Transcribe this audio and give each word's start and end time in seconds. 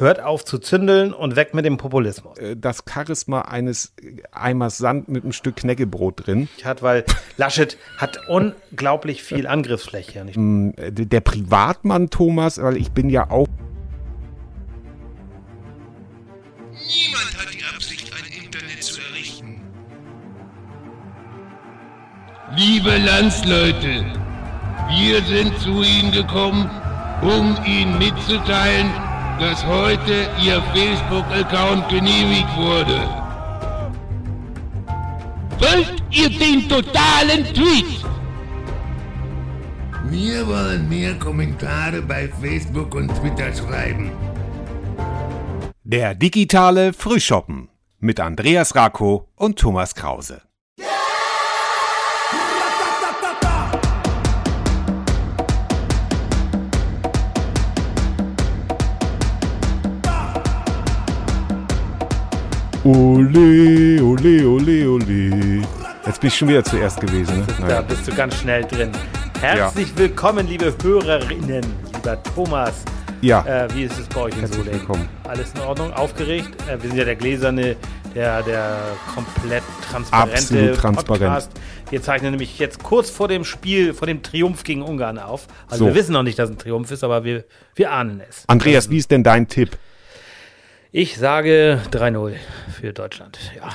Hört 0.00 0.22
auf 0.22 0.46
zu 0.46 0.56
zündeln 0.58 1.12
und 1.12 1.36
weg 1.36 1.52
mit 1.52 1.66
dem 1.66 1.76
Populismus. 1.76 2.38
Äh, 2.38 2.56
das 2.56 2.84
Charisma 2.90 3.42
eines 3.42 3.92
Eimers 4.32 4.78
Sand 4.78 5.10
mit 5.10 5.24
einem 5.24 5.32
Stück 5.32 5.56
Knäckebrot 5.56 6.26
drin. 6.26 6.48
Hat, 6.64 6.82
weil 6.82 7.04
Laschet 7.36 7.76
hat 7.98 8.18
unglaublich 8.26 9.22
viel 9.22 9.46
Angriffsfläche. 9.46 10.24
Nicht? 10.24 10.38
Mm, 10.38 10.70
der 10.78 11.20
Privatmann 11.20 12.08
Thomas, 12.08 12.62
weil 12.62 12.78
ich 12.78 12.92
bin 12.92 13.10
ja 13.10 13.28
auch. 13.28 13.46
Niemand 16.72 17.38
hat 17.38 17.52
die 17.52 17.62
Absicht, 17.74 18.10
ein 18.14 18.42
Internet 18.42 18.82
zu 18.82 19.02
errichten. 19.02 19.60
Liebe 22.56 22.96
Landsleute, 22.96 24.06
wir 24.88 25.22
sind 25.24 25.58
zu 25.58 25.82
Ihnen 25.82 26.10
gekommen, 26.10 26.70
um 27.20 27.58
Ihnen 27.66 27.98
mitzuteilen, 27.98 29.09
dass 29.40 29.64
heute 29.66 30.28
Ihr 30.44 30.60
Facebook-Account 30.74 31.88
genehmigt 31.88 32.54
wurde. 32.56 33.08
Wollt 35.58 36.02
ihr 36.10 36.28
den 36.28 36.68
totalen 36.68 37.44
Tweet? 37.54 38.04
Wir 40.10 40.46
wollen 40.46 40.88
mehr 40.88 41.14
Kommentare 41.14 42.02
bei 42.02 42.28
Facebook 42.28 42.94
und 42.94 43.08
Twitter 43.14 43.52
schreiben. 43.54 44.10
Der 45.84 46.14
digitale 46.14 46.92
Frühschoppen 46.92 47.70
mit 47.98 48.20
Andreas 48.20 48.74
Rako 48.74 49.28
und 49.36 49.58
Thomas 49.58 49.94
Krause. 49.94 50.42
Ole, 62.82 64.00
ole, 64.02 64.46
ole, 64.46 64.88
ole. 64.88 65.62
Jetzt 66.06 66.18
bin 66.18 66.28
ich 66.28 66.34
schon 66.34 66.48
wieder 66.48 66.64
zuerst 66.64 66.98
gewesen. 66.98 67.40
Ne? 67.40 67.68
Da 67.68 67.82
bist 67.82 68.08
du 68.08 68.14
ganz 68.14 68.34
schnell 68.36 68.64
drin. 68.64 68.90
Herzlich 69.38 69.88
ja. 69.90 69.98
willkommen, 69.98 70.46
liebe 70.46 70.74
Hörerinnen, 70.82 71.62
lieber 71.94 72.22
Thomas. 72.34 72.82
Ja. 73.20 73.44
Äh, 73.44 73.68
wie 73.74 73.82
ist 73.84 73.98
es 73.98 74.08
bei 74.08 74.22
euch 74.22 74.32
in 74.32 74.40
Herzlich 74.40 74.60
Solingen? 74.60 74.80
willkommen. 74.80 75.08
Alles 75.24 75.52
in 75.52 75.60
Ordnung? 75.60 75.92
Aufgeregt? 75.92 76.48
Äh, 76.70 76.82
wir 76.82 76.88
sind 76.88 76.96
ja 76.96 77.04
der 77.04 77.16
gläserne, 77.16 77.76
der, 78.14 78.42
der 78.44 78.78
komplett 79.14 79.62
transparente 79.90 80.38
Absolut 80.38 80.74
transparent. 80.76 81.06
Podcast. 81.06 81.52
Wir 81.90 82.02
zeichnen 82.02 82.30
nämlich 82.30 82.58
jetzt 82.58 82.82
kurz 82.82 83.10
vor 83.10 83.28
dem 83.28 83.44
Spiel, 83.44 83.92
vor 83.92 84.06
dem 84.06 84.22
Triumph 84.22 84.64
gegen 84.64 84.80
Ungarn 84.80 85.18
auf. 85.18 85.48
Also 85.68 85.84
so. 85.84 85.88
wir 85.90 85.94
wissen 85.94 86.12
noch 86.14 86.22
nicht, 86.22 86.38
dass 86.38 86.48
es 86.48 86.56
ein 86.56 86.58
Triumph 86.58 86.90
ist, 86.90 87.04
aber 87.04 87.24
wir, 87.24 87.44
wir 87.74 87.92
ahnen 87.92 88.22
es. 88.26 88.44
Andreas, 88.46 88.88
wie 88.88 88.96
ist 88.96 89.10
denn 89.10 89.22
dein 89.22 89.48
Tipp? 89.48 89.76
Ich 90.92 91.16
sage 91.16 91.80
3-0 91.92 92.34
für 92.72 92.92
Deutschland, 92.92 93.38
ja. 93.56 93.68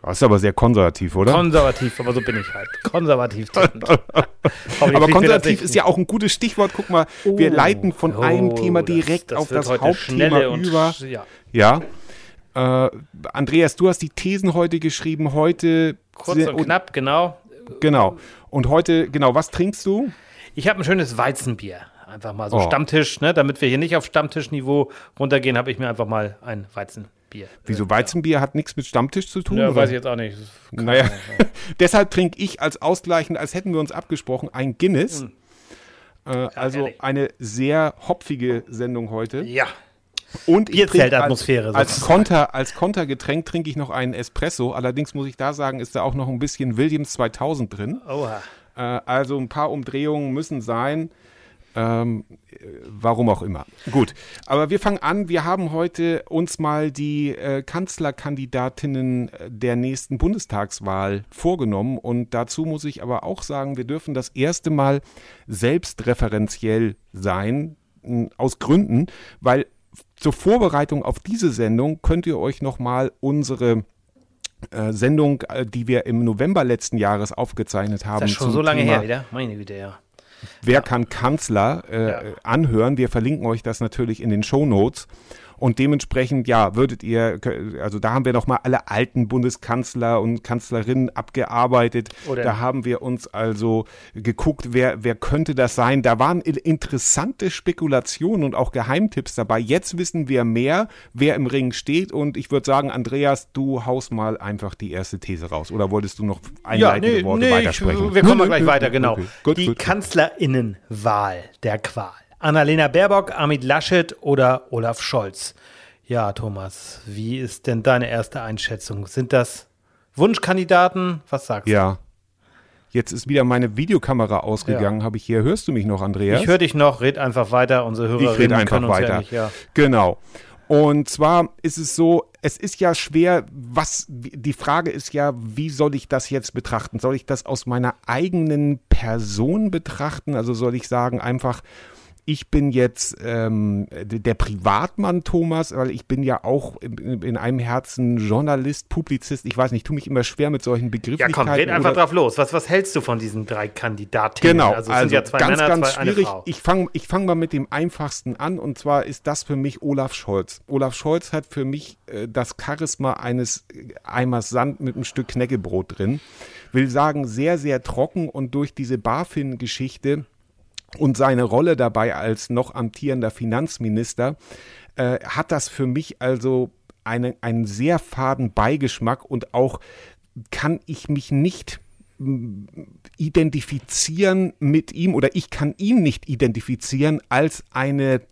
Das 0.00 0.18
ist 0.18 0.22
aber 0.22 0.38
sehr 0.38 0.52
konservativ, 0.52 1.16
oder? 1.16 1.32
Konservativ, 1.32 1.98
aber 1.98 2.12
so 2.12 2.20
bin 2.20 2.38
ich 2.38 2.54
halt. 2.54 2.68
Konservativ. 2.84 3.48
aber 4.80 5.08
konservativ 5.08 5.60
ist 5.60 5.74
ja 5.74 5.84
auch 5.84 5.96
ein 5.96 6.06
gutes 6.06 6.32
Stichwort. 6.32 6.70
Guck 6.72 6.88
mal, 6.88 7.06
oh, 7.24 7.36
wir 7.36 7.50
leiten 7.50 7.92
von 7.92 8.16
oh, 8.16 8.20
einem 8.20 8.54
Thema 8.54 8.82
direkt 8.82 9.32
das, 9.32 9.48
das 9.48 9.68
auf 9.68 9.78
das 9.78 9.80
Hauptthema 9.80 10.54
über. 10.54 10.94
ja. 11.00 11.26
ja. 11.52 12.86
Äh, 12.86 12.90
Andreas, 13.32 13.74
du 13.74 13.88
hast 13.88 13.98
die 13.98 14.10
Thesen 14.10 14.54
heute 14.54 14.78
geschrieben. 14.78 15.32
Heute. 15.32 15.96
Kurz 16.14 16.46
und 16.46 16.64
knapp, 16.64 16.92
genau. 16.92 17.36
Genau. 17.80 18.16
Und 18.50 18.68
heute, 18.68 19.10
genau, 19.10 19.34
was 19.34 19.50
trinkst 19.50 19.84
du? 19.84 20.12
Ich 20.54 20.68
habe 20.68 20.80
ein 20.80 20.84
schönes 20.84 21.18
Weizenbier. 21.18 21.80
Einfach 22.08 22.32
mal 22.32 22.48
so 22.50 22.56
oh. 22.56 22.60
Stammtisch, 22.62 23.20
ne? 23.20 23.34
damit 23.34 23.60
wir 23.60 23.68
hier 23.68 23.76
nicht 23.76 23.94
auf 23.94 24.06
Stammtischniveau 24.06 24.90
runtergehen, 25.18 25.58
habe 25.58 25.70
ich 25.70 25.78
mir 25.78 25.88
einfach 25.88 26.06
mal 26.06 26.38
ein 26.40 26.66
Weizenbier. 26.72 27.48
Wieso 27.66 27.90
Weizenbier 27.90 28.34
ja. 28.34 28.40
hat 28.40 28.54
nichts 28.54 28.76
mit 28.76 28.86
Stammtisch 28.86 29.28
zu 29.28 29.42
tun? 29.42 29.58
Ja, 29.58 29.74
weiß 29.74 29.90
ich 29.90 29.94
jetzt 29.94 30.06
auch 30.06 30.16
nicht. 30.16 30.38
Naja, 30.70 31.10
deshalb 31.80 32.10
trinke 32.10 32.38
ich 32.42 32.62
als 32.62 32.80
ausgleichend, 32.80 33.38
als 33.38 33.52
hätten 33.52 33.74
wir 33.74 33.80
uns 33.80 33.92
abgesprochen, 33.92 34.48
ein 34.52 34.78
Guinness. 34.78 35.24
Mhm. 35.24 35.32
Äh, 36.24 36.48
also 36.54 36.78
ehrlich. 36.80 37.02
eine 37.02 37.28
sehr 37.38 37.94
hopfige 38.08 38.64
Sendung 38.68 39.10
heute. 39.10 39.42
Ja. 39.42 39.66
Und 40.46 40.70
ich 40.70 40.86
trinke 40.86 41.22
als, 41.22 41.48
als, 41.74 42.00
Konter, 42.00 42.54
als 42.54 42.74
Kontergetränk 42.74 43.44
trinke 43.46 43.68
ich 43.68 43.76
noch 43.76 43.90
einen 43.90 44.14
Espresso. 44.14 44.72
Allerdings 44.72 45.14
muss 45.14 45.26
ich 45.26 45.36
da 45.36 45.52
sagen, 45.52 45.80
ist 45.80 45.94
da 45.94 46.02
auch 46.02 46.14
noch 46.14 46.28
ein 46.28 46.38
bisschen 46.38 46.76
Williams 46.78 47.12
2000 47.12 47.76
drin. 47.76 48.00
Oha. 48.06 48.42
Äh, 48.76 48.80
also 48.80 49.38
ein 49.38 49.48
paar 49.48 49.70
Umdrehungen 49.70 50.32
müssen 50.32 50.60
sein. 50.62 51.10
Ähm, 51.78 52.24
warum 52.88 53.28
auch 53.28 53.42
immer. 53.42 53.64
Gut, 53.92 54.12
aber 54.46 54.68
wir 54.68 54.80
fangen 54.80 54.98
an. 54.98 55.28
Wir 55.28 55.44
haben 55.44 55.70
heute 55.70 56.24
uns 56.28 56.58
mal 56.58 56.90
die 56.90 57.36
äh, 57.36 57.62
Kanzlerkandidatinnen 57.62 59.30
der 59.46 59.76
nächsten 59.76 60.18
Bundestagswahl 60.18 61.22
vorgenommen. 61.30 61.96
Und 61.98 62.34
dazu 62.34 62.64
muss 62.64 62.84
ich 62.84 63.00
aber 63.00 63.22
auch 63.22 63.42
sagen, 63.42 63.76
wir 63.76 63.84
dürfen 63.84 64.12
das 64.12 64.30
erste 64.30 64.70
Mal 64.70 65.02
selbstreferenziell 65.46 66.96
sein, 67.12 67.76
aus 68.36 68.58
Gründen, 68.58 69.06
weil 69.40 69.66
zur 70.16 70.32
Vorbereitung 70.32 71.04
auf 71.04 71.20
diese 71.20 71.52
Sendung 71.52 72.00
könnt 72.02 72.26
ihr 72.26 72.38
euch 72.38 72.60
nochmal 72.60 73.12
unsere 73.20 73.84
äh, 74.72 74.92
Sendung, 74.92 75.42
äh, 75.42 75.64
die 75.64 75.86
wir 75.86 76.06
im 76.06 76.24
November 76.24 76.64
letzten 76.64 76.96
Jahres 76.96 77.32
aufgezeichnet 77.32 78.04
haben. 78.04 78.24
Ist 78.24 78.32
das 78.32 78.38
schon 78.38 78.50
so 78.50 78.62
lange 78.62 78.80
Thema, 78.80 78.92
her 78.94 79.02
wieder? 79.02 79.24
Meine 79.30 79.56
Güte, 79.56 79.74
ja. 79.74 79.98
Wer 80.62 80.74
ja. 80.74 80.80
kann 80.80 81.08
Kanzler 81.08 81.84
äh, 81.90 82.10
ja. 82.10 82.22
anhören? 82.42 82.98
Wir 82.98 83.08
verlinken 83.08 83.46
euch 83.46 83.62
das 83.62 83.80
natürlich 83.80 84.22
in 84.22 84.30
den 84.30 84.42
Show 84.42 84.66
Notes. 84.66 85.06
Und 85.58 85.78
dementsprechend, 85.78 86.48
ja, 86.48 86.74
würdet 86.74 87.02
ihr, 87.02 87.40
also 87.82 87.98
da 87.98 88.12
haben 88.12 88.24
wir 88.24 88.32
nochmal 88.32 88.60
alle 88.62 88.88
alten 88.88 89.28
Bundeskanzler 89.28 90.20
und 90.20 90.44
Kanzlerinnen 90.44 91.10
abgearbeitet. 91.10 92.10
Oder 92.26 92.42
da 92.42 92.58
haben 92.58 92.84
wir 92.84 93.02
uns 93.02 93.26
also 93.26 93.84
geguckt, 94.14 94.68
wer, 94.72 95.02
wer 95.04 95.14
könnte 95.14 95.54
das 95.54 95.74
sein. 95.74 96.02
Da 96.02 96.18
waren 96.18 96.40
interessante 96.40 97.50
Spekulationen 97.50 98.44
und 98.44 98.54
auch 98.54 98.72
Geheimtipps 98.72 99.34
dabei. 99.34 99.58
Jetzt 99.58 99.98
wissen 99.98 100.28
wir 100.28 100.44
mehr, 100.44 100.88
wer 101.12 101.34
im 101.34 101.46
Ring 101.46 101.72
steht. 101.72 102.12
Und 102.12 102.36
ich 102.36 102.50
würde 102.50 102.66
sagen, 102.66 102.90
Andreas, 102.90 103.52
du 103.52 103.84
haust 103.84 104.12
mal 104.12 104.38
einfach 104.38 104.74
die 104.74 104.92
erste 104.92 105.18
These 105.18 105.46
raus. 105.46 105.72
Oder 105.72 105.90
wolltest 105.90 106.18
du 106.18 106.24
noch 106.24 106.40
einleitende 106.62 107.08
ja, 107.08 107.18
nee, 107.18 107.24
Worte 107.24 107.44
nee, 107.44 107.50
weitersprechen? 107.50 108.08
Ich, 108.08 108.14
wir 108.14 108.22
kommen 108.22 108.46
gleich 108.46 108.66
weiter, 108.66 108.90
genau. 108.90 109.12
Okay. 109.12 109.24
Gut, 109.42 109.56
die 109.58 109.66
gut, 109.66 109.78
Kanzlerinnenwahl 109.78 111.44
der 111.62 111.78
Qual. 111.78 112.12
Annalena 112.40 112.86
Baerbock, 112.86 113.32
Armin 113.32 113.62
Laschet 113.62 114.16
oder 114.20 114.68
Olaf 114.70 115.02
Scholz? 115.02 115.54
Ja, 116.04 116.32
Thomas, 116.32 117.00
wie 117.04 117.38
ist 117.38 117.66
denn 117.66 117.82
deine 117.82 118.08
erste 118.08 118.42
Einschätzung? 118.42 119.08
Sind 119.08 119.32
das 119.32 119.66
Wunschkandidaten? 120.14 121.20
Was 121.28 121.46
sagst 121.46 121.68
ja. 121.68 121.92
du? 121.92 121.98
Jetzt 122.90 123.12
ist 123.12 123.28
wieder 123.28 123.44
meine 123.44 123.76
Videokamera 123.76 124.38
ausgegangen, 124.38 125.00
ja. 125.00 125.04
habe 125.04 125.16
ich 125.16 125.24
hier. 125.24 125.42
Hörst 125.42 125.68
du 125.68 125.72
mich 125.72 125.84
noch, 125.84 126.00
Andreas? 126.00 126.40
Ich 126.40 126.46
höre 126.46 126.58
dich 126.58 126.74
noch, 126.74 127.00
red 127.00 127.18
einfach 127.18 127.50
weiter. 127.50 127.84
Unsere 127.84 128.08
Hörerinnen 128.08 128.34
ich 128.34 128.38
red 128.38 128.52
einfach 128.52 128.88
weiter. 128.88 129.08
Ja 129.08 129.18
nicht, 129.18 129.32
ja. 129.32 129.50
Genau. 129.74 130.18
Und 130.68 131.08
zwar 131.08 131.50
ist 131.62 131.76
es 131.76 131.96
so, 131.96 132.30
es 132.40 132.56
ist 132.56 132.78
ja 132.78 132.94
schwer, 132.94 133.44
was, 133.50 134.06
die 134.08 134.52
Frage 134.52 134.90
ist 134.90 135.12
ja, 135.12 135.32
wie 135.36 135.70
soll 135.70 135.94
ich 135.94 136.08
das 136.08 136.30
jetzt 136.30 136.54
betrachten? 136.54 136.98
Soll 136.98 137.16
ich 137.16 137.26
das 137.26 137.46
aus 137.46 137.66
meiner 137.66 137.96
eigenen 138.06 138.78
Person 138.88 139.70
betrachten? 139.70 140.34
Also 140.34 140.54
soll 140.54 140.74
ich 140.74 140.86
sagen, 140.86 141.20
einfach, 141.20 141.62
ich 142.28 142.50
bin 142.50 142.72
jetzt 142.72 143.16
ähm, 143.24 143.86
der 143.90 144.34
Privatmann 144.34 145.24
Thomas, 145.24 145.74
weil 145.74 145.90
ich 145.90 146.04
bin 146.04 146.22
ja 146.22 146.44
auch 146.44 146.76
in, 146.82 147.22
in, 147.22 147.36
einem 147.38 147.58
Herzen 147.58 148.18
Journalist, 148.18 148.90
Publizist. 148.90 149.46
Ich 149.46 149.56
weiß 149.56 149.72
nicht, 149.72 149.78
ich 149.80 149.84
tue 149.84 149.94
mich 149.94 150.06
immer 150.06 150.22
schwer 150.24 150.50
mit 150.50 150.62
solchen 150.62 150.90
Begrifflichkeiten. 150.90 151.32
Ja, 151.32 151.34
komm, 151.34 151.48
red 151.48 151.70
einfach 151.70 151.94
drauf 151.94 152.12
los. 152.12 152.36
Was, 152.36 152.52
was 152.52 152.68
hältst 152.68 152.94
du 152.94 153.00
von 153.00 153.18
diesen 153.18 153.46
drei 153.46 153.68
Kandidatinnen? 153.68 154.58
Genau, 154.58 154.74
also, 154.74 154.92
also 154.92 155.14
ja 155.14 155.22
ganz, 155.22 155.56
Männer, 155.56 155.68
ganz 155.68 155.94
schwierig. 155.94 156.28
Ich 156.44 156.60
fange 156.60 156.88
ich 156.92 157.08
fang 157.08 157.24
mal 157.24 157.34
mit 157.34 157.54
dem 157.54 157.66
einfachsten 157.70 158.36
an 158.36 158.58
und 158.58 158.76
zwar 158.76 159.06
ist 159.06 159.26
das 159.26 159.42
für 159.42 159.56
mich 159.56 159.80
Olaf 159.80 160.12
Scholz. 160.12 160.60
Olaf 160.66 160.94
Scholz 160.94 161.32
hat 161.32 161.46
für 161.46 161.64
mich 161.64 161.96
äh, 162.08 162.28
das 162.28 162.56
Charisma 162.60 163.14
eines 163.14 163.64
Eimers 164.04 164.50
Sand 164.50 164.80
mit 164.80 164.96
einem 164.96 165.04
Stück 165.04 165.28
Knäckebrot 165.28 165.98
drin. 165.98 166.20
Will 166.72 166.90
sagen, 166.90 167.26
sehr, 167.26 167.56
sehr 167.56 167.82
trocken 167.82 168.28
und 168.28 168.54
durch 168.54 168.74
diese 168.74 168.98
BaFin-Geschichte 168.98 170.26
und 170.96 171.16
seine 171.16 171.42
Rolle 171.42 171.76
dabei 171.76 172.14
als 172.14 172.50
noch 172.50 172.74
amtierender 172.74 173.30
Finanzminister 173.30 174.36
äh, 174.96 175.18
hat 175.24 175.52
das 175.52 175.68
für 175.68 175.86
mich 175.86 176.22
also 176.22 176.70
eine, 177.04 177.36
einen 177.40 177.66
sehr 177.66 177.98
faden 177.98 178.52
Beigeschmack 178.52 179.24
und 179.24 179.54
auch 179.54 179.80
kann 180.50 180.80
ich 180.86 181.08
mich 181.08 181.30
nicht 181.30 181.80
identifizieren 183.16 184.52
mit 184.58 184.92
ihm 184.92 185.14
oder 185.14 185.36
ich 185.36 185.50
kann 185.50 185.74
ihn 185.78 186.02
nicht 186.02 186.28
identifizieren 186.28 187.20
als 187.28 187.62
eine 187.70 188.22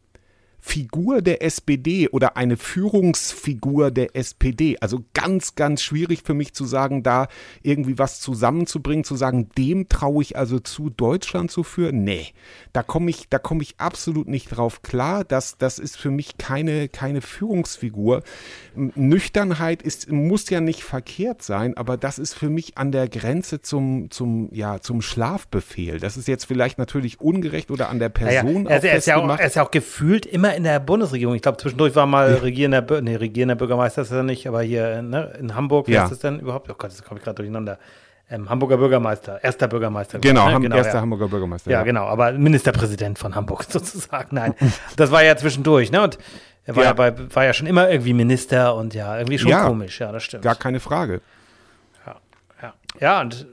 Figur 0.59 1.23
der 1.23 1.43
SPD 1.43 2.09
oder 2.09 2.37
eine 2.37 2.57
Führungsfigur 2.57 3.91
der 3.91 4.17
SPD. 4.17 4.77
Also 4.81 5.05
ganz, 5.15 5.55
ganz 5.55 5.83
schwierig 5.83 6.23
für 6.25 6.35
mich 6.35 6.55
zu 6.55 6.65
sagen, 6.65 7.03
da 7.03 7.29
irgendwie 7.63 7.99
was 7.99 8.21
zusammenzubringen, 8.21 9.05
zu 9.05 9.15
sagen, 9.15 9.49
dem 9.57 9.89
traue 9.89 10.23
ich 10.23 10.37
also 10.37 10.59
zu, 10.59 10.91
Deutschland 10.91 11.51
zu 11.51 11.63
führen. 11.63 12.03
Nee, 12.03 12.33
da 12.73 12.83
komme 12.83 13.11
ich, 13.11 13.29
da 13.29 13.39
komme 13.39 13.63
ich 13.63 13.77
absolut 13.79 14.27
nicht 14.27 14.49
drauf 14.49 14.83
klar. 14.83 15.23
Das, 15.23 15.57
das 15.57 15.79
ist 15.79 15.97
für 15.97 16.11
mich 16.11 16.37
keine, 16.37 16.89
keine 16.89 17.21
Führungsfigur. 17.21 18.23
Nüchternheit 18.75 19.83
ist, 19.83 20.11
muss 20.11 20.51
ja 20.51 20.61
nicht 20.61 20.83
verkehrt 20.83 21.43
sein, 21.43 21.77
aber 21.77 21.97
das 21.97 22.19
ist 22.19 22.35
für 22.35 22.51
mich 22.51 22.77
an 22.77 22.91
der 22.91 23.09
Grenze 23.09 23.61
zum, 23.61 24.11
zum, 24.11 24.49
ja, 24.53 24.81
zum 24.81 25.01
Schlafbefehl. 25.01 26.01
Das 26.01 26.17
ist 26.17 26.27
jetzt 26.27 26.45
vielleicht 26.45 26.79
natürlich 26.79 27.21
ungerecht 27.21 27.71
oder 27.71 27.89
an 27.89 28.01
der 28.01 28.09
Person. 28.09 28.65
Naja, 28.65 28.75
also 28.75 28.87
er, 28.89 28.97
ist 28.97 29.07
ja 29.07 29.17
auch, 29.17 29.29
er 29.29 29.47
ist 29.47 29.57
ja 29.57 29.65
auch 29.65 29.71
gefühlt 29.71 30.27
immer 30.27 30.56
in 30.57 30.65
der 30.65 30.81
Bundesregierung. 30.81 31.35
Ich 31.35 31.43
glaube, 31.43 31.59
zwischendurch 31.59 31.95
war 31.95 32.07
mal 32.07 32.31
ja. 32.31 32.37
regierender, 32.39 33.01
nee, 33.03 33.17
regierender 33.17 33.55
Bürgermeister 33.55 34.03
ist 34.03 34.11
er 34.11 34.23
nicht, 34.23 34.47
aber 34.49 34.63
hier 34.63 35.03
ne, 35.03 35.33
in 35.39 35.55
Hamburg, 35.55 35.89
ja. 35.89 36.05
ist 36.05 36.11
das 36.11 36.19
denn 36.21 36.41
überhaupt? 36.41 36.71
Oh 36.71 36.75
Gott, 36.77 36.91
das 36.91 37.03
komme 37.05 37.19
ich 37.19 37.25
gerade 37.25 37.37
durcheinander. 37.37 37.79
Ähm, 38.29 38.51
Hamburger 38.51 38.77
Bürgermeister, 38.77 39.43
erster 39.45 39.69
Bürgermeister. 39.69 40.19
Genau, 40.19 40.51
ne? 40.51 40.61
genau 40.61 40.77
erster 40.77 40.95
ja. 40.95 41.01
Hamburger 41.01 41.29
Bürgermeister. 41.29 41.71
Ja, 41.71 41.79
ja, 41.79 41.85
genau, 41.85 42.07
aber 42.07 42.33
Ministerpräsident 42.33 43.19
von 43.19 43.35
Hamburg 43.37 43.65
sozusagen. 43.69 44.35
Nein, 44.35 44.55
das 44.97 45.13
war 45.13 45.23
ja 45.23 45.37
zwischendurch, 45.37 45.93
ne? 45.93 46.03
Und 46.03 46.19
er 46.65 46.75
war 46.75 46.83
ja, 46.83 46.91
ja 46.91 46.95
bei, 46.95 47.35
war 47.35 47.45
ja 47.45 47.53
schon 47.53 47.69
immer 47.69 47.89
irgendwie 47.89 48.15
Minister 48.15 48.75
und 48.75 48.95
ja, 48.95 49.17
irgendwie 49.17 49.39
schon 49.39 49.53
komisch, 49.53 50.01
ja, 50.01 50.11
das 50.11 50.25
stimmt. 50.25 50.43
Gar 50.43 50.57
keine 50.57 50.81
Frage. 50.81 51.21
Ja, 52.05 52.17
ja. 52.63 52.75
Ja, 52.99 53.21
und 53.21 53.47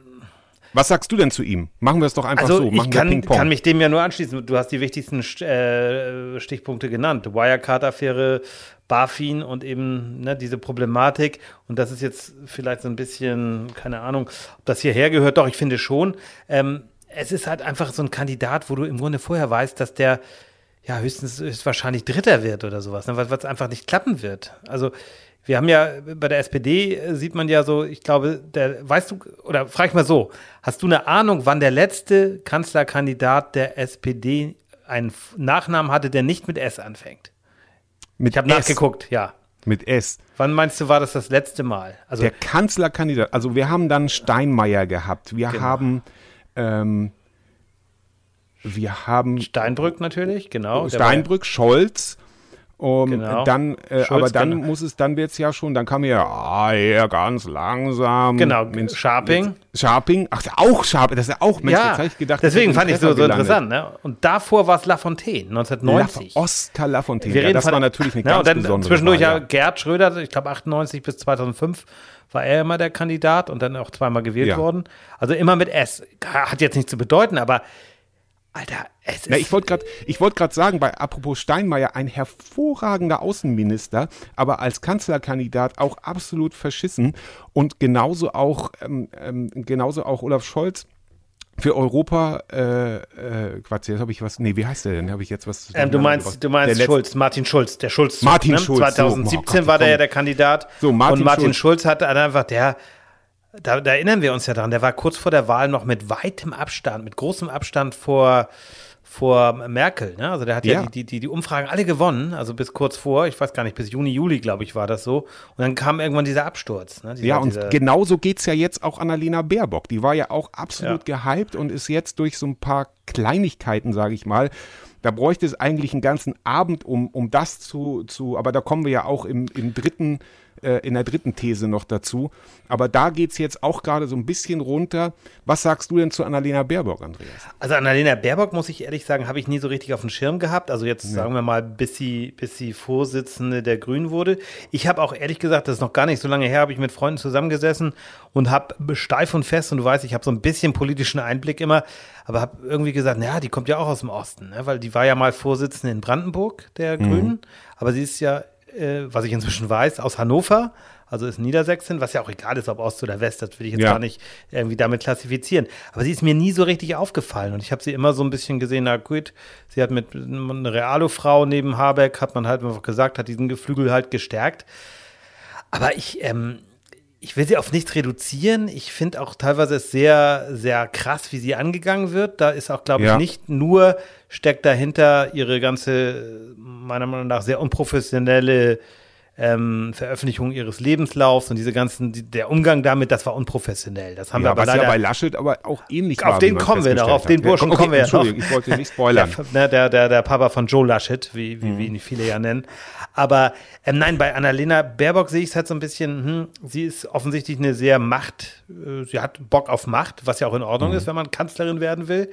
was 0.74 0.88
sagst 0.88 1.12
du 1.12 1.18
denn 1.18 1.32
zu 1.32 1.44
ihm? 1.44 1.70
Machen 1.80 2.02
wir 2.02 2.08
es 2.08 2.14
doch 2.14 2.26
einfach 2.26 2.46
also 2.46 2.58
so. 2.58 2.72
Machen 2.72 2.90
ich 2.90 2.96
kann, 2.96 3.22
kann, 3.22 3.48
mich 3.48 3.62
dem 3.62 3.80
ja 3.80 3.90
nur 3.90 4.02
anschließen. 4.02 4.46
Du 4.46 4.58
hast 4.58 4.70
die 4.70 4.80
wichtigsten 4.80 5.20
äh, 5.20 6.40
Stichpunkte 6.40 6.90
genannt. 6.90 7.34
Wirecard-Affäre, 7.34 8.42
BaFin 8.88 9.44
und 9.44 9.64
eben 9.64 10.22
ne, 10.22 10.36
diese 10.36 10.58
Problematik. 10.58 11.40
Und 11.68 11.80
das 11.80 11.92
ist 11.92 12.02
jetzt 12.02 12.34
vielleicht 12.46 12.82
so 12.82 12.90
ein 12.90 12.96
bisschen, 12.96 13.68
keine 13.76 14.02
Ahnung, 14.02 14.30
ob 14.58 14.66
das 14.66 14.82
hierher 14.82 15.10
gehört. 15.10 15.38
Doch, 15.38 15.48
ich 15.48 15.58
finde 15.58 15.78
schon. 15.78 16.16
Ähm, 16.50 16.84
es 17.08 17.32
ist 17.32 17.48
halt 17.48 17.62
einfach 17.62 17.94
so 17.94 18.02
ein 18.02 18.12
Kandidat, 18.12 18.70
wo 18.70 18.76
du 18.76 18.84
im 18.86 18.98
Grunde 18.98 19.20
vorher 19.20 19.50
weißt, 19.50 19.80
dass 19.80 19.94
der 19.94 20.20
ja 20.86 21.00
höchstens 21.00 21.40
höchstwahrscheinlich 21.40 22.04
Dritter 22.04 22.44
wird 22.44 22.64
oder 22.64 22.82
sowas, 22.82 23.08
ne, 23.08 23.16
weil 23.16 23.26
es 23.32 23.46
einfach 23.46 23.70
nicht 23.70 23.88
klappen 23.88 24.22
wird. 24.22 24.54
Also 24.68 24.92
wir 25.46 25.58
haben 25.58 25.68
ja 25.68 25.90
bei 26.16 26.28
der 26.28 26.40
SPD 26.40 26.96
äh, 26.96 27.16
sieht 27.16 27.36
man 27.36 27.50
ja 27.50 27.64
so, 27.64 27.84
ich 27.84 28.02
glaube, 28.02 28.42
der, 28.44 28.88
weißt 28.88 29.12
du, 29.12 29.20
oder 29.44 29.68
frag 29.68 29.90
ich 29.90 29.94
mal 29.94 30.06
so, 30.06 30.32
hast 30.62 30.82
du 30.82 30.86
eine 30.88 31.08
Ahnung, 31.08 31.46
wann 31.46 31.60
der 31.60 31.72
letzte 31.72 32.40
Kanzlerkandidat 32.40 33.56
der 33.56 33.78
SPD 33.78 34.56
einen 34.88 35.14
Nachnamen 35.38 35.92
hatte, 35.92 36.10
der 36.10 36.24
nicht 36.24 36.48
mit 36.48 36.58
S 36.58 36.80
anfängt? 36.80 37.32
Mit 38.18 38.34
ich 38.34 38.38
habe 38.38 38.48
nachgeguckt, 38.48 39.10
ja. 39.12 39.34
Mit 39.66 39.88
S. 39.88 40.18
Wann 40.38 40.54
meinst 40.54 40.80
du, 40.82 40.90
war 40.90 41.00
das 41.00 41.14
das 41.14 41.30
letzte 41.30 41.64
Mal? 41.64 41.98
Also, 42.08 42.24
der 42.24 42.32
Kanzlerkandidat, 42.32 43.34
also 43.34 43.56
wir 43.56 43.70
haben 43.70 43.88
dann 43.88 44.10
Steinmeier 44.10 44.86
gehabt, 44.86 45.38
wir 45.38 45.50
genau. 45.50 45.62
haben 45.62 46.04
ähm, 46.56 47.12
wir 48.64 49.08
haben 49.08 49.42
Steinbrück 49.42 50.00
natürlich, 50.00 50.50
genau. 50.50 50.88
Steinbrück, 50.88 51.46
Scholz, 51.46 52.18
um, 52.78 53.12
genau. 53.12 53.44
Dann, 53.46 53.78
äh, 53.90 54.04
aber 54.10 54.30
dann 54.30 54.52
genau. 54.52 54.66
muss 54.68 54.82
es, 54.82 54.96
dann 54.96 55.16
wird 55.16 55.32
es 55.32 55.38
ja 55.38 55.54
schon, 55.54 55.74
dann 55.74 55.86
kam 55.86 56.04
ja, 56.04 56.26
ah, 56.26 56.74
ja, 56.74 57.08
ganz 57.08 57.46
langsam. 57.46 58.38
Genau, 58.38 58.66
mit, 58.66 58.92
Sharping. 58.92 59.46
Mit 59.46 59.58
Sharping, 59.74 60.28
ach, 60.32 60.42
auch 60.58 60.84
Sharping, 60.84 61.16
das 61.16 61.28
ist 61.28 61.36
ja 61.36 61.38
auch, 61.40 61.62
Mensch, 61.62 61.80
ja, 61.80 61.96
jetzt 61.98 62.14
ich 62.14 62.18
gedacht. 62.18 62.44
Deswegen 62.44 62.74
fand 62.74 62.90
ich 62.90 62.96
es 62.96 63.02
so, 63.02 63.14
so 63.14 63.24
interessant, 63.24 63.70
ne? 63.70 63.88
Und 64.02 64.26
davor 64.26 64.68
war 64.68 64.80
es 64.80 64.86
Lafontaine, 64.86 65.50
1990. 65.50 66.36
La, 66.36 66.42
Oskar 66.42 66.88
Lafontaine, 66.88 67.42
ja, 67.42 67.54
das 67.54 67.72
war 67.72 67.80
natürlich 67.80 68.16
eine 68.16 68.24
ja, 68.26 68.42
ganz 68.42 68.58
und 68.58 68.70
dann 68.70 68.84
Zwischendurch 68.84 69.22
Wahl, 69.22 69.40
ja 69.40 69.40
Gerd 69.40 69.80
Schröder, 69.80 70.18
ich 70.18 70.30
glaube 70.30 70.50
98 70.50 71.02
bis 71.02 71.18
2005 71.18 71.86
war 72.34 72.44
er 72.44 72.62
immer 72.62 72.78
der 72.78 72.90
Kandidat 72.90 73.50
und 73.50 73.62
dann 73.62 73.76
auch 73.76 73.92
zweimal 73.92 74.24
gewählt 74.24 74.48
ja. 74.48 74.58
worden. 74.58 74.86
Also 75.20 75.34
immer 75.34 75.56
mit 75.56 75.70
S. 75.70 76.04
Hat 76.26 76.62
jetzt 76.62 76.76
nichts 76.76 76.90
zu 76.90 76.98
bedeuten, 76.98 77.38
aber 77.38 77.62
Alter, 78.54 78.88
es 79.04 79.16
ist. 79.16 79.30
Na, 79.30 79.38
ich 79.38 79.52
wollte 79.52 79.66
gerade 79.66 79.86
wollt 80.20 80.54
sagen, 80.54 80.80
bei 80.80 80.94
apropos 80.94 81.40
Steinmeier, 81.40 81.96
ein 81.96 82.08
hervorragender 82.08 83.22
Außenminister, 83.22 84.10
aber 84.36 84.60
als 84.60 84.82
Kanzlerkandidat 84.82 85.80
auch 85.80 85.98
absolut 85.98 86.54
verschissen. 86.54 87.14
Und 87.54 87.80
genauso 87.80 88.34
auch, 88.34 88.72
ähm, 88.82 89.10
ähm, 89.20 89.50
genauso 89.54 90.06
auch 90.06 90.22
Olaf 90.22 90.46
Scholz 90.46 90.86
für 91.60 91.76
Europa, 91.76 92.44
äh, 92.52 92.96
äh, 92.98 93.62
Quatsch, 93.62 93.88
jetzt 93.88 94.00
habe 94.00 94.12
ich 94.12 94.22
was, 94.22 94.40
nee, 94.40 94.56
wie 94.56 94.66
heißt 94.66 94.86
der 94.86 94.94
denn? 94.94 95.12
Habe 95.12 95.24
ich 95.24 95.30
jetzt 95.30 95.48
was? 95.48 95.70
Ähm, 95.74 95.92
du 95.92 96.00
meinst, 96.00 96.44
du 96.44 96.50
meinst 96.50 96.82
Schulz, 96.82 97.16
Martin 97.16 97.46
Schulz, 97.46 97.78
der 97.78 97.90
Schulz. 97.90 98.22
Martin 98.22 98.52
ne? 98.52 98.58
Schulz. 98.60 98.80
2017 98.80 99.32
so, 99.32 99.38
oh 99.38 99.42
Gott, 99.42 99.68
war 99.68 99.78
der 99.78 99.90
ja 99.90 99.98
der 99.98 100.08
Kandidat. 100.08 100.68
So, 100.82 100.92
Martin 100.92 101.20
und 101.20 101.26
Martin 101.26 101.54
Schulz, 101.54 101.82
Schulz 101.82 101.86
hat 101.86 102.04
einfach, 102.04 102.44
der 102.44 102.78
da, 103.62 103.82
da, 103.82 103.92
erinnern 103.92 104.22
wir 104.22 104.34
uns 104.34 104.48
ja 104.48 104.54
dran, 104.54 104.72
der 104.72 104.82
war 104.82 104.94
kurz 104.94 105.18
vor 105.18 105.32
der 105.32 105.48
Wahl 105.48 105.68
noch 105.68 105.86
mit 105.86 106.10
weitem 106.10 106.54
Abstand, 106.54 107.04
mit 107.04 107.16
großem 107.16 107.50
Abstand 107.50 107.94
vor, 107.94 108.50
vor 109.04 109.68
Merkel. 109.68 110.16
Ne? 110.18 110.32
Also 110.32 110.44
der 110.44 110.56
hat 110.56 110.66
ja, 110.66 110.82
ja 110.82 110.86
die, 110.88 111.04
die, 111.04 111.20
die 111.20 111.28
Umfragen 111.28 111.68
alle 111.70 111.86
gewonnen, 111.86 112.34
also 112.34 112.56
bis 112.56 112.74
kurz 112.74 112.98
vor, 112.98 113.28
ich 113.28 113.40
weiß 113.40 113.54
gar 113.54 113.64
nicht, 113.64 113.76
bis 113.76 113.92
Juni, 113.92 114.10
Juli, 114.10 114.40
glaube 114.40 114.64
ich, 114.64 114.74
war 114.74 114.88
das 114.88 115.04
so. 115.04 115.20
Und 115.20 115.60
dann 115.60 115.76
kam 115.76 116.00
irgendwann 116.00 116.26
dieser 116.26 116.46
Absturz. 116.46 117.04
Ne? 117.04 117.14
Dieser, 117.14 117.28
ja, 117.28 117.38
und 117.38 117.70
genauso 117.70 118.18
geht 118.18 118.40
es 118.40 118.48
ja 118.48 118.54
jetzt 118.54 118.82
auch 118.82 118.98
Annalena 118.98 119.44
Baerbock. 119.44 119.88
Die 119.88 120.02
war 120.02 120.16
ja 120.16 120.32
auch 120.32 120.52
absolut 120.54 121.08
ja. 121.08 121.18
gehypt 121.18 121.56
und 121.56 121.72
ist 121.72 121.88
jetzt 121.90 122.18
durch 122.18 122.40
so 122.40 122.48
ein 122.48 122.56
paar 122.56 122.88
Kleinigkeiten, 123.06 123.94
sage 123.94 124.16
ich 124.16 124.26
mal, 124.26 124.50
da 125.04 125.12
bräuchte 125.12 125.46
es 125.46 125.54
eigentlich 125.54 125.94
einen 125.94 126.02
ganzen 126.02 126.34
Abend, 126.44 126.86
um, 126.86 127.08
um 127.10 127.30
das 127.30 127.60
zu, 127.60 128.04
zu, 128.06 128.38
aber 128.38 128.52
da 128.52 128.62
kommen 128.62 128.86
wir 128.86 128.92
ja 128.92 129.06
auch 129.06 129.26
im, 129.26 129.46
im 129.54 129.74
dritten 129.74 130.20
äh, 130.64 130.80
in 130.80 130.94
der 130.94 131.04
dritten 131.04 131.36
These 131.36 131.68
noch 131.68 131.84
dazu. 131.84 132.32
Aber 132.68 132.88
da 132.88 133.10
geht 133.10 133.32
es 133.32 133.38
jetzt 133.38 133.62
auch 133.62 133.84
gerade 133.84 134.08
so 134.08 134.16
ein 134.16 134.26
bisschen 134.26 134.62
runter. 134.62 135.14
Was 135.46 135.62
sagst 135.62 135.92
du 135.92 135.98
denn 135.98 136.12
zu 136.12 136.24
Annalena 136.24 136.64
Baerbock, 136.64 137.02
Andreas? 137.02 137.30
Also 137.60 137.76
Annalena 137.76 138.16
Baerbock, 138.16 138.54
muss 138.54 138.70
ich 138.70 138.84
ehrlich 138.84 139.06
sagen, 139.06 139.28
habe 139.28 139.40
ich 139.40 139.48
nie 139.48 139.60
so 139.60 139.68
richtig 139.68 139.94
auf 139.94 140.02
dem 140.02 140.10
Schirm 140.10 140.40
gehabt. 140.40 140.72
Also 140.72 140.86
jetzt 140.86 141.04
ja. 141.04 141.12
sagen 141.12 141.34
wir 141.34 141.42
mal, 141.42 141.62
bis 141.62 141.98
sie, 141.98 142.32
bis 142.32 142.58
sie 142.58 142.74
Vorsitzende 142.74 143.62
der 143.62 143.78
Grünen 143.78 144.10
wurde. 144.10 144.38
Ich 144.72 144.88
habe 144.88 145.02
auch 145.02 145.14
ehrlich 145.14 145.40
gesagt, 145.40 145.68
das 145.68 145.76
ist 145.76 145.82
noch 145.82 145.94
gar 145.94 146.06
nicht 146.06 146.22
so 146.22 146.28
lange 146.28 146.48
her, 146.48 146.62
habe 146.62 146.74
ich 146.74 146.80
mit 146.80 146.92
Freunden 146.92 147.18
zusammengesessen 147.18 147.94
und 148.34 148.50
habe 148.50 148.96
steif 148.96 149.34
und 149.34 149.44
fest, 149.44 149.72
und 149.72 149.78
du 149.78 149.84
weißt, 149.84 150.04
ich 150.04 150.14
habe 150.14 150.24
so 150.24 150.32
ein 150.32 150.42
bisschen 150.42 150.74
politischen 150.74 151.20
Einblick 151.20 151.62
immer, 151.62 151.84
aber 152.26 152.42
habe 152.42 152.66
irgendwie 152.66 152.94
gesagt, 152.94 153.20
naja, 153.20 153.40
die 153.40 153.50
kommt 153.50 153.70
ja 153.70 153.78
auch 153.78 153.88
aus 153.88 154.00
dem 154.00 154.10
Osten, 154.10 154.50
ne? 154.50 154.66
weil 154.66 154.80
die 154.80 154.94
war 154.94 155.06
ja 155.06 155.16
mal 155.16 155.32
Vorsitzende 155.32 155.92
in 155.92 156.02
Brandenburg 156.02 156.72
der 156.78 157.00
mhm. 157.00 157.04
Grünen, 157.04 157.42
aber 157.78 157.94
sie 157.94 158.04
ist 158.04 158.20
ja 158.20 158.44
äh, 158.78 159.14
was 159.14 159.26
ich 159.26 159.32
inzwischen 159.32 159.70
weiß, 159.70 160.00
aus 160.00 160.18
Hannover. 160.18 160.74
Also 161.14 161.28
ist 161.28 161.38
Niedersächsin, 161.38 162.02
was 162.02 162.14
ja 162.14 162.22
auch 162.22 162.30
egal 162.30 162.58
ist, 162.58 162.68
ob 162.70 162.80
Ost 162.80 163.04
oder 163.04 163.20
West, 163.20 163.44
das 163.44 163.60
will 163.60 163.68
ich 163.68 163.74
jetzt 163.74 163.84
ja. 163.84 163.92
gar 163.92 164.00
nicht 164.00 164.20
irgendwie 164.50 164.76
damit 164.76 165.04
klassifizieren. 165.04 165.68
Aber 165.92 166.04
sie 166.04 166.12
ist 166.12 166.24
mir 166.24 166.34
nie 166.34 166.52
so 166.52 166.64
richtig 166.64 166.96
aufgefallen 166.96 167.54
und 167.54 167.62
ich 167.62 167.72
habe 167.72 167.84
sie 167.84 167.94
immer 167.94 168.14
so 168.14 168.24
ein 168.24 168.32
bisschen 168.32 168.60
gesehen, 168.60 168.86
na 168.86 168.98
gut, 168.98 169.32
sie 169.68 169.84
hat 169.84 169.92
mit 169.92 170.16
einer 170.16 170.74
Realo-Frau 170.74 171.46
neben 171.46 171.78
Habeck, 171.78 172.20
hat 172.20 172.34
man 172.34 172.48
halt 172.48 172.64
einfach 172.64 172.82
gesagt, 172.82 173.20
hat 173.20 173.28
diesen 173.28 173.48
Geflügel 173.48 173.92
halt 173.92 174.10
gestärkt. 174.10 174.66
Aber 175.70 175.96
ich, 175.96 176.24
ähm, 176.24 176.60
ich 177.20 177.38
will 177.38 177.48
sie 177.48 177.58
auf 177.58 177.72
nichts 177.72 177.96
reduzieren. 177.96 178.68
Ich 178.68 178.92
finde 178.92 179.22
auch 179.22 179.36
teilweise 179.36 179.76
es 179.76 179.92
sehr, 179.92 180.48
sehr 180.52 180.88
krass, 180.88 181.32
wie 181.32 181.38
sie 181.38 181.56
angegangen 181.56 182.12
wird. 182.12 182.42
Da 182.42 182.50
ist 182.50 182.70
auch, 182.70 182.84
glaube 182.84 183.06
ich, 183.06 183.16
nicht 183.18 183.50
nur 183.50 183.98
steckt 184.34 184.66
dahinter 184.66 185.36
ihre 185.36 185.60
ganze, 185.60 186.56
meiner 186.58 187.06
Meinung 187.06 187.28
nach, 187.28 187.44
sehr 187.44 187.62
unprofessionelle 187.62 188.80
ähm, 189.38 189.94
Veröffentlichung 189.94 190.52
ihres 190.52 190.80
Lebenslaufs 190.80 191.52
und 191.52 191.56
diese 191.56 191.72
ganzen, 191.72 192.12
die, 192.12 192.24
der 192.24 192.50
Umgang 192.50 192.82
damit, 192.82 193.12
das 193.12 193.28
war 193.28 193.36
unprofessionell. 193.36 194.16
Das 194.16 194.34
haben 194.34 194.42
ja, 194.42 194.48
wir 194.48 194.52
aber 194.52 194.62
was 194.62 194.68
leider, 194.68 194.84
ja 194.84 194.90
bei 194.90 194.98
Laschet 194.98 195.36
aber 195.36 195.60
auch 195.64 195.84
ähnlich 195.88 196.24
Auf 196.24 196.34
war, 196.34 196.40
den 196.40 196.58
kommen 196.58 196.84
wir 196.84 196.96
noch, 196.96 197.10
auf 197.10 197.26
den 197.26 197.42
Burschen 197.42 197.72
okay, 197.72 197.78
kommen 197.78 197.92
wir 197.92 198.08
noch. 198.12 198.26
ich 198.26 198.52
wollte 198.52 198.76
nicht 198.76 198.92
spoilern. 198.92 199.30
Der, 199.54 199.68
der, 199.70 199.90
der, 199.90 200.10
der 200.10 200.22
Papa 200.24 200.50
von 200.50 200.66
Joe 200.66 200.86
Laschet, 200.86 201.30
wie, 201.34 201.62
wie, 201.62 201.68
mhm. 201.68 201.78
wie 201.78 201.86
ihn 201.86 202.00
viele 202.00 202.26
ja 202.26 202.40
nennen. 202.40 202.66
Aber 203.14 203.54
ähm, 203.86 204.00
nein, 204.00 204.18
bei 204.18 204.34
Annalena 204.34 204.82
Baerbock 204.82 205.30
sehe 205.30 205.44
ich 205.44 205.50
es 205.50 205.56
halt 205.56 205.68
so 205.68 205.76
ein 205.76 205.80
bisschen, 205.80 206.26
hm, 206.26 206.48
sie 206.64 206.86
ist 206.86 207.06
offensichtlich 207.06 207.60
eine 207.60 207.76
sehr 207.76 208.00
Macht, 208.00 208.64
äh, 208.70 209.04
sie 209.04 209.20
hat 209.20 209.50
Bock 209.52 209.70
auf 209.70 209.86
Macht, 209.86 210.26
was 210.26 210.40
ja 210.40 210.48
auch 210.48 210.56
in 210.56 210.64
Ordnung 210.64 210.90
mhm. 210.90 210.98
ist, 210.98 211.06
wenn 211.06 211.16
man 211.16 211.30
Kanzlerin 211.30 211.80
werden 211.80 212.08
will. 212.08 212.30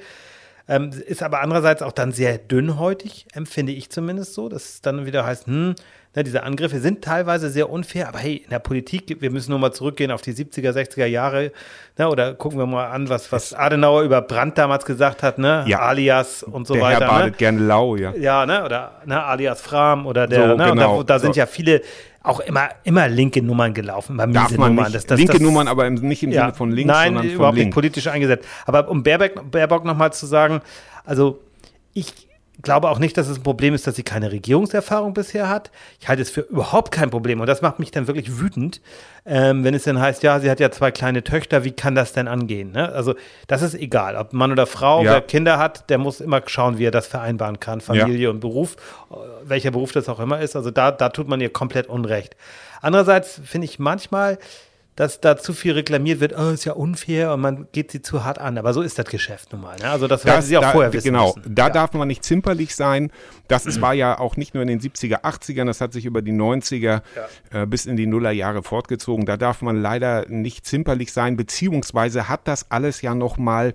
Ähm, 0.67 0.91
ist 0.91 1.23
aber 1.23 1.41
andererseits 1.41 1.81
auch 1.81 1.91
dann 1.91 2.11
sehr 2.11 2.37
dünnhäutig, 2.37 3.27
empfinde 3.33 3.71
ich 3.71 3.89
zumindest 3.89 4.33
so. 4.33 4.49
dass 4.49 4.65
es 4.75 4.81
dann 4.81 5.05
wieder 5.05 5.25
heißt, 5.25 5.47
hm, 5.47 5.75
ne, 6.15 6.23
diese 6.23 6.43
Angriffe 6.43 6.79
sind 6.79 7.03
teilweise 7.03 7.49
sehr 7.49 7.69
unfair, 7.69 8.07
aber 8.07 8.19
hey, 8.19 8.37
in 8.37 8.49
der 8.49 8.59
Politik, 8.59 9.17
wir 9.19 9.31
müssen 9.31 9.51
nur 9.51 9.59
mal 9.59 9.71
zurückgehen 9.71 10.11
auf 10.11 10.21
die 10.21 10.33
70er, 10.33 10.71
60er 10.71 11.05
Jahre, 11.05 11.51
ne, 11.97 12.09
oder 12.09 12.33
gucken 12.33 12.59
wir 12.59 12.65
mal 12.65 12.87
an, 12.87 13.09
was, 13.09 13.31
was 13.31 13.53
Adenauer 13.53 14.03
über 14.03 14.21
Brandt 14.21 14.57
damals 14.57 14.85
gesagt 14.85 15.23
hat, 15.23 15.37
ne, 15.37 15.63
ja. 15.67 15.79
alias 15.79 16.43
und 16.43 16.67
so 16.67 16.73
der 16.73 16.83
weiter. 16.83 16.99
Der 16.99 17.07
Herr 17.07 17.17
badet 17.19 17.31
ne? 17.33 17.37
gerne 17.37 17.59
lau, 17.59 17.95
ja. 17.95 18.13
Ja, 18.15 18.45
ne, 18.45 18.63
oder 18.65 19.01
ne, 19.05 19.23
alias 19.23 19.61
Fram 19.61 20.05
oder 20.05 20.27
der, 20.27 20.49
so, 20.49 20.55
ne, 20.55 20.69
genau. 20.69 21.03
da, 21.03 21.15
da 21.15 21.19
sind 21.19 21.35
ja 21.35 21.45
viele 21.45 21.81
auch 22.23 22.39
immer, 22.39 22.69
immer 22.83 23.07
linke 23.07 23.41
Nummern 23.41 23.73
gelaufen, 23.73 24.13
immer 24.13 24.27
miese 24.27 24.55
Nummern. 24.55 24.75
Nicht. 24.75 24.95
Das, 24.95 25.05
das, 25.07 25.17
linke 25.17 25.33
das, 25.33 25.41
Nummern, 25.41 25.67
aber 25.67 25.89
nicht 25.89 26.21
im 26.21 26.31
ja, 26.31 26.41
Sinne 26.41 26.53
von 26.53 26.71
links, 26.71 26.87
nein, 26.87 27.07
sondern 27.07 27.25
von 27.25 27.35
überhaupt 27.35 27.57
link. 27.57 27.67
nicht 27.67 27.73
politisch 27.73 28.07
eingesetzt. 28.07 28.47
Aber 28.65 28.89
um 28.89 29.01
Baerbock, 29.01 29.49
Baerbock 29.49 29.85
nochmal 29.85 30.13
zu 30.13 30.27
sagen, 30.27 30.61
also 31.03 31.39
ich 31.93 32.27
glaube 32.61 32.89
auch 32.89 32.99
nicht, 32.99 33.17
dass 33.17 33.27
es 33.27 33.37
ein 33.37 33.43
Problem 33.43 33.73
ist, 33.73 33.87
dass 33.87 33.95
sie 33.95 34.03
keine 34.03 34.31
Regierungserfahrung 34.31 35.13
bisher 35.13 35.49
hat. 35.49 35.71
Ich 35.99 36.07
halte 36.07 36.21
es 36.21 36.29
für 36.29 36.41
überhaupt 36.41 36.91
kein 36.91 37.09
Problem. 37.09 37.39
Und 37.39 37.47
das 37.47 37.61
macht 37.61 37.79
mich 37.79 37.91
dann 37.91 38.07
wirklich 38.07 38.39
wütend, 38.39 38.81
ähm, 39.25 39.63
wenn 39.63 39.73
es 39.73 39.83
dann 39.83 39.99
heißt, 39.99 40.23
ja, 40.23 40.39
sie 40.39 40.49
hat 40.49 40.59
ja 40.59 40.71
zwei 40.71 40.91
kleine 40.91 41.23
Töchter, 41.23 41.63
wie 41.63 41.71
kann 41.71 41.95
das 41.95 42.13
denn 42.13 42.27
angehen? 42.27 42.71
Ne? 42.71 42.91
Also 42.91 43.15
das 43.47 43.61
ist 43.61 43.75
egal, 43.75 44.15
ob 44.15 44.33
Mann 44.33 44.51
oder 44.51 44.65
Frau, 44.65 45.03
ja. 45.03 45.13
wer 45.13 45.21
Kinder 45.21 45.59
hat, 45.59 45.89
der 45.89 45.97
muss 45.97 46.21
immer 46.21 46.41
schauen, 46.47 46.77
wie 46.77 46.85
er 46.85 46.91
das 46.91 47.07
vereinbaren 47.07 47.59
kann, 47.59 47.81
Familie 47.81 48.25
ja. 48.25 48.29
und 48.29 48.39
Beruf, 48.39 48.77
äh, 49.11 49.15
welcher 49.43 49.71
Beruf 49.71 49.91
das 49.91 50.09
auch 50.09 50.19
immer 50.19 50.39
ist. 50.39 50.55
Also 50.55 50.71
da, 50.71 50.91
da 50.91 51.09
tut 51.09 51.27
man 51.27 51.39
ihr 51.41 51.51
komplett 51.51 51.87
Unrecht. 51.87 52.35
Andererseits 52.81 53.39
finde 53.43 53.65
ich 53.65 53.79
manchmal, 53.79 54.39
dass 54.95 55.21
da 55.21 55.37
zu 55.37 55.53
viel 55.53 55.73
reklamiert 55.73 56.19
wird, 56.19 56.37
oh, 56.37 56.49
ist 56.49 56.65
ja 56.65 56.73
unfair 56.73 57.33
und 57.33 57.41
man 57.41 57.67
geht 57.71 57.91
sie 57.91 58.01
zu 58.01 58.23
hart 58.23 58.39
an. 58.39 58.57
Aber 58.57 58.73
so 58.73 58.81
ist 58.81 58.99
das 58.99 59.05
Geschäft 59.05 59.53
nun 59.53 59.61
mal. 59.61 59.77
Ne? 59.77 59.89
Also 59.89 60.07
das, 60.07 60.23
das 60.23 60.47
sie 60.47 60.57
auch 60.57 60.61
da, 60.61 60.71
vorher 60.71 60.91
wissen 60.91 61.05
Genau, 61.05 61.33
müssen. 61.35 61.55
da 61.55 61.67
ja. 61.67 61.69
darf 61.69 61.93
man 61.93 62.07
nicht 62.07 62.23
zimperlich 62.23 62.75
sein. 62.75 63.11
Das 63.47 63.65
ist, 63.65 63.81
war 63.81 63.93
ja 63.93 64.19
auch 64.19 64.35
nicht 64.35 64.53
nur 64.53 64.63
in 64.63 64.67
den 64.67 64.81
70er, 64.81 65.23
80ern, 65.23 65.65
das 65.65 65.81
hat 65.81 65.93
sich 65.93 66.05
über 66.05 66.21
die 66.21 66.33
90er 66.33 66.81
ja. 66.81 67.01
äh, 67.61 67.65
bis 67.65 67.85
in 67.85 67.95
die 67.95 68.05
Nullerjahre 68.05 68.63
fortgezogen. 68.63 69.25
Da 69.25 69.37
darf 69.37 69.61
man 69.61 69.81
leider 69.81 70.27
nicht 70.27 70.65
zimperlich 70.65 71.13
sein, 71.13 71.37
beziehungsweise 71.37 72.27
hat 72.27 72.41
das 72.47 72.69
alles 72.69 73.01
ja 73.01 73.15
nochmal 73.15 73.73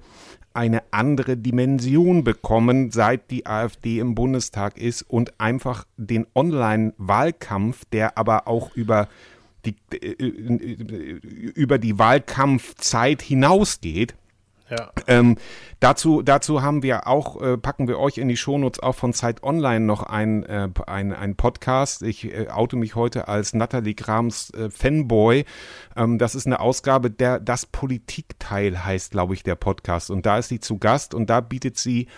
eine 0.53 0.83
andere 0.91 1.37
Dimension 1.37 2.25
bekommen, 2.25 2.91
seit 2.91 3.31
die 3.31 3.47
AfD 3.47 3.99
im 3.99 4.15
Bundestag 4.15 4.79
ist 4.79 5.03
und 5.03 5.39
einfach 5.39 5.85
den 5.99 6.27
Online-Wahlkampf, 6.35 7.85
der 7.93 8.17
aber 8.17 8.49
auch 8.49 8.75
über 8.75 9.09
die, 9.67 9.77
äh, 9.93 10.23
über 11.55 11.79
die 11.79 11.99
Wahlkampfzeit 11.99 13.23
hinausgeht. 13.23 14.15
Ja. 14.69 14.91
Ähm, 15.07 15.37
dazu, 15.79 16.23
dazu 16.23 16.63
haben 16.63 16.83
wir 16.83 17.07
auch, 17.07 17.41
äh, 17.41 17.57
packen 17.57 17.87
wir 17.87 17.99
euch 17.99 18.19
in 18.19 18.29
die 18.29 18.37
Shownotes 18.37 18.81
auch 18.81 18.95
von 18.97 19.13
Zeit 19.13 19.43
Online 19.45 19.85
noch 19.85 20.03
ein, 20.03 20.43
äh, 20.45 20.69
ein, 20.87 21.13
ein 21.13 21.37
Podcast. 21.37 22.03
Ich 22.03 22.25
äh, 22.25 22.49
oute 22.49 22.77
mich 22.77 22.97
heute 22.97 23.29
als 23.29 23.55
Natalie 23.55 23.95
Grams 23.95 24.51
äh, 24.51 24.71
Fanboy. 24.71 25.45
Ähm, 25.95 26.19
das 26.19 26.35
ist 26.35 26.47
eine 26.47 26.59
Ausgabe, 26.59 27.11
der 27.11 27.39
das 27.39 27.67
Politikteil 27.67 28.85
heißt, 28.85 29.13
glaube 29.13 29.35
ich, 29.35 29.45
der 29.45 29.55
Podcast. 29.55 30.11
Und 30.11 30.27
da 30.27 30.39
ist 30.39 30.49
sie 30.49 30.59
zu 30.59 30.79
Gast 30.79 31.15
und 31.15 31.31
da 31.31 31.41
bietet 31.41 31.79
sie 31.79 32.09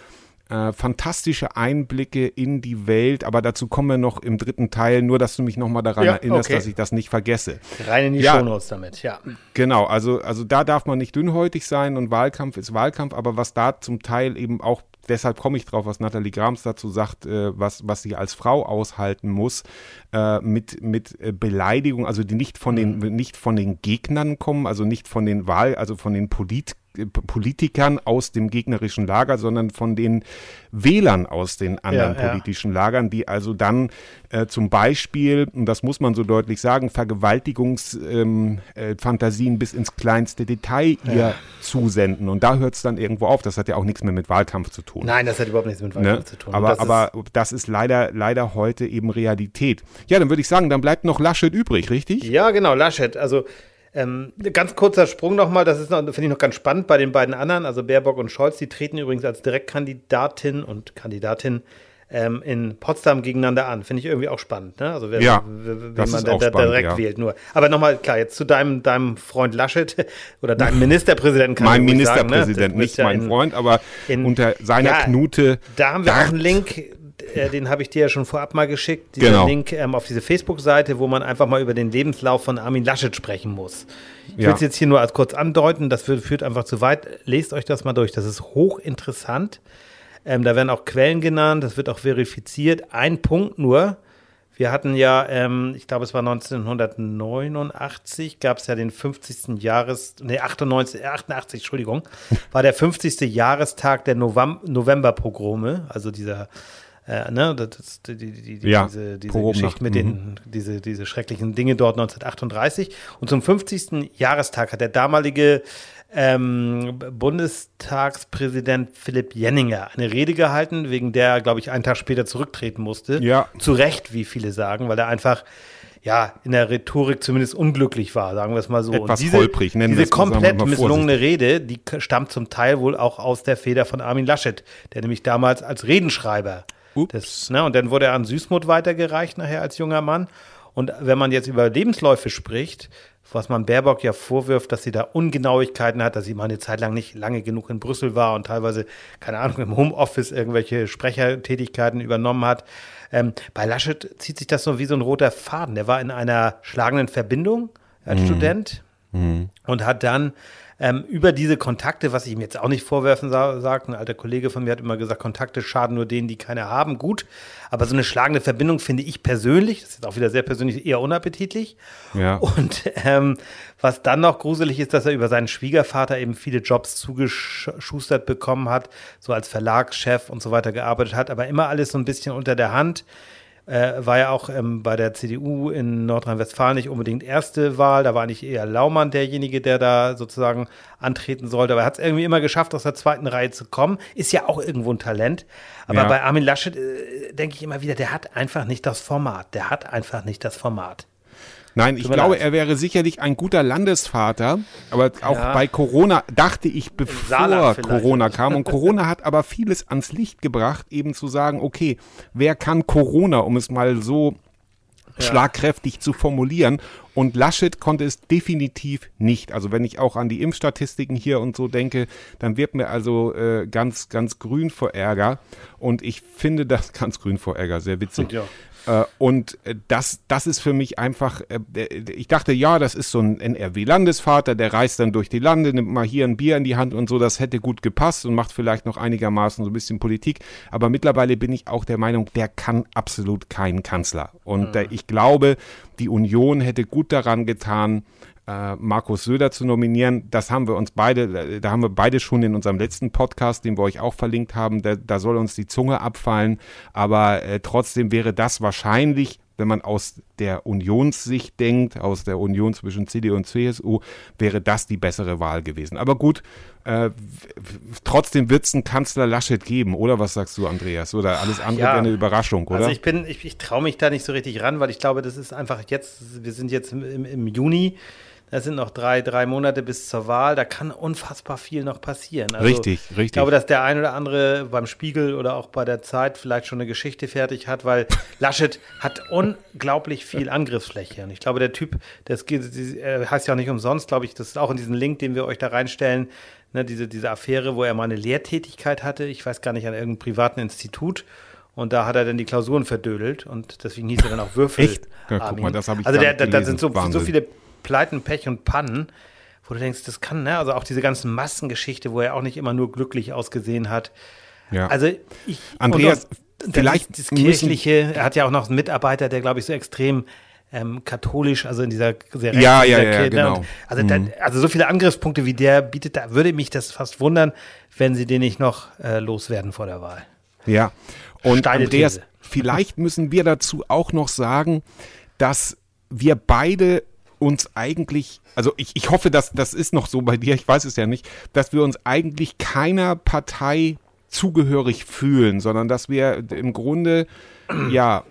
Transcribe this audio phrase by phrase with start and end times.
[0.48, 5.18] äh, fantastische Einblicke in die Welt, aber dazu kommen wir noch im dritten Teil, nur
[5.18, 6.56] dass du mich nochmal daran ja, erinnerst, okay.
[6.56, 7.60] dass ich das nicht vergesse.
[7.86, 9.20] Rein in die ja, Shownotes damit, ja.
[9.54, 13.54] Genau, also, also da darf man nicht dünnhäutig sein und Wahlkampf ist Wahlkampf, aber was
[13.54, 17.58] da zum Teil eben auch deshalb komme ich drauf, was Nathalie Grams dazu sagt, äh,
[17.58, 19.62] was, was sie als Frau aushalten muss,
[20.12, 23.16] äh, mit, mit äh, Beleidigung, also die nicht von den, mhm.
[23.16, 26.76] nicht von den Gegnern kommen, also nicht von den Wahl, also von den Polit
[27.06, 30.24] Politikern aus dem gegnerischen Lager, sondern von den
[30.70, 32.80] Wählern aus den anderen ja, politischen ja.
[32.80, 33.90] Lagern, die also dann
[34.30, 39.96] äh, zum Beispiel, und das muss man so deutlich sagen, Vergewaltigungsfantasien ähm, äh, bis ins
[39.96, 41.34] kleinste Detail ihr ja.
[41.60, 42.28] zusenden.
[42.28, 43.42] Und da hört es dann irgendwo auf.
[43.42, 45.06] Das hat ja auch nichts mehr mit Wahlkampf zu tun.
[45.06, 45.94] Nein, das hat überhaupt nichts mit?
[45.94, 46.24] Wahlkampf ne?
[46.24, 46.54] zu tun.
[46.54, 49.82] Aber, das, aber ist das ist leider, leider heute eben Realität.
[50.08, 52.24] Ja, dann würde ich sagen, dann bleibt noch Laschet übrig, richtig?
[52.24, 53.16] Ja, genau, Laschet.
[53.16, 53.44] Also
[53.94, 57.34] ähm, ganz kurzer Sprung nochmal, das ist finde ich noch ganz spannend bei den beiden
[57.34, 61.62] anderen, also Baerbock und Scholz, die treten übrigens als Direktkandidatin und Kandidatin
[62.10, 63.82] ähm, in Potsdam gegeneinander an.
[63.82, 64.92] Finde ich irgendwie auch spannend, ne?
[64.92, 66.98] Also wer, ja, wen man da, da direkt ja.
[66.98, 67.18] wählt.
[67.18, 67.34] Nur.
[67.52, 69.94] Aber nochmal, klar, jetzt zu deinem, deinem Freund Laschet
[70.42, 72.82] oder deinem Ministerpräsidenten kann Mein Ministerpräsident, sagen, ne?
[72.82, 75.58] nicht mein in, Freund, aber in, unter seiner Knute.
[75.76, 76.82] Da haben wir auch einen Link,
[77.34, 79.46] äh, den habe ich dir ja schon vorab mal geschickt, dieser genau.
[79.46, 83.14] Link ähm, auf diese Facebook-Seite, wo man einfach mal über den Lebenslauf von Armin Laschet
[83.14, 83.86] sprechen muss.
[84.28, 84.48] Ich ja.
[84.48, 87.06] will es jetzt hier nur als kurz andeuten, das führt einfach zu weit.
[87.24, 89.60] Lest euch das mal durch, das ist hochinteressant.
[90.24, 92.92] Ähm, da werden auch Quellen genannt, das wird auch verifiziert.
[92.92, 93.98] Ein Punkt nur,
[94.58, 99.62] wir hatten ja, ähm, ich glaube, es war 1989, gab es ja den 50.
[99.62, 102.02] Jahres, nee, 98, 88, Entschuldigung,
[102.50, 103.20] war der 50.
[103.20, 106.48] Jahrestag der November-Pogrome, also dieser
[107.08, 110.34] äh, ne, das, die, die, die, ja, diese, diese Geschichte mit den, mhm.
[110.44, 112.94] diese, diese schrecklichen Dinge dort 1938.
[113.18, 114.10] Und zum 50.
[114.18, 115.62] Jahrestag hat der damalige
[116.12, 122.26] ähm, Bundestagspräsident Philipp Jenninger eine Rede gehalten, wegen der er, glaube ich, einen Tag später
[122.26, 123.22] zurücktreten musste.
[123.22, 123.48] Ja.
[123.58, 125.44] Zu Recht, wie viele sagen, weil er einfach
[126.02, 128.92] ja, in der Rhetorik zumindest unglücklich war, sagen wir es mal so.
[128.92, 133.18] Etwas und diese, holprig, nennen diese komplett misslungene Rede, die stammt zum Teil wohl auch
[133.18, 134.62] aus der Feder von Armin Laschet,
[134.94, 136.64] der nämlich damals als Redenschreiber
[137.10, 140.28] das, ne, und dann wurde er an Süßmuth weitergereicht nachher als junger Mann.
[140.74, 142.88] Und wenn man jetzt über Lebensläufe spricht,
[143.32, 146.80] was man Baerbock ja vorwirft, dass sie da Ungenauigkeiten hat, dass sie mal eine Zeit
[146.80, 148.86] lang nicht lange genug in Brüssel war und teilweise,
[149.20, 152.64] keine Ahnung, im Homeoffice irgendwelche Sprechertätigkeiten übernommen hat.
[153.12, 155.74] Ähm, bei Laschet zieht sich das so wie so ein roter Faden.
[155.74, 157.70] Der war in einer schlagenden Verbindung
[158.04, 158.26] als mhm.
[158.26, 159.50] Student mhm.
[159.66, 160.32] und hat dann
[160.80, 164.14] ähm, über diese Kontakte, was ich ihm jetzt auch nicht vorwerfen sa sagt, ein alter
[164.14, 167.26] Kollege von mir hat immer gesagt, Kontakte schaden nur denen, die keine haben, gut.
[167.70, 171.00] Aber so eine schlagende Verbindung finde ich persönlich, das ist auch wieder sehr persönlich, eher
[171.00, 171.76] unappetitlich.
[172.14, 172.36] Ja.
[172.36, 173.36] Und ähm,
[173.80, 178.68] was dann noch gruselig ist, dass er über seinen Schwiegervater eben viele Jobs zugeschustert bekommen
[178.68, 182.32] hat, so als Verlagschef und so weiter gearbeitet hat, aber immer alles so ein bisschen
[182.32, 183.04] unter der Hand
[183.68, 188.02] äh, war ja auch ähm, bei der CDU in Nordrhein-Westfalen nicht unbedingt erste Wahl.
[188.02, 191.74] Da war nicht eher Laumann derjenige, der da sozusagen antreten sollte.
[191.74, 193.98] Aber er hat es irgendwie immer geschafft, aus der zweiten Reihe zu kommen.
[194.14, 195.44] Ist ja auch irgendwo ein Talent.
[195.86, 196.08] Aber ja.
[196.08, 199.54] bei Armin Laschet äh, denke ich immer wieder, der hat einfach nicht das Format.
[199.54, 201.06] Der hat einfach nicht das Format.
[201.74, 202.42] Nein, ich glaube, leid.
[202.42, 204.58] er wäre sicherlich ein guter Landesvater,
[204.90, 205.52] aber auch ja.
[205.52, 208.54] bei Corona dachte ich, bevor Corona kam.
[208.54, 211.98] Und Corona hat aber vieles ans Licht gebracht, eben zu sagen, okay,
[212.34, 214.34] wer kann Corona, um es mal so
[215.18, 215.26] ja.
[215.26, 216.80] schlagkräftig zu formulieren.
[217.14, 219.52] Und Laschet konnte es definitiv nicht.
[219.52, 222.06] Also wenn ich auch an die Impfstatistiken hier und so denke,
[222.38, 225.40] dann wird mir also äh, ganz, ganz grün vor Ärger.
[225.78, 228.32] Und ich finde das ganz grün vor Ärger, sehr witzig.
[228.32, 228.44] Ja.
[228.86, 233.10] Äh, und äh, das, das ist für mich einfach, äh, ich dachte, ja, das ist
[233.10, 236.64] so ein NRW-Landesvater, der reist dann durch die Lande, nimmt mal hier ein Bier in
[236.64, 239.72] die Hand und so, das hätte gut gepasst und macht vielleicht noch einigermaßen so ein
[239.72, 240.40] bisschen Politik.
[240.70, 244.30] Aber mittlerweile bin ich auch der Meinung, der kann absolut keinen Kanzler.
[244.44, 244.86] Und mhm.
[244.90, 245.56] ich glaube,
[245.98, 248.04] die Union hätte gut daran getan,
[248.48, 250.28] äh, Markus Söder zu nominieren.
[250.30, 253.76] Das haben wir uns beide, da haben wir beide schon in unserem letzten Podcast, den
[253.76, 256.58] wir euch auch verlinkt haben, da, da soll uns die Zunge abfallen.
[256.94, 262.74] Aber äh, trotzdem wäre das wahrscheinlich wenn man aus der Unionssicht denkt, aus der Union
[262.74, 263.98] zwischen CDU und CSU,
[264.38, 265.98] wäre das die bessere Wahl gewesen.
[265.98, 266.44] Aber gut,
[266.84, 267.10] äh,
[268.04, 271.12] trotzdem wird es einen Kanzler Laschet geben, oder was sagst du, Andreas?
[271.12, 272.78] Oder alles andere ja, wäre eine Überraschung, oder?
[272.78, 275.22] Also ich bin, ich, ich traue mich da nicht so richtig ran, weil ich glaube,
[275.22, 277.96] das ist einfach jetzt, wir sind jetzt im, im Juni.
[278.50, 280.56] Es sind noch drei, drei Monate bis zur Wahl.
[280.56, 282.54] Da kann unfassbar viel noch passieren.
[282.54, 283.24] Also, richtig, richtig.
[283.24, 286.66] Ich glaube, dass der ein oder andere beim Spiegel oder auch bei der Zeit vielleicht
[286.66, 288.06] schon eine Geschichte fertig hat, weil
[288.38, 291.22] Laschet hat unglaublich viel Angriffsfläche.
[291.24, 294.58] Und ich glaube, der Typ, das heißt ja auch nicht umsonst, glaube ich, das ist
[294.58, 296.28] auch in diesem Link, den wir euch da reinstellen,
[296.72, 299.24] ne, diese, diese Affäre, wo er mal eine Lehrtätigkeit hatte.
[299.24, 301.24] Ich weiß gar nicht, an irgendeinem privaten Institut.
[301.74, 304.84] Und da hat er dann die Klausuren verdödelt und deswegen hieß er dann auch Würfel.
[304.84, 305.06] Echt?
[305.30, 307.46] Ja, guck mal, das habe ich Also da sind so, so viele
[307.88, 309.08] Pleiten, Pech und Pannen,
[309.66, 310.58] wo du denkst, das kann, ne?
[310.58, 314.12] Also auch diese ganzen Massengeschichte, wo er auch nicht immer nur glücklich ausgesehen hat.
[314.70, 314.88] Ja.
[314.88, 315.10] Also
[315.46, 315.58] ich.
[315.78, 316.26] Andreas,
[316.62, 319.72] und, vielleicht das Kirchliche, er hat ja auch noch einen Mitarbeiter, der, glaube ich, so
[319.72, 320.26] extrem
[320.70, 323.64] ähm, katholisch, also in dieser sehr ja, ja, ja, Kirche, genau.
[323.86, 324.08] also, mhm.
[324.08, 327.52] da, also so viele Angriffspunkte wie der bietet, da würde mich das fast wundern,
[327.96, 330.26] wenn sie den nicht noch äh, loswerden vor der Wahl.
[330.66, 330.92] Ja,
[331.42, 332.26] und Steile Andreas, These.
[332.38, 334.82] vielleicht müssen wir dazu auch noch sagen,
[335.38, 335.78] dass
[336.10, 337.02] wir beide
[337.38, 340.84] uns eigentlich, also ich, ich hoffe, dass das ist noch so bei dir, ich weiß
[340.84, 343.96] es ja nicht, dass wir uns eigentlich keiner Partei
[344.28, 347.26] zugehörig fühlen, sondern dass wir im Grunde
[347.90, 348.24] ja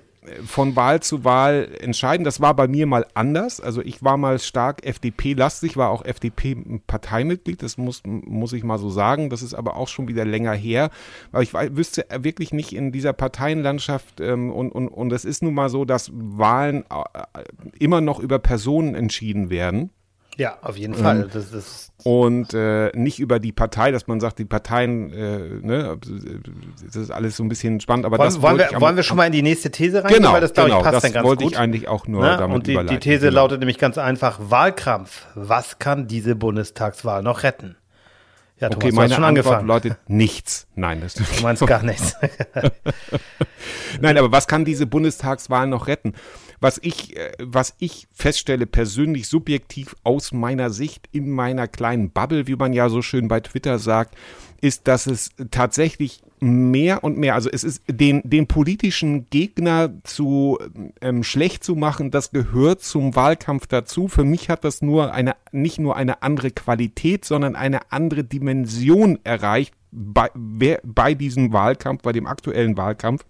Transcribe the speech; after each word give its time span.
von 0.45 0.75
Wahl 0.75 1.01
zu 1.01 1.23
Wahl 1.23 1.69
entscheiden. 1.79 2.23
Das 2.23 2.41
war 2.41 2.55
bei 2.55 2.67
mir 2.67 2.85
mal 2.85 3.05
anders. 3.13 3.59
Also 3.59 3.81
ich 3.81 4.03
war 4.03 4.17
mal 4.17 4.39
stark 4.39 4.85
FDP-lastig, 4.85 5.77
war 5.77 5.89
auch 5.89 6.03
FDP-Parteimitglied, 6.05 7.61
das 7.61 7.77
muss, 7.77 8.01
muss 8.05 8.53
ich 8.53 8.63
mal 8.63 8.77
so 8.77 8.89
sagen. 8.89 9.29
Das 9.29 9.41
ist 9.41 9.53
aber 9.53 9.77
auch 9.77 9.87
schon 9.87 10.07
wieder 10.07 10.25
länger 10.25 10.53
her. 10.53 10.89
Aber 11.31 11.43
ich 11.43 11.53
wüsste 11.53 12.05
wirklich 12.19 12.53
nicht 12.53 12.73
in 12.73 12.91
dieser 12.91 13.13
Parteienlandschaft 13.13 14.19
ähm, 14.21 14.51
und, 14.51 14.71
und, 14.71 14.87
und 14.87 15.11
es 15.13 15.25
ist 15.25 15.43
nun 15.43 15.53
mal 15.53 15.69
so, 15.69 15.85
dass 15.85 16.11
Wahlen 16.13 16.83
äh, 16.89 17.43
immer 17.79 18.01
noch 18.01 18.19
über 18.19 18.39
Personen 18.39 18.95
entschieden 18.95 19.49
werden. 19.49 19.91
Ja, 20.37 20.59
auf 20.61 20.77
jeden 20.77 20.93
Fall. 20.93 21.23
Ähm, 21.23 21.29
das, 21.33 21.51
das 21.51 21.91
und 22.03 22.53
äh, 22.53 22.91
nicht 22.93 23.19
über 23.19 23.39
die 23.39 23.51
Partei, 23.51 23.91
dass 23.91 24.05
man 24.05 24.19
sagt, 24.19 24.37
die 24.37 24.45
Parteien, 24.45 25.11
äh, 25.11 25.65
ne, 25.65 25.97
das 26.85 26.95
ist 26.95 27.11
alles 27.11 27.37
so 27.37 27.43
ein 27.43 27.49
bisschen 27.49 27.79
spannend. 27.79 28.05
Aber 28.05 28.19
wollen, 28.19 28.27
das 28.27 28.41
wollen, 28.41 28.57
wir, 28.59 28.75
am, 28.75 28.81
wollen 28.81 28.95
wir 28.95 29.03
schon 29.03 29.17
mal 29.17 29.25
in 29.25 29.31
die 29.31 29.41
nächste 29.41 29.71
These 29.71 30.03
rein? 30.03 30.13
Genau, 30.13 30.31
weil 30.31 30.41
das, 30.41 30.53
glaube 30.53 30.69
genau, 30.69 30.81
ich, 30.81 30.85
passt 30.85 31.03
dann 31.03 31.13
ganz 31.13 31.27
wollte 31.27 31.43
gut. 31.43 31.53
ich 31.53 31.59
eigentlich 31.59 31.87
auch 31.87 32.07
nur 32.07 32.21
Na, 32.21 32.37
damit 32.37 32.55
Und 32.55 32.67
die, 32.67 32.77
die 32.85 32.99
These 32.99 33.27
genau. 33.27 33.41
lautet 33.41 33.59
nämlich 33.59 33.79
ganz 33.79 33.97
einfach, 33.97 34.39
Wahlkampf. 34.39 35.25
Was 35.33 35.79
kann 35.79 36.07
diese 36.07 36.35
Bundestagswahl 36.35 37.23
noch 37.23 37.41
retten? 37.41 37.75
Ja, 38.59 38.69
Thomas, 38.69 38.85
okay, 38.85 38.95
meine 38.95 39.13
schon 39.13 39.23
Antwort 39.23 39.45
angefangen. 39.45 39.67
lautet 39.67 39.97
nichts. 40.07 40.67
Nein, 40.75 41.01
das 41.01 41.15
du 41.15 41.23
meinst 41.41 41.65
gar 41.65 41.83
nichts. 41.83 42.15
Nein, 44.01 44.17
aber 44.17 44.31
was 44.31 44.47
kann 44.47 44.65
diese 44.65 44.87
Bundestagswahl 44.87 45.67
noch 45.67 45.87
retten? 45.87 46.13
Was 46.59 46.79
ich, 46.81 47.15
äh, 47.15 47.31
was 47.39 47.75
ich 47.79 48.07
feststelle, 48.13 48.65
persönlich 48.65 49.27
subjektiv 49.27 49.95
aus 50.03 50.31
meiner 50.31 50.69
Sicht 50.69 51.07
in 51.11 51.29
meiner 51.29 51.67
kleinen 51.67 52.09
Bubble, 52.09 52.47
wie 52.47 52.55
man 52.55 52.73
ja 52.73 52.89
so 52.89 53.01
schön 53.01 53.27
bei 53.27 53.39
Twitter 53.39 53.77
sagt, 53.79 54.15
ist, 54.59 54.87
dass 54.87 55.05
es 55.05 55.29
tatsächlich 55.51 56.21
mehr 56.39 57.03
und 57.03 57.17
mehr, 57.17 57.35
also 57.35 57.49
es 57.51 57.63
ist 57.63 57.83
den, 57.87 58.21
den 58.23 58.47
politischen 58.47 59.29
Gegner 59.29 59.91
zu 60.03 60.57
ähm, 61.01 61.23
schlecht 61.23 61.63
zu 61.63 61.75
machen, 61.75 62.11
das 62.11 62.31
gehört 62.31 62.81
zum 62.81 63.15
Wahlkampf 63.15 63.67
dazu. 63.67 64.07
Für 64.07 64.23
mich 64.23 64.49
hat 64.49 64.63
das 64.63 64.81
nur 64.81 65.13
eine, 65.13 65.35
nicht 65.51 65.79
nur 65.79 65.95
eine 65.95 66.21
andere 66.23 66.51
Qualität, 66.51 67.25
sondern 67.25 67.55
eine 67.55 67.91
andere 67.91 68.23
Dimension 68.23 69.19
erreicht 69.23 69.73
bei, 69.91 70.29
bei 70.83 71.13
diesem 71.13 71.53
Wahlkampf, 71.53 72.01
bei 72.01 72.11
dem 72.11 72.27
aktuellen 72.27 72.77
Wahlkampf 72.77 73.25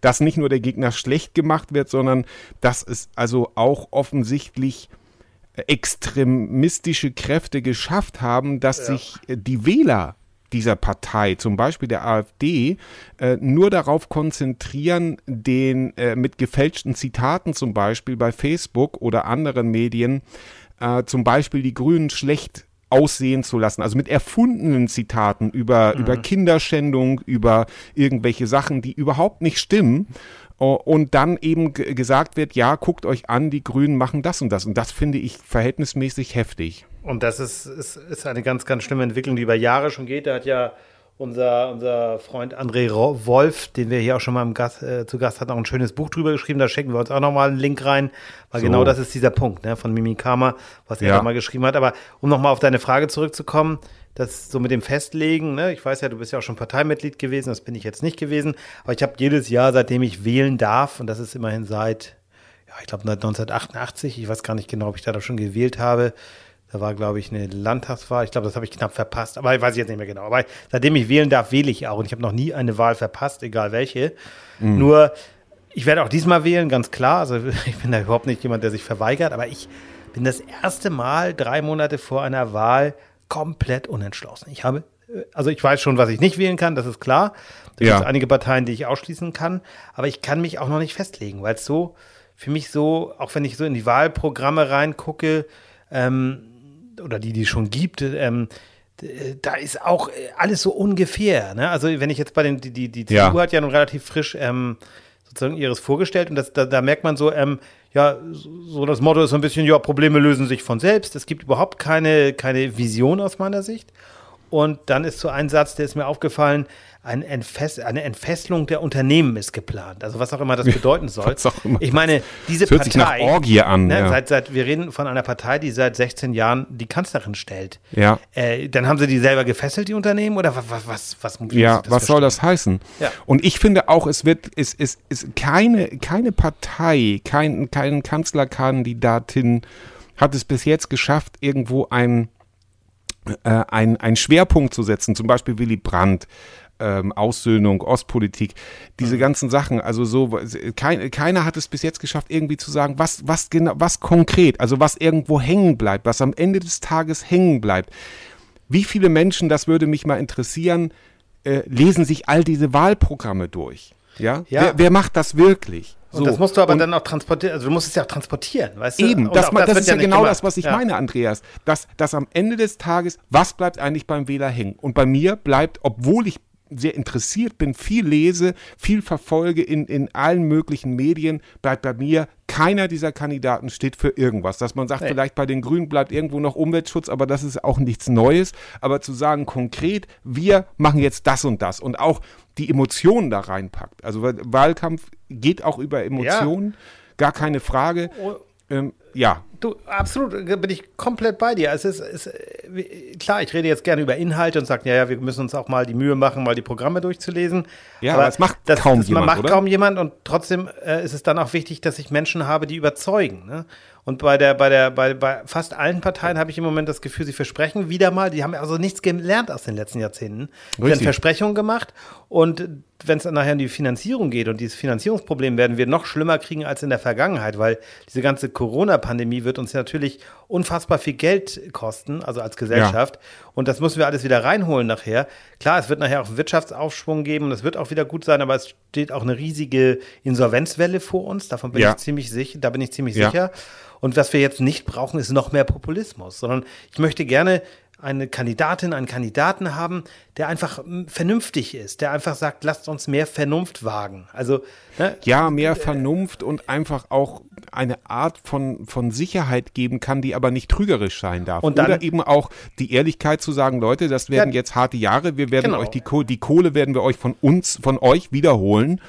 dass 0.00 0.20
nicht 0.20 0.36
nur 0.36 0.48
der 0.48 0.60
Gegner 0.60 0.92
schlecht 0.92 1.34
gemacht 1.34 1.72
wird, 1.72 1.88
sondern 1.88 2.24
dass 2.60 2.82
es 2.82 3.08
also 3.14 3.52
auch 3.54 3.88
offensichtlich 3.90 4.88
extremistische 5.66 7.10
Kräfte 7.10 7.62
geschafft 7.62 8.20
haben, 8.20 8.60
dass 8.60 8.78
ja. 8.78 8.84
sich 8.84 9.16
äh, 9.26 9.36
die 9.36 9.66
Wähler 9.66 10.16
dieser 10.52 10.74
Partei, 10.74 11.36
zum 11.36 11.56
Beispiel 11.56 11.88
der 11.88 12.04
AfD, 12.04 12.76
äh, 13.18 13.36
nur 13.40 13.70
darauf 13.70 14.08
konzentrieren, 14.08 15.18
den 15.26 15.96
äh, 15.96 16.16
mit 16.16 16.38
gefälschten 16.38 16.94
Zitaten 16.94 17.54
zum 17.54 17.72
Beispiel 17.72 18.16
bei 18.16 18.32
Facebook 18.32 19.00
oder 19.00 19.26
anderen 19.26 19.70
Medien 19.70 20.22
äh, 20.80 21.04
zum 21.04 21.24
Beispiel 21.24 21.62
die 21.62 21.74
Grünen 21.74 22.10
schlecht 22.10 22.66
aussehen 22.90 23.42
zu 23.42 23.58
lassen. 23.58 23.82
Also 23.82 23.96
mit 23.96 24.08
erfundenen 24.08 24.88
Zitaten 24.88 25.50
über, 25.50 25.94
mhm. 25.94 26.02
über 26.02 26.16
Kinderschändung, 26.16 27.20
über 27.26 27.66
irgendwelche 27.94 28.46
Sachen, 28.46 28.82
die 28.82 28.92
überhaupt 28.92 29.42
nicht 29.42 29.58
stimmen. 29.58 30.08
Und 30.58 31.14
dann 31.14 31.38
eben 31.40 31.72
gesagt 31.72 32.36
wird, 32.36 32.54
ja, 32.54 32.74
guckt 32.74 33.06
euch 33.06 33.30
an, 33.30 33.48
die 33.48 33.64
Grünen 33.64 33.96
machen 33.96 34.20
das 34.20 34.42
und 34.42 34.50
das. 34.50 34.66
Und 34.66 34.74
das 34.74 34.92
finde 34.92 35.16
ich 35.16 35.38
verhältnismäßig 35.38 36.34
heftig. 36.34 36.84
Und 37.02 37.22
das 37.22 37.40
ist, 37.40 37.64
ist, 37.64 37.96
ist 37.96 38.26
eine 38.26 38.42
ganz, 38.42 38.66
ganz 38.66 38.82
schlimme 38.82 39.02
Entwicklung, 39.02 39.36
die 39.36 39.42
über 39.42 39.54
Jahre 39.54 39.90
schon 39.90 40.04
geht. 40.04 40.26
Da 40.26 40.34
hat 40.34 40.44
ja 40.44 40.72
unser, 41.20 41.70
unser 41.70 42.18
Freund 42.18 42.58
André 42.58 42.90
Wolf, 42.90 43.68
den 43.68 43.90
wir 43.90 43.98
hier 43.98 44.16
auch 44.16 44.20
schon 44.20 44.32
mal 44.32 44.42
im 44.42 44.54
Gast, 44.54 44.82
äh, 44.82 45.06
zu 45.06 45.18
Gast 45.18 45.40
hatten, 45.40 45.50
auch 45.50 45.56
ein 45.56 45.66
schönes 45.66 45.92
Buch 45.92 46.08
drüber 46.08 46.32
geschrieben. 46.32 46.58
Da 46.58 46.66
schicken 46.66 46.92
wir 46.94 46.98
uns 46.98 47.10
auch 47.10 47.20
nochmal 47.20 47.50
einen 47.50 47.58
Link 47.58 47.84
rein, 47.84 48.10
weil 48.50 48.62
so. 48.62 48.66
genau 48.66 48.84
das 48.84 48.98
ist 48.98 49.12
dieser 49.12 49.28
Punkt 49.28 49.62
ne, 49.64 49.76
von 49.76 49.92
Mimikama, 49.92 50.56
was 50.88 51.02
er 51.02 51.08
ja. 51.08 51.16
da 51.16 51.22
mal 51.22 51.34
geschrieben 51.34 51.66
hat. 51.66 51.76
Aber 51.76 51.92
um 52.20 52.30
nochmal 52.30 52.52
auf 52.52 52.58
deine 52.58 52.78
Frage 52.78 53.08
zurückzukommen, 53.08 53.78
das 54.14 54.50
so 54.50 54.60
mit 54.60 54.70
dem 54.70 54.80
Festlegen, 54.80 55.54
ne, 55.54 55.74
ich 55.74 55.84
weiß 55.84 56.00
ja, 56.00 56.08
du 56.08 56.16
bist 56.16 56.32
ja 56.32 56.38
auch 56.38 56.42
schon 56.42 56.56
Parteimitglied 56.56 57.18
gewesen, 57.18 57.50
das 57.50 57.60
bin 57.60 57.74
ich 57.74 57.84
jetzt 57.84 58.02
nicht 58.02 58.18
gewesen, 58.18 58.54
aber 58.82 58.94
ich 58.94 59.02
habe 59.02 59.12
jedes 59.18 59.50
Jahr, 59.50 59.74
seitdem 59.74 60.02
ich 60.02 60.24
wählen 60.24 60.56
darf, 60.56 61.00
und 61.00 61.06
das 61.06 61.18
ist 61.18 61.34
immerhin 61.34 61.64
seit, 61.66 62.16
ja, 62.66 62.74
ich 62.80 62.86
glaube 62.86 63.02
1988, 63.02 64.18
ich 64.18 64.26
weiß 64.26 64.42
gar 64.42 64.54
nicht 64.54 64.70
genau, 64.70 64.88
ob 64.88 64.96
ich 64.96 65.02
da 65.02 65.20
schon 65.20 65.36
gewählt 65.36 65.78
habe, 65.78 66.14
da 66.72 66.80
war, 66.80 66.94
glaube 66.94 67.18
ich, 67.18 67.30
eine 67.32 67.46
Landtagswahl. 67.46 68.24
Ich 68.24 68.30
glaube, 68.30 68.46
das 68.46 68.54
habe 68.54 68.64
ich 68.64 68.70
knapp 68.70 68.92
verpasst. 68.92 69.38
Aber 69.38 69.54
ich 69.54 69.60
weiß 69.60 69.76
jetzt 69.76 69.88
nicht 69.88 69.96
mehr 69.98 70.06
genau. 70.06 70.22
Aber 70.22 70.44
seitdem 70.70 70.94
ich 70.96 71.08
wählen 71.08 71.28
darf, 71.30 71.52
wähle 71.52 71.70
ich 71.70 71.88
auch. 71.88 71.98
Und 71.98 72.06
ich 72.06 72.12
habe 72.12 72.22
noch 72.22 72.32
nie 72.32 72.54
eine 72.54 72.78
Wahl 72.78 72.94
verpasst, 72.94 73.42
egal 73.42 73.72
welche. 73.72 74.12
Mhm. 74.60 74.78
Nur, 74.78 75.12
ich 75.72 75.86
werde 75.86 76.02
auch 76.02 76.08
diesmal 76.08 76.44
wählen, 76.44 76.68
ganz 76.68 76.90
klar. 76.90 77.18
Also 77.20 77.36
ich 77.66 77.76
bin 77.76 77.90
da 77.92 78.00
überhaupt 78.00 78.26
nicht 78.26 78.42
jemand, 78.42 78.62
der 78.62 78.70
sich 78.70 78.84
verweigert. 78.84 79.32
Aber 79.32 79.48
ich 79.48 79.68
bin 80.12 80.24
das 80.24 80.40
erste 80.62 80.90
Mal 80.90 81.34
drei 81.34 81.60
Monate 81.62 81.98
vor 81.98 82.22
einer 82.22 82.52
Wahl 82.52 82.94
komplett 83.28 83.86
unentschlossen. 83.86 84.50
Ich 84.50 84.64
habe 84.64 84.84
also 85.34 85.50
ich 85.50 85.62
weiß 85.62 85.80
schon, 85.80 85.98
was 85.98 86.08
ich 86.08 86.20
nicht 86.20 86.38
wählen 86.38 86.56
kann, 86.56 86.74
das 86.76 86.86
ist 86.86 87.00
klar. 87.00 87.32
Es 87.80 87.86
Ja. 87.88 87.96
gibt 87.96 88.06
einige 88.06 88.26
Parteien, 88.26 88.64
die 88.64 88.72
ich 88.72 88.86
ausschließen 88.86 89.32
kann, 89.32 89.60
aber 89.94 90.06
ich 90.06 90.22
kann 90.22 90.40
mich 90.40 90.58
auch 90.60 90.68
noch 90.68 90.78
nicht 90.78 90.94
festlegen, 90.94 91.42
weil 91.42 91.54
es 91.56 91.64
so 91.64 91.96
für 92.36 92.50
mich 92.50 92.70
so, 92.70 93.12
auch 93.18 93.34
wenn 93.34 93.44
ich 93.44 93.56
so 93.56 93.64
in 93.64 93.74
die 93.74 93.86
Wahlprogramme 93.86 94.70
reingucke, 94.70 95.46
ähm, 95.90 96.42
oder 97.02 97.18
die, 97.18 97.32
die 97.32 97.42
es 97.42 97.48
schon 97.48 97.70
gibt, 97.70 98.02
ähm, 98.02 98.48
da 99.42 99.54
ist 99.54 99.80
auch 99.80 100.08
äh, 100.08 100.12
alles 100.36 100.62
so 100.62 100.72
ungefähr. 100.72 101.54
Ne? 101.54 101.70
Also 101.70 101.88
wenn 101.88 102.10
ich 102.10 102.18
jetzt 102.18 102.34
bei 102.34 102.42
den, 102.42 102.60
die, 102.60 102.70
die, 102.70 102.88
die 102.88 103.14
Ja. 103.14 103.28
CDU 103.28 103.40
hat 103.40 103.52
ja 103.52 103.60
nun 103.60 103.70
relativ 103.70 104.04
frisch 104.04 104.36
ähm, 104.38 104.76
sozusagen 105.24 105.56
ihres 105.56 105.78
vorgestellt 105.78 106.28
und 106.30 106.36
das, 106.36 106.52
da, 106.52 106.66
da 106.66 106.82
merkt 106.82 107.04
man 107.04 107.16
so, 107.16 107.32
ähm, 107.32 107.60
ja, 107.94 108.18
so 108.32 108.84
das 108.86 109.00
Motto 109.00 109.22
ist 109.22 109.30
so 109.30 109.36
ein 109.36 109.40
bisschen, 109.40 109.66
ja, 109.66 109.78
Probleme 109.78 110.18
lösen 110.18 110.46
sich 110.46 110.62
von 110.62 110.80
selbst. 110.80 111.16
Es 111.16 111.26
gibt 111.26 111.42
überhaupt 111.44 111.78
keine, 111.78 112.32
keine 112.34 112.76
Vision 112.76 113.20
aus 113.20 113.38
meiner 113.38 113.62
Sicht. 113.62 113.92
Und 114.50 114.78
dann 114.86 115.04
ist 115.04 115.20
so 115.20 115.28
ein 115.28 115.48
Satz, 115.48 115.74
der 115.76 115.84
ist 115.84 115.94
mir 115.94 116.06
aufgefallen, 116.06 116.66
ein 117.02 117.22
Entfess 117.22 117.78
eine 117.78 118.02
Entfesselung 118.02 118.66
der 118.66 118.82
Unternehmen 118.82 119.36
ist 119.36 119.52
geplant. 119.52 120.04
Also 120.04 120.18
was 120.18 120.34
auch 120.34 120.40
immer 120.40 120.56
das 120.56 120.66
bedeuten 120.66 121.08
soll. 121.08 121.34
Ich 121.80 121.92
meine, 121.94 122.22
diese 122.46 122.66
Das 122.66 122.72
hört 122.72 122.84
sich 122.84 122.94
nach 122.94 123.06
Partei, 123.06 123.22
Orgie 123.22 123.62
an, 123.62 123.86
Ne, 123.86 124.00
ja. 124.00 124.08
seit, 124.10 124.28
seit, 124.28 124.52
wir 124.52 124.66
reden 124.66 124.92
von 124.92 125.06
einer 125.06 125.22
Partei, 125.22 125.58
die 125.58 125.70
seit 125.70 125.96
16 125.96 126.34
Jahren 126.34 126.66
die 126.68 126.86
Kanzlerin 126.86 127.34
stellt. 127.34 127.80
Ja. 127.92 128.18
Äh, 128.32 128.68
dann 128.68 128.86
haben 128.86 128.98
sie 128.98 129.06
die 129.06 129.18
selber 129.18 129.44
gefesselt, 129.44 129.88
die 129.88 129.94
Unternehmen? 129.94 130.36
Oder 130.36 130.54
was, 130.54 130.64
was, 130.68 131.16
was, 131.22 131.40
was 131.40 131.52
Ja, 131.52 131.80
was 131.88 132.06
soll 132.06 132.20
das 132.20 132.42
heißen? 132.42 132.80
Ja. 132.98 133.10
Und 133.24 133.44
ich 133.46 133.58
finde 133.58 133.88
auch, 133.88 134.06
es 134.06 134.26
wird, 134.26 134.50
es 134.56 134.74
ist, 134.74 135.00
ist 135.08 135.34
keine, 135.36 135.88
keine 135.98 136.32
Partei, 136.32 137.22
kein, 137.24 137.70
kein 137.70 138.02
Kanzlerkandidatin 138.02 139.62
hat 140.18 140.34
es 140.34 140.44
bis 140.44 140.66
jetzt 140.66 140.90
geschafft, 140.90 141.36
irgendwo 141.40 141.86
ein, 141.88 142.28
äh, 143.44 143.64
ein, 143.68 143.96
ein 143.98 144.16
Schwerpunkt 144.16 144.74
zu 144.74 144.82
setzen, 144.82 145.14
zum 145.14 145.26
Beispiel 145.26 145.58
Willy 145.58 145.76
Brandt. 145.76 146.26
Ähm, 146.82 147.12
Aussöhnung, 147.12 147.82
Ostpolitik, 147.82 148.54
diese 148.98 149.16
Mhm. 149.16 149.20
ganzen 149.20 149.50
Sachen, 149.50 149.82
also 149.82 150.06
so, 150.06 150.40
kein, 150.76 151.10
keiner 151.10 151.44
hat 151.44 151.58
es 151.58 151.68
bis 151.68 151.82
jetzt 151.82 152.00
geschafft, 152.00 152.28
irgendwie 152.30 152.56
zu 152.56 152.70
sagen, 152.70 152.94
was, 152.96 153.28
was 153.28 153.50
genau, 153.50 153.74
was 153.76 154.00
konkret, 154.00 154.58
also 154.60 154.80
was 154.80 154.96
irgendwo 154.96 155.38
hängen 155.38 155.76
bleibt, 155.76 156.06
was 156.06 156.22
am 156.22 156.32
Ende 156.32 156.58
des 156.58 156.80
Tages 156.80 157.30
hängen 157.30 157.60
bleibt. 157.60 157.90
Wie 158.70 158.84
viele 158.84 159.10
Menschen, 159.10 159.50
das 159.50 159.68
würde 159.68 159.86
mich 159.86 160.06
mal 160.06 160.18
interessieren, 160.18 160.94
äh, 161.44 161.60
lesen 161.66 162.06
sich 162.06 162.30
all 162.30 162.44
diese 162.44 162.72
Wahlprogramme 162.72 163.48
durch? 163.48 163.94
Ja. 164.18 164.44
Ja. 164.48 164.62
Wer, 164.62 164.78
wer 164.78 164.90
macht 164.90 165.16
das 165.16 165.36
wirklich? 165.36 165.96
Und 166.12 166.26
das 166.26 166.38
musst 166.38 166.56
du 166.56 166.60
aber 166.60 166.72
Und 166.72 166.80
dann 166.80 166.92
auch 166.92 167.02
transportieren, 167.02 167.54
also 167.54 167.68
du 167.68 167.72
musst 167.72 167.86
es 167.86 167.94
ja 167.94 168.02
auch 168.02 168.06
transportieren, 168.08 168.72
weißt 168.74 169.00
du? 169.00 169.06
Eben, 169.06 169.30
das, 169.32 169.50
das, 169.50 169.54
wird 169.68 169.78
ist 169.78 169.88
ja 169.88 169.94
genau 169.94 170.16
gemacht. 170.16 170.30
das, 170.32 170.42
was 170.42 170.56
ich 170.56 170.64
Ja. 170.64 170.72
meine, 170.76 170.96
Andreas. 170.96 171.42
Dass, 171.64 171.86
dass 171.96 172.14
am 172.14 172.26
Ende 172.32 172.56
des 172.56 172.78
Tages, 172.78 173.18
was 173.30 173.52
bleibt 173.52 173.78
eigentlich 173.78 174.08
beim 174.08 174.26
Wähler 174.26 174.48
hängen? 174.48 174.74
Und 174.74 174.94
bei 174.94 175.06
mir 175.06 175.36
bleibt, 175.36 175.78
obwohl 175.82 176.26
ich 176.26 176.40
sehr 176.70 176.94
interessiert 176.94 177.58
bin, 177.58 177.74
viel 177.74 178.06
lese, 178.06 178.54
viel 178.78 179.02
verfolge 179.02 179.62
in, 179.62 179.86
in 179.86 180.14
allen 180.14 180.42
möglichen 180.44 180.94
Medien, 180.96 181.40
bleibt 181.62 181.82
bei 181.82 181.94
mir 181.94 182.28
keiner 182.46 182.88
dieser 182.88 183.12
Kandidaten 183.12 183.70
steht 183.70 183.94
für 183.94 184.08
irgendwas. 184.08 184.58
Dass 184.58 184.74
man 184.74 184.88
sagt, 184.88 185.02
Nee. 185.02 185.08
vielleicht 185.08 185.36
bei 185.36 185.46
den 185.46 185.60
Grünen 185.60 185.88
bleibt 185.88 186.10
irgendwo 186.10 186.40
noch 186.40 186.56
Umweltschutz, 186.56 187.08
aber 187.08 187.26
das 187.26 187.44
ist 187.44 187.62
auch 187.62 187.78
nichts 187.78 188.08
Neues. 188.08 188.52
Aber 188.80 189.00
zu 189.00 189.12
sagen 189.12 189.46
konkret, 189.46 190.08
wir 190.24 190.66
machen 190.76 190.98
jetzt 190.98 191.26
das 191.28 191.44
und 191.44 191.62
das 191.62 191.78
und 191.78 192.00
auch 192.00 192.20
die 192.58 192.68
Emotionen 192.68 193.30
da 193.30 193.40
reinpackt. 193.40 194.04
Also 194.04 194.22
Wahlkampf 194.22 195.10
geht 195.28 195.62
auch 195.62 195.78
über 195.78 196.04
Emotionen, 196.04 196.74
gar 197.16 197.32
keine 197.32 197.60
Frage. 197.60 198.10
Oh. 198.20 198.34
Ähm, 198.68 198.94
ja, 199.14 199.44
Du, 199.60 199.76
absolut, 199.84 200.32
äh, 200.32 200.56
bin 200.56 200.70
ich 200.70 200.96
komplett 200.96 201.36
bei 201.36 201.54
dir. 201.54 201.70
Es 201.70 201.84
ist, 201.84 202.00
es, 202.00 202.26
äh, 202.26 203.14
klar, 203.18 203.42
ich 203.42 203.52
rede 203.52 203.68
jetzt 203.68 203.84
gerne 203.84 204.00
über 204.00 204.16
Inhalte 204.16 204.58
und 204.58 204.64
sage, 204.64 204.88
ja, 204.88 204.94
ja, 204.94 205.08
wir 205.10 205.18
müssen 205.18 205.42
uns 205.42 205.54
auch 205.54 205.68
mal 205.68 205.84
die 205.84 205.92
Mühe 205.92 206.14
machen, 206.14 206.42
mal 206.44 206.54
die 206.54 206.62
Programme 206.62 207.02
durchzulesen. 207.02 207.66
Ja, 208.00 208.14
aber 208.14 208.26
es 208.26 208.38
macht 208.38 208.56
kaum 208.78 209.00
das, 209.00 209.08
jemand, 209.08 209.26
macht 209.26 209.40
oder? 209.40 209.50
kaum 209.50 209.66
jemand 209.66 209.98
und 209.98 210.12
trotzdem 210.24 210.68
äh, 210.84 211.04
ist 211.04 211.12
es 211.12 211.22
dann 211.22 211.38
auch 211.38 211.52
wichtig, 211.52 211.82
dass 211.82 211.98
ich 211.98 212.10
Menschen 212.10 212.46
habe, 212.46 212.66
die 212.66 212.76
überzeugen. 212.76 213.44
Ne? 213.46 213.66
Und 214.04 214.18
bei 214.18 214.38
der, 214.38 214.54
bei 214.54 214.70
der, 214.70 214.90
bei, 214.90 215.12
bei 215.12 215.42
fast 215.44 215.74
allen 215.74 216.00
Parteien 216.00 216.38
habe 216.38 216.50
ich 216.50 216.56
im 216.56 216.64
Moment 216.64 216.88
das 216.88 217.02
Gefühl, 217.02 217.26
sie 217.26 217.34
versprechen 217.34 217.90
wieder 217.90 218.10
mal, 218.10 218.30
die 218.30 218.42
haben 218.42 218.54
also 218.54 218.78
nichts 218.78 219.02
gelernt 219.02 219.50
aus 219.50 219.64
den 219.64 219.76
letzten 219.76 220.00
Jahrzehnten. 220.00 220.48
Sie 220.78 220.90
haben. 220.90 221.00
Versprechungen 221.00 221.54
gemacht 221.54 221.92
und 222.30 222.82
wenn 223.06 223.18
es 223.18 223.24
nachher 223.24 223.52
um 223.52 223.58
die 223.58 223.68
Finanzierung 223.68 224.30
geht 224.30 224.48
und 224.48 224.60
dieses 224.60 224.74
Finanzierungsproblem 224.76 225.56
werden 225.56 225.76
wir 225.76 225.86
noch 225.86 226.04
schlimmer 226.06 226.38
kriegen 226.38 226.64
als 226.64 226.82
in 226.82 226.90
der 226.90 226.98
Vergangenheit, 226.98 227.58
weil 227.58 227.78
diese 228.08 228.22
ganze 228.22 228.48
Corona-Pandemie 228.48 229.44
wird 229.44 229.58
uns 229.58 229.72
natürlich 229.74 230.18
unfassbar 230.48 230.98
viel 230.98 231.14
Geld 231.14 231.60
kosten, 231.72 232.22
also 232.22 232.40
als 232.40 232.56
Gesellschaft. 232.56 233.18
Und 233.54 233.68
das 233.68 233.80
müssen 233.80 233.98
wir 233.98 234.06
alles 234.06 234.24
wieder 234.24 234.42
reinholen 234.44 234.86
nachher. 234.86 235.26
Klar, 235.58 235.78
es 235.78 235.88
wird 235.88 236.00
nachher 236.00 236.20
auch 236.22 236.28
einen 236.28 236.36
Wirtschaftsaufschwung 236.36 237.24
geben 237.24 237.46
und 237.46 237.52
es 237.52 237.62
wird 237.62 237.76
auch 237.76 237.90
wieder 237.90 238.04
gut 238.04 238.24
sein, 238.24 238.40
aber 238.42 238.54
es 238.54 238.74
steht 238.90 239.12
auch 239.12 239.22
eine 239.22 239.36
riesige 239.36 239.98
Insolvenzwelle 240.24 241.00
vor 241.00 241.24
uns. 241.24 241.48
Davon 241.48 241.72
bin 241.72 241.82
Ja. 241.82 241.90
ich 241.90 241.96
ziemlich 241.98 242.30
sicher, 242.30 242.58
da 242.60 242.70
bin 242.70 242.80
ich 242.80 242.92
ziemlich 242.92 243.16
Ja. 243.16 243.30
sicher. 243.30 243.50
Und 244.00 244.16
was 244.16 244.32
wir 244.32 244.40
jetzt 244.40 244.60
nicht 244.60 244.86
brauchen, 244.86 245.20
ist 245.20 245.30
noch 245.30 245.52
mehr 245.52 245.64
Populismus, 245.64 246.40
sondern 246.40 246.64
ich 246.90 246.98
möchte 246.98 247.24
gerne 247.26 247.60
eine 248.02 248.26
Kandidatin, 248.28 248.92
einen 248.92 249.06
Kandidaten 249.06 249.74
haben, 249.74 250.04
der 250.36 250.48
einfach 250.48 250.82
mm, 250.84 251.06
vernünftig 251.06 251.74
ist, 251.74 252.00
der 252.00 252.12
einfach 252.12 252.34
sagt, 252.34 252.64
lasst 252.64 252.88
uns 252.88 253.08
mehr 253.08 253.26
Vernunft 253.26 253.84
wagen. 253.84 254.28
Also, 254.32 254.62
ne, 254.98 255.16
ja, 255.22 255.50
mehr 255.50 255.76
Vernunft 255.76 256.42
und 256.42 256.68
einfach 256.68 257.06
auch 257.10 257.42
eine 257.72 257.98
Art 258.04 258.40
von, 258.44 258.86
von 258.86 259.10
Sicherheit 259.10 259.74
geben 259.74 260.00
kann, 260.00 260.22
die 260.22 260.34
aber 260.34 260.50
nicht 260.50 260.70
trügerisch 260.70 261.20
sein 261.20 261.44
darf. 261.44 261.62
Und 261.62 261.78
dann- 261.78 261.86
Oder 261.86 262.02
eben 262.02 262.20
auch 262.20 262.50
die 262.78 262.92
Ehrlichkeit 262.92 263.40
zu 263.42 263.52
sagen, 263.52 263.80
Leute, 263.80 264.08
das 264.08 264.30
werden 264.30 264.50
Ja. 264.50 264.56
jetzt 264.56 264.74
harte 264.74 264.96
Jahre, 264.96 265.36
wir 265.36 265.50
werden 265.50 265.72
Genau. 265.72 265.80
euch 265.80 265.88
die, 265.90 266.00
Kohle, 266.00 266.24
die 266.24 266.38
Kohle 266.38 266.74
werden 266.74 266.94
wir 266.94 267.02
euch 267.02 267.16
von 267.16 267.34
uns, 267.40 267.78
von 267.82 267.98
euch 267.98 268.32
wiederholen. 268.32 269.00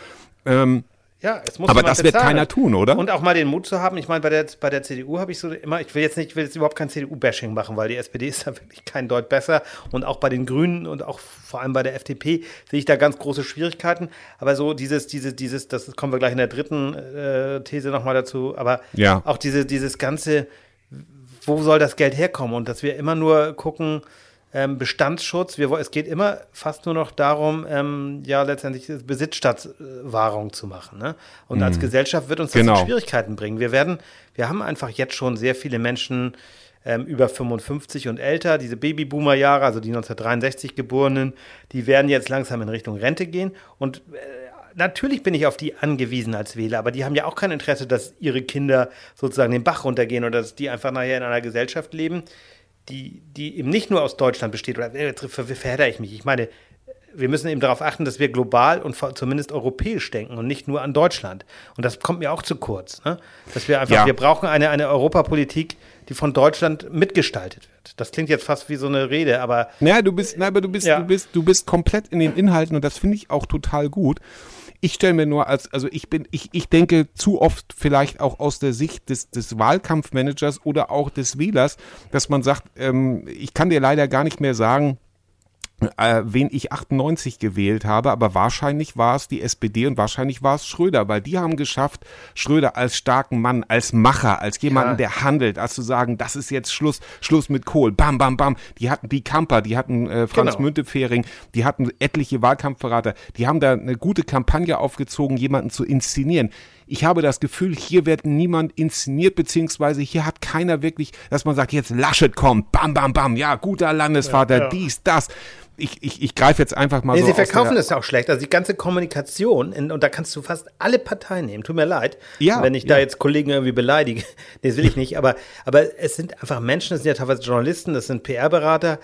Ähm, 0.45 0.83
ja, 1.21 1.41
es 1.45 1.59
muss 1.59 1.69
Aber 1.69 1.83
das 1.83 1.99
wird 2.03 2.13
bezahlen. 2.13 2.27
keiner 2.29 2.47
tun, 2.47 2.73
oder? 2.73 2.97
Und 2.97 3.11
auch 3.11 3.21
mal 3.21 3.33
den 3.35 3.47
Mut 3.47 3.65
zu 3.67 3.79
haben. 3.79 3.95
Ich 3.97 4.07
meine, 4.07 4.21
bei 4.21 4.29
der, 4.29 4.45
bei 4.59 4.69
der 4.69 4.81
CDU 4.83 5.19
habe 5.19 5.31
ich 5.31 5.39
so 5.39 5.51
immer, 5.51 5.79
ich 5.79 5.93
will 5.93 6.01
jetzt 6.01 6.17
nicht, 6.17 6.31
ich 6.31 6.35
will 6.35 6.43
jetzt 6.45 6.55
überhaupt 6.55 6.75
kein 6.75 6.89
CDU-Bashing 6.89 7.53
machen, 7.53 7.77
weil 7.77 7.89
die 7.89 7.95
SPD 7.95 8.27
ist 8.27 8.47
da 8.47 8.55
wirklich 8.55 8.83
kein 8.85 9.07
Deut 9.07 9.29
besser. 9.29 9.61
Und 9.91 10.03
auch 10.03 10.17
bei 10.17 10.29
den 10.29 10.45
Grünen 10.45 10.87
und 10.87 11.03
auch 11.03 11.19
vor 11.19 11.61
allem 11.61 11.73
bei 11.73 11.83
der 11.83 11.95
FDP 11.95 12.43
sehe 12.69 12.79
ich 12.79 12.85
da 12.85 12.95
ganz 12.95 13.17
große 13.19 13.43
Schwierigkeiten. 13.43 14.09
Aber 14.39 14.55
so 14.55 14.73
dieses, 14.73 15.07
dieses, 15.07 15.35
dieses, 15.35 15.67
das 15.67 15.95
kommen 15.95 16.11
wir 16.11 16.19
gleich 16.19 16.31
in 16.31 16.37
der 16.39 16.47
dritten 16.47 16.93
äh, 16.95 17.61
These 17.63 17.89
nochmal 17.89 18.15
dazu. 18.15 18.57
Aber 18.57 18.81
Ja. 18.93 19.21
auch 19.25 19.37
diese, 19.37 19.65
dieses 19.65 19.97
ganze, 19.97 20.47
wo 21.45 21.61
soll 21.61 21.79
das 21.79 21.95
Geld 21.95 22.17
herkommen? 22.17 22.55
Und 22.55 22.67
dass 22.67 22.83
wir 22.83 22.95
immer 22.95 23.15
nur 23.15 23.53
gucken, 23.53 24.01
ähm, 24.53 24.77
Bestandsschutz, 24.77 25.57
wir, 25.57 25.71
es 25.73 25.91
geht 25.91 26.07
immer 26.07 26.39
fast 26.51 26.85
nur 26.85 26.93
noch 26.93 27.11
darum, 27.11 27.65
ähm, 27.69 28.23
ja, 28.25 28.43
letztendlich 28.43 28.87
Besitz 29.05 29.35
statt 29.35 29.69
äh, 29.79 30.51
zu 30.51 30.67
machen. 30.67 30.99
Ne? 30.99 31.15
Und 31.47 31.63
als 31.63 31.79
Gesellschaft 31.79 32.27
wird 32.29 32.39
uns 32.39 32.51
das 32.51 32.59
Genau. 32.59 32.79
in 32.79 32.85
Schwierigkeiten 32.85 33.35
bringen. 33.35 33.59
Wir 33.59 33.71
werden, 33.71 33.99
wir 34.35 34.49
haben 34.49 34.61
einfach 34.61 34.89
jetzt 34.89 35.13
schon 35.13 35.37
sehr 35.37 35.55
viele 35.55 35.79
Menschen 35.79 36.33
ähm, 36.85 37.05
über 37.05 37.29
55 37.29 38.07
und 38.07 38.19
älter, 38.19 38.57
diese 38.57 38.75
Babyboomer-Jahre, 38.75 39.65
also 39.65 39.79
die 39.79 39.89
1963 39.89 40.75
Geborenen, 40.75 41.33
die 41.71 41.87
werden 41.87 42.09
jetzt 42.09 42.29
langsam 42.29 42.61
in 42.61 42.69
Richtung 42.69 42.97
Rente 42.97 43.27
gehen. 43.27 43.51
Und 43.77 43.97
äh, 44.13 44.17
natürlich 44.75 45.23
bin 45.23 45.33
ich 45.33 45.45
auf 45.45 45.57
die 45.57 45.75
angewiesen 45.77 46.35
als 46.35 46.57
Wähler, 46.57 46.79
aber 46.79 46.91
die 46.91 47.05
haben 47.05 47.15
ja 47.15 47.25
auch 47.25 47.35
kein 47.35 47.51
Interesse, 47.51 47.87
dass 47.87 48.13
ihre 48.19 48.41
Kinder 48.41 48.89
sozusagen 49.15 49.51
den 49.51 49.63
Bach 49.63 49.85
runtergehen 49.85 50.23
oder 50.23 50.41
dass 50.41 50.55
die 50.55 50.69
einfach 50.69 50.91
nachher 50.91 51.17
in 51.17 51.23
einer 51.23 51.41
Gesellschaft 51.41 51.93
leben, 51.93 52.23
die, 52.89 53.21
die 53.35 53.57
eben 53.57 53.69
nicht 53.69 53.89
nur 53.89 54.01
aus 54.01 54.17
Deutschland 54.17 54.51
besteht. 54.51 54.77
Oder 54.77 54.93
äh, 54.93 55.05
jetzt 55.07 55.25
ver 55.25 55.45
verhedder 55.45 55.87
ich 55.87 55.99
mich. 55.99 56.13
Ich 56.13 56.25
meine, 56.25 56.49
wir 57.13 57.27
müssen 57.29 57.47
eben 57.49 57.59
darauf 57.59 57.81
achten, 57.81 58.05
dass 58.05 58.19
wir 58.19 58.29
global 58.29 58.81
und 58.81 58.95
zumindest 59.15 59.51
europäisch 59.51 60.09
denken 60.11 60.37
und 60.37 60.47
nicht 60.47 60.67
nur 60.67 60.81
an 60.81 60.93
Deutschland. 60.93 61.45
Und 61.75 61.83
das 61.83 61.99
kommt 61.99 62.19
mir 62.19 62.31
auch 62.31 62.41
zu 62.41 62.55
kurz. 62.55 63.03
Ne? 63.03 63.17
Dass 63.53 63.67
wir 63.67 63.81
einfach, 63.81 63.95
Ja. 63.95 64.05
wir 64.05 64.15
brauchen 64.15 64.47
eine, 64.47 64.69
eine 64.69 64.87
Europapolitik, 64.87 65.75
die 66.09 66.13
von 66.13 66.33
Deutschland 66.33 66.91
mitgestaltet 66.93 67.63
wird. 67.69 67.99
Das 67.99 68.11
klingt 68.11 68.29
jetzt 68.29 68.45
fast 68.45 68.69
wie 68.69 68.75
so 68.75 68.87
eine 68.87 69.09
Rede, 69.09 69.41
aber 69.41 69.69
Ja, 69.81 70.01
du 70.01 70.11
bist, 70.13 70.35
na, 70.37 70.47
aber 70.47 70.61
du 70.61 70.69
bist, 70.69 70.87
Ja. 70.87 70.99
du 70.99 71.05
bist, 71.05 71.29
du 71.33 71.43
bist 71.43 71.65
komplett 71.67 72.07
in 72.09 72.19
den 72.19 72.35
Inhalten 72.35 72.75
und 72.75 72.83
das 72.85 72.97
finde 72.97 73.15
ich 73.17 73.29
auch 73.29 73.45
total 73.45 73.89
gut. 73.89 74.19
Ich 74.83 74.95
stelle 74.95 75.13
mir 75.13 75.27
nur 75.27 75.47
als, 75.47 75.71
also 75.71 75.87
ich 75.91 76.09
bin, 76.09 76.27
ich, 76.31 76.49
ich 76.53 76.67
denke 76.67 77.13
zu 77.13 77.39
oft 77.39 77.73
vielleicht 77.77 78.19
auch 78.19 78.39
aus 78.39 78.57
der 78.57 78.73
Sicht 78.73 79.09
des, 79.09 79.29
des 79.29 79.59
Wahlkampfmanagers 79.59 80.65
oder 80.65 80.89
auch 80.89 81.11
des 81.11 81.37
Wählers, 81.37 81.77
dass 82.09 82.29
man 82.29 82.41
sagt, 82.41 82.63
ähm, 82.75 83.27
ich 83.27 83.53
kann 83.53 83.69
dir 83.69 83.79
leider 83.79 84.07
gar 84.07 84.23
nicht 84.23 84.41
mehr 84.41 84.55
sagen, 84.55 84.97
äh, 85.97 86.21
wen 86.25 86.49
ich 86.51 86.71
98 86.71 87.39
gewählt 87.39 87.85
habe, 87.85 88.11
aber 88.11 88.33
wahrscheinlich 88.35 88.97
war 88.97 89.15
es 89.15 89.27
die 89.27 89.41
SPD 89.41 89.87
und 89.87 89.97
wahrscheinlich 89.97 90.43
war 90.43 90.55
es 90.55 90.65
Schröder, 90.67 91.07
weil 91.07 91.21
die 91.21 91.37
haben 91.39 91.55
geschafft, 91.55 92.05
Schröder 92.35 92.77
als 92.77 92.95
starken 92.95 93.41
Mann, 93.41 93.63
als 93.67 93.93
Macher, 93.93 94.41
als 94.41 94.61
jemanden, 94.61 94.91
Ja. 94.91 94.95
der 94.97 95.21
handelt, 95.23 95.57
als 95.57 95.73
zu 95.73 95.81
sagen, 95.81 96.17
das 96.17 96.35
ist 96.35 96.51
jetzt 96.51 96.73
Schluss, 96.73 96.99
Schluss 97.21 97.49
mit 97.49 97.65
Kohl, 97.65 97.91
bam, 97.91 98.17
bam, 98.17 98.37
bam. 98.37 98.55
Die 98.79 98.89
hatten 98.89 99.09
die 99.09 99.23
Kamper, 99.23 99.61
die 99.61 99.77
hatten 99.77 100.07
äh, 100.09 100.27
Franz 100.27 100.51
Genau. 100.51 100.63
Müntefering, 100.63 101.25
die 101.55 101.65
hatten 101.65 101.89
etliche 101.99 102.41
Wahlkampfberater, 102.41 103.13
die 103.37 103.47
haben 103.47 103.59
da 103.59 103.73
eine 103.73 103.95
gute 103.95 104.23
Kampagne 104.23 104.77
aufgezogen, 104.77 105.37
jemanden 105.37 105.69
zu 105.69 105.83
inszenieren. 105.83 106.49
Ich 106.91 107.05
habe 107.05 107.21
das 107.21 107.39
Gefühl, 107.39 107.73
hier 107.73 108.05
wird 108.05 108.25
niemand 108.25 108.73
inszeniert, 108.73 109.35
beziehungsweise 109.35 110.01
hier 110.01 110.25
hat 110.25 110.41
keiner 110.41 110.81
wirklich, 110.81 111.13
dass 111.29 111.45
man 111.45 111.55
sagt, 111.55 111.71
jetzt 111.71 111.89
Laschet 111.89 112.35
kommt, 112.35 112.73
bam, 112.73 112.93
bam, 112.93 113.13
bam, 113.13 113.37
ja, 113.37 113.55
guter 113.55 113.93
Landesvater, 113.93 114.57
ja, 114.57 114.63
ja. 114.63 114.69
dies, 114.69 115.01
das 115.01 115.29
ich, 115.77 116.03
ich, 116.03 116.21
ich 116.21 116.35
greife 116.35 116.61
jetzt 116.61 116.75
einfach 116.75 117.03
mal 117.03 117.13
nee, 117.13 117.21
so. 117.21 117.27
Sie 117.27 117.33
verkaufen 117.33 117.75
es 117.77 117.91
auch 117.91 118.03
schlecht. 118.03 118.29
Also 118.29 118.41
die 118.41 118.49
ganze 118.49 118.75
Kommunikation, 118.75 119.71
in, 119.71 119.89
und 119.89 120.03
da 120.03 120.09
kannst 120.09 120.35
du 120.35 120.41
fast 120.43 120.67
alle 120.77 120.99
Parteien 120.99 121.45
nehmen. 121.45 121.63
Tut 121.63 121.75
mir 121.75 121.85
leid, 121.85 122.17
ja, 122.37 122.61
wenn 122.61 122.75
ich 122.75 122.83
ja. 122.83 122.89
da 122.89 122.99
jetzt 122.99 123.17
Kollegen 123.17 123.49
irgendwie 123.49 123.71
beleidige. 123.71 124.21
Nee, 124.61 124.69
das 124.69 124.77
will 124.77 124.85
ich 124.85 124.97
nicht. 124.97 125.17
Aber, 125.17 125.35
aber 125.65 125.97
es 125.97 126.17
sind 126.17 126.39
einfach 126.41 126.59
Menschen, 126.59 126.89
das 126.89 127.03
sind 127.03 127.07
ja 127.07 127.13
teilweise 127.15 127.41
Journalisten, 127.41 127.93
das 127.93 128.07
sind 128.07 128.21
PR-Berater, 128.21 128.99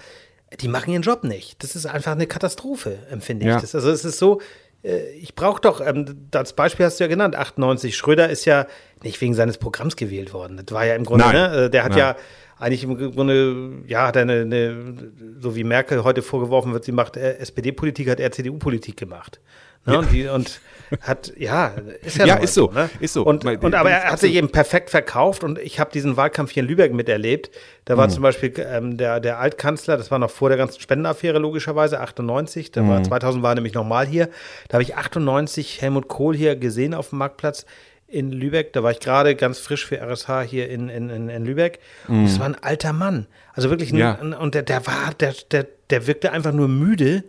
die 0.60 0.68
machen 0.68 0.92
ihren 0.92 1.02
Job 1.02 1.24
nicht. 1.24 1.64
Das 1.64 1.76
ist 1.76 1.86
einfach 1.86 2.12
eine 2.12 2.28
Katastrophe, 2.28 3.00
empfinde 3.10 3.46
ich. 3.46 3.50
Ja. 3.50 3.60
Das, 3.62 3.74
also 3.74 3.90
es 3.90 4.06
ist 4.06 4.20
so, 4.20 4.40
ich 4.84 5.36
brauche 5.36 5.62
doch, 5.62 5.82
ähm, 5.82 6.28
das 6.32 6.54
Beispiel 6.54 6.86
hast 6.86 7.00
du 7.00 7.04
ja 7.04 7.08
genannt, 7.08 7.36
98. 7.36 7.96
Schröder 7.96 8.30
ist 8.30 8.46
ja 8.46 8.68
nicht 9.04 9.20
wegen 9.22 9.34
seines 9.34 9.58
Programms 9.58 9.96
gewählt 9.96 10.34
worden. 10.34 10.62
Das 10.64 10.74
war 10.74 10.86
ja 10.86 10.96
im 10.96 11.04
Grunde, 11.04 11.26
Nein. 11.26 11.36
ne? 11.36 11.66
Äh, 11.66 11.70
der 11.70 11.84
hat 11.84 11.92
Nein. 11.92 12.00
ja 12.00 12.16
eigentlich 12.60 12.84
im 12.84 13.12
Grunde, 13.12 13.84
ja, 13.86 14.08
hat 14.08 14.18
eine, 14.18 14.42
eine, 14.42 14.94
so 15.40 15.56
wie 15.56 15.64
Merkel 15.64 16.04
heute 16.04 16.22
vorgeworfen 16.22 16.74
wird, 16.74 16.86
sie 16.86 16.92
macht 16.92 17.18
äh, 17.18 17.38
SPD-Politik, 17.38 18.10
hat 18.10 18.20
er 18.20 18.32
CDU-Politik 18.32 18.98
gemacht. 18.98 19.40
Ne? 19.88 19.94
Ja. 19.94 20.00
Und, 20.00 20.12
die, 20.12 20.28
und, 20.28 20.62
hat, 21.02 21.34
ja, 21.38 21.74
ist 22.04 22.18
ja, 22.18 22.26
ja 22.26 22.36
ist 22.36 22.54
so, 22.54 22.72
ne? 22.72 22.90
ist 23.00 23.14
so. 23.14 23.26
Und, 23.26 23.46
und 23.46 23.76
aber 23.76 23.92
er 23.92 24.12
hat 24.12 24.20
sich 24.20 24.34
eben 24.36 24.52
perfekt 24.52 24.90
verkauft 24.90 25.44
und 25.44 25.60
ich 25.60 25.80
habe 25.80 25.92
diesen 25.92 26.16
Wahlkampf 26.16 26.52
hier 26.52 26.64
in 26.64 26.70
Lübeck 26.70 26.94
miterlebt. 26.94 27.52
Da 27.86 27.98
war 27.98 28.08
mhm. 28.08 28.12
zum 28.12 28.24
Beispiel 28.24 28.54
ähm, 28.58 28.98
der, 28.98 29.20
der 29.20 29.40
Altkanzler, 29.40 29.98
das 29.98 30.12
war 30.12 30.20
noch 30.20 30.32
vor 30.32 30.50
der 30.50 30.58
ganzen 30.58 30.80
Spendenaffäre 30.80 31.40
logischerweise, 31.40 32.00
98, 32.00 32.72
da 32.72 32.84
mhm. 32.84 32.90
war 32.90 33.04
2000 33.04 33.44
war 33.44 33.52
er 33.52 33.56
nämlich 33.56 33.74
nochmal 33.74 34.08
hier. 34.08 34.30
Da 34.70 34.76
habe 34.76 34.84
ich 34.84 34.96
98 34.96 35.82
Helmut 35.82 36.08
Kohl 36.08 36.36
hier 36.36 36.56
gesehen 36.56 36.94
auf 36.94 37.10
dem 37.10 37.20
Marktplatz 37.20 37.66
in 38.08 38.32
Lübeck. 38.32 38.72
Da 38.74 38.84
war 38.84 38.92
ich 38.92 39.00
gerade 39.00 39.36
ganz 39.36 39.60
frisch 39.60 39.86
für 39.86 40.00
RSH 40.02 40.44
hier 40.48 40.70
in, 40.70 40.88
in, 40.88 41.10
in, 41.10 41.28
in 41.28 41.46
Lübeck. 41.46 41.80
Mm. 42.08 42.24
Das 42.24 42.40
war 42.40 42.46
ein 42.46 42.56
alter 42.56 42.94
Mann. 42.94 43.28
Also 43.54 43.70
wirklich, 43.70 43.92
ein, 43.92 43.98
ja. 43.98 44.14
und 44.14 44.56
der, 44.56 44.64
der 44.64 44.88
war, 44.88 45.14
der, 45.20 45.34
der, 45.52 45.68
der 45.90 46.08
wirkte 46.08 46.32
einfach 46.32 46.54
nur 46.54 46.70
müde. 46.70 47.26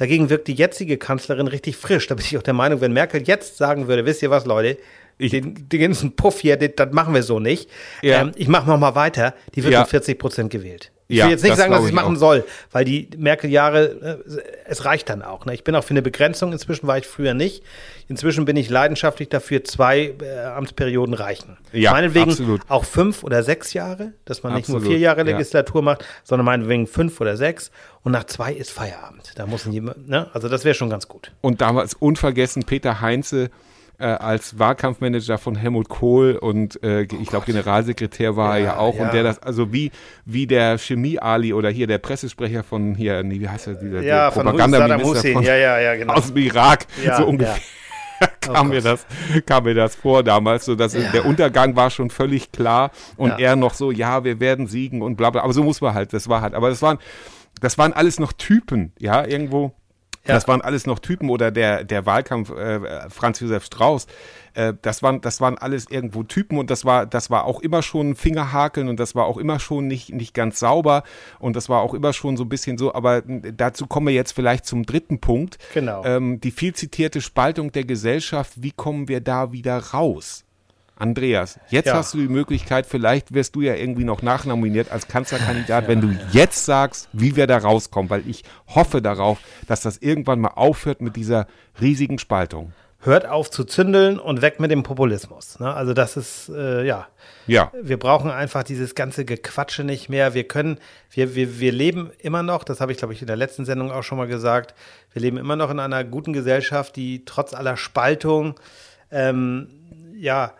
Dagegen 0.00 0.30
wirkt 0.30 0.48
die 0.48 0.54
jetzige 0.54 0.96
Kanzlerin 0.96 1.46
richtig 1.46 1.76
frisch. 1.76 2.06
Da 2.06 2.14
bin 2.14 2.24
ich 2.24 2.38
auch 2.38 2.42
der 2.42 2.54
Meinung, 2.54 2.80
wenn 2.80 2.94
Merkel 2.94 3.22
jetzt 3.22 3.58
sagen 3.58 3.86
würde, 3.86 4.06
wisst 4.06 4.22
ihr 4.22 4.30
was, 4.30 4.46
Leute, 4.46 4.78
ich, 5.18 5.30
den, 5.30 5.68
den 5.68 5.78
ganzen 5.78 6.16
Puff 6.16 6.40
hier, 6.40 6.56
das, 6.56 6.92
machen 6.92 7.12
wir 7.12 7.22
so 7.22 7.38
nicht. 7.38 7.68
Ja. 8.00 8.22
Ähm, 8.22 8.32
ich 8.34 8.48
mache 8.48 8.66
noch 8.66 8.78
mal 8.78 8.94
weiter. 8.94 9.34
Die 9.54 9.62
wird 9.62 9.74
ja. 9.74 9.80
mit 9.80 9.90
40 9.90 10.18
Prozent 10.18 10.50
gewählt. 10.50 10.90
Ich 11.10 11.16
ja, 11.16 11.24
will 11.24 11.32
jetzt 11.32 11.42
nicht 11.42 11.50
das 11.50 11.58
sagen, 11.58 11.72
dass 11.72 11.82
ich 11.82 11.88
es 11.88 11.92
machen 11.92 12.14
auch. 12.14 12.20
soll, 12.20 12.44
weil 12.70 12.84
die 12.84 13.10
Merkel-Jahre, 13.16 14.20
äh, 14.28 14.42
es 14.66 14.84
reicht 14.84 15.08
dann 15.08 15.22
auch. 15.22 15.44
Ne? 15.44 15.54
Ich 15.54 15.64
bin 15.64 15.74
auch 15.74 15.82
für 15.82 15.90
eine 15.90 16.02
Begrenzung, 16.02 16.52
inzwischen 16.52 16.86
war 16.86 16.98
ich 16.98 17.06
früher 17.06 17.34
nicht. 17.34 17.64
Inzwischen 18.06 18.44
bin 18.44 18.56
ich 18.56 18.70
leidenschaftlich 18.70 19.28
dafür, 19.28 19.64
zwei 19.64 20.14
äh, 20.22 20.44
Amtsperioden 20.44 21.14
reichen. 21.14 21.56
Ja, 21.72 21.90
meinetwegen 21.90 22.30
absolut. 22.30 22.60
auch 22.68 22.84
fünf 22.84 23.24
oder 23.24 23.42
sechs 23.42 23.72
Jahre, 23.72 24.12
dass 24.24 24.44
man 24.44 24.52
absolut, 24.52 24.82
nicht 24.82 24.88
nur 24.88 24.92
vier 24.92 25.00
Jahre 25.00 25.24
Legislatur 25.24 25.80
ja. 25.80 25.84
macht, 25.84 26.04
sondern 26.22 26.44
meinetwegen 26.44 26.86
fünf 26.86 27.20
oder 27.20 27.36
sechs. 27.36 27.72
Und 28.04 28.12
nach 28.12 28.24
zwei 28.24 28.52
ist 28.52 28.70
Feierabend. 28.70 29.32
Da 29.34 29.46
muss 29.46 29.64
jemand, 29.64 30.08
ne? 30.08 30.30
Also 30.32 30.48
das 30.48 30.64
wäre 30.64 30.76
schon 30.76 30.90
ganz 30.90 31.08
gut. 31.08 31.32
Und 31.40 31.60
damals 31.60 31.94
unvergessen 31.94 32.62
Peter 32.62 33.00
Heinze, 33.00 33.50
äh, 34.00 34.04
als 34.04 34.58
Wahlkampfmanager 34.58 35.38
von 35.38 35.54
Helmut 35.56 35.88
Kohl 35.88 36.36
und 36.36 36.82
äh, 36.82 37.02
ich 37.02 37.28
glaube 37.28 37.46
Generalsekretär 37.46 38.36
war 38.36 38.58
ja, 38.58 38.64
er 38.64 38.64
ja 38.64 38.76
auch 38.78 38.96
ja. 38.96 39.04
und 39.04 39.14
der 39.14 39.22
das 39.22 39.38
also 39.40 39.72
wie 39.72 39.90
wie 40.24 40.46
der 40.46 40.78
Chemie 40.78 41.18
Ali 41.18 41.52
oder 41.52 41.70
hier 41.70 41.86
der 41.86 41.98
Pressesprecher 41.98 42.62
von 42.62 42.94
hier 42.94 43.22
nee, 43.22 43.40
wie 43.40 43.48
heißt 43.48 43.66
er 43.66 43.74
dieser 43.74 44.02
ja, 44.02 44.30
Propagandaminister 44.30 45.32
von, 45.32 45.42
ja, 45.42 45.56
ja, 45.56 45.78
ja, 45.78 45.96
genau. 45.96 46.14
aus 46.14 46.28
dem 46.28 46.36
Irak 46.38 46.86
so 47.16 47.26
ungefähr 47.26 47.56
kam, 48.40 48.66
oh 48.66 48.70
mir 48.70 48.82
das, 48.82 49.06
kam 49.46 49.64
mir 49.64 49.74
das 49.74 49.94
vor 49.94 50.22
damals, 50.22 50.64
so 50.64 50.74
dass 50.74 50.94
ja. 50.94 51.10
der 51.12 51.24
Untergang 51.24 51.76
war 51.76 51.90
schon 51.90 52.10
völlig 52.10 52.52
klar 52.52 52.90
und 53.16 53.30
ja. 53.30 53.38
er 53.38 53.56
noch 53.56 53.74
so, 53.74 53.90
ja, 53.90 54.24
wir 54.24 54.40
werden 54.40 54.66
siegen 54.66 55.02
und 55.02 55.16
bla 55.16 55.30
bla. 55.30 55.42
Aber 55.42 55.52
so 55.52 55.62
muss 55.62 55.80
man 55.80 55.94
halt, 55.94 56.12
das 56.12 56.28
war 56.28 56.42
halt. 56.42 56.54
Aber 56.54 56.68
das 56.68 56.82
waren, 56.82 56.98
das 57.60 57.78
waren 57.78 57.92
alles 57.92 58.20
noch 58.20 58.32
Typen, 58.32 58.92
ja, 58.98 59.24
irgendwo. 59.24 59.72
Ja. 60.26 60.34
Das 60.34 60.46
waren 60.48 60.60
alles 60.60 60.86
noch 60.86 60.98
Typen 60.98 61.30
oder 61.30 61.50
der, 61.50 61.82
der 61.82 62.04
Wahlkampf 62.04 62.50
äh, 62.50 63.08
Franz 63.08 63.40
Josef 63.40 63.64
Strauß. 63.64 64.06
Äh, 64.52 64.74
das, 64.82 65.02
waren, 65.02 65.22
das 65.22 65.40
waren 65.40 65.56
alles 65.56 65.86
irgendwo 65.88 66.22
Typen 66.24 66.58
und 66.58 66.70
das 66.70 66.84
war, 66.84 67.06
das 67.06 67.30
war 67.30 67.44
auch 67.44 67.60
immer 67.60 67.82
schon 67.82 68.14
Fingerhakeln 68.16 68.88
und 68.88 69.00
das 69.00 69.14
war 69.14 69.24
auch 69.24 69.38
immer 69.38 69.58
schon 69.58 69.86
nicht, 69.86 70.12
nicht 70.12 70.34
ganz 70.34 70.58
sauber 70.58 71.04
und 71.38 71.56
das 71.56 71.70
war 71.70 71.80
auch 71.80 71.94
immer 71.94 72.12
schon 72.12 72.36
so 72.36 72.44
ein 72.44 72.50
bisschen 72.50 72.76
so. 72.76 72.94
Aber 72.94 73.22
dazu 73.22 73.86
kommen 73.86 74.08
wir 74.08 74.14
jetzt 74.14 74.32
vielleicht 74.32 74.66
zum 74.66 74.84
dritten 74.84 75.20
Punkt. 75.20 75.58
Genau. 75.72 76.04
Ähm, 76.04 76.38
die 76.40 76.50
viel 76.50 76.74
zitierte 76.74 77.22
Spaltung 77.22 77.72
der 77.72 77.84
Gesellschaft. 77.84 78.62
Wie 78.62 78.72
kommen 78.72 79.08
wir 79.08 79.22
da 79.22 79.52
wieder 79.52 79.78
raus? 79.78 80.44
Andreas, 81.00 81.58
jetzt 81.70 81.86
ja. 81.86 81.94
hast 81.94 82.14
du 82.14 82.18
die 82.18 82.28
Möglichkeit, 82.28 82.86
vielleicht 82.86 83.32
wirst 83.32 83.56
du 83.56 83.62
ja 83.62 83.74
irgendwie 83.74 84.04
noch 84.04 84.22
nachnominiert 84.22 84.92
als 84.92 85.08
Kanzlerkandidat, 85.08 85.84
ja. 85.84 85.88
wenn 85.88 86.00
du 86.00 86.14
jetzt 86.32 86.66
sagst, 86.66 87.08
wie 87.12 87.36
wir 87.36 87.46
da 87.46 87.58
rauskommen, 87.58 88.10
weil 88.10 88.22
ich 88.28 88.44
hoffe 88.68 89.00
darauf, 89.00 89.38
dass 89.66 89.80
das 89.80 89.96
irgendwann 89.98 90.40
mal 90.40 90.52
aufhört 90.54 91.00
mit 91.00 91.16
dieser 91.16 91.46
riesigen 91.80 92.18
Spaltung. 92.18 92.72
Hört 93.02 93.24
auf 93.24 93.50
zu 93.50 93.64
zündeln 93.64 94.18
und 94.18 94.42
weg 94.42 94.60
mit 94.60 94.70
dem 94.70 94.82
Populismus. 94.82 95.58
Ne? 95.58 95.72
Also 95.72 95.94
das 95.94 96.18
ist, 96.18 96.50
äh, 96.50 96.84
ja. 96.84 97.08
Ja. 97.46 97.72
Wir 97.80 97.98
brauchen 97.98 98.30
einfach 98.30 98.62
dieses 98.62 98.94
ganze 98.94 99.24
Gequatsche 99.24 99.84
nicht 99.84 100.10
mehr. 100.10 100.34
Wir 100.34 100.44
können, 100.44 100.78
wir, 101.10 101.34
wir, 101.34 101.60
wir 101.60 101.72
leben 101.72 102.10
immer 102.18 102.42
noch, 102.42 102.62
das 102.62 102.82
habe 102.82 102.92
ich, 102.92 102.98
glaube 102.98 103.14
ich, 103.14 103.22
in 103.22 103.26
der 103.26 103.36
letzten 103.36 103.64
Sendung 103.64 103.90
auch 103.90 104.02
schon 104.02 104.18
mal 104.18 104.28
gesagt, 104.28 104.74
wir 105.14 105.22
leben 105.22 105.38
immer 105.38 105.56
noch 105.56 105.70
in 105.70 105.80
einer 105.80 106.04
guten 106.04 106.34
Gesellschaft, 106.34 106.94
die 106.94 107.24
trotz 107.24 107.54
aller 107.54 107.78
Spaltung, 107.78 108.60
ähm, 109.10 109.68
ja, 110.14 110.52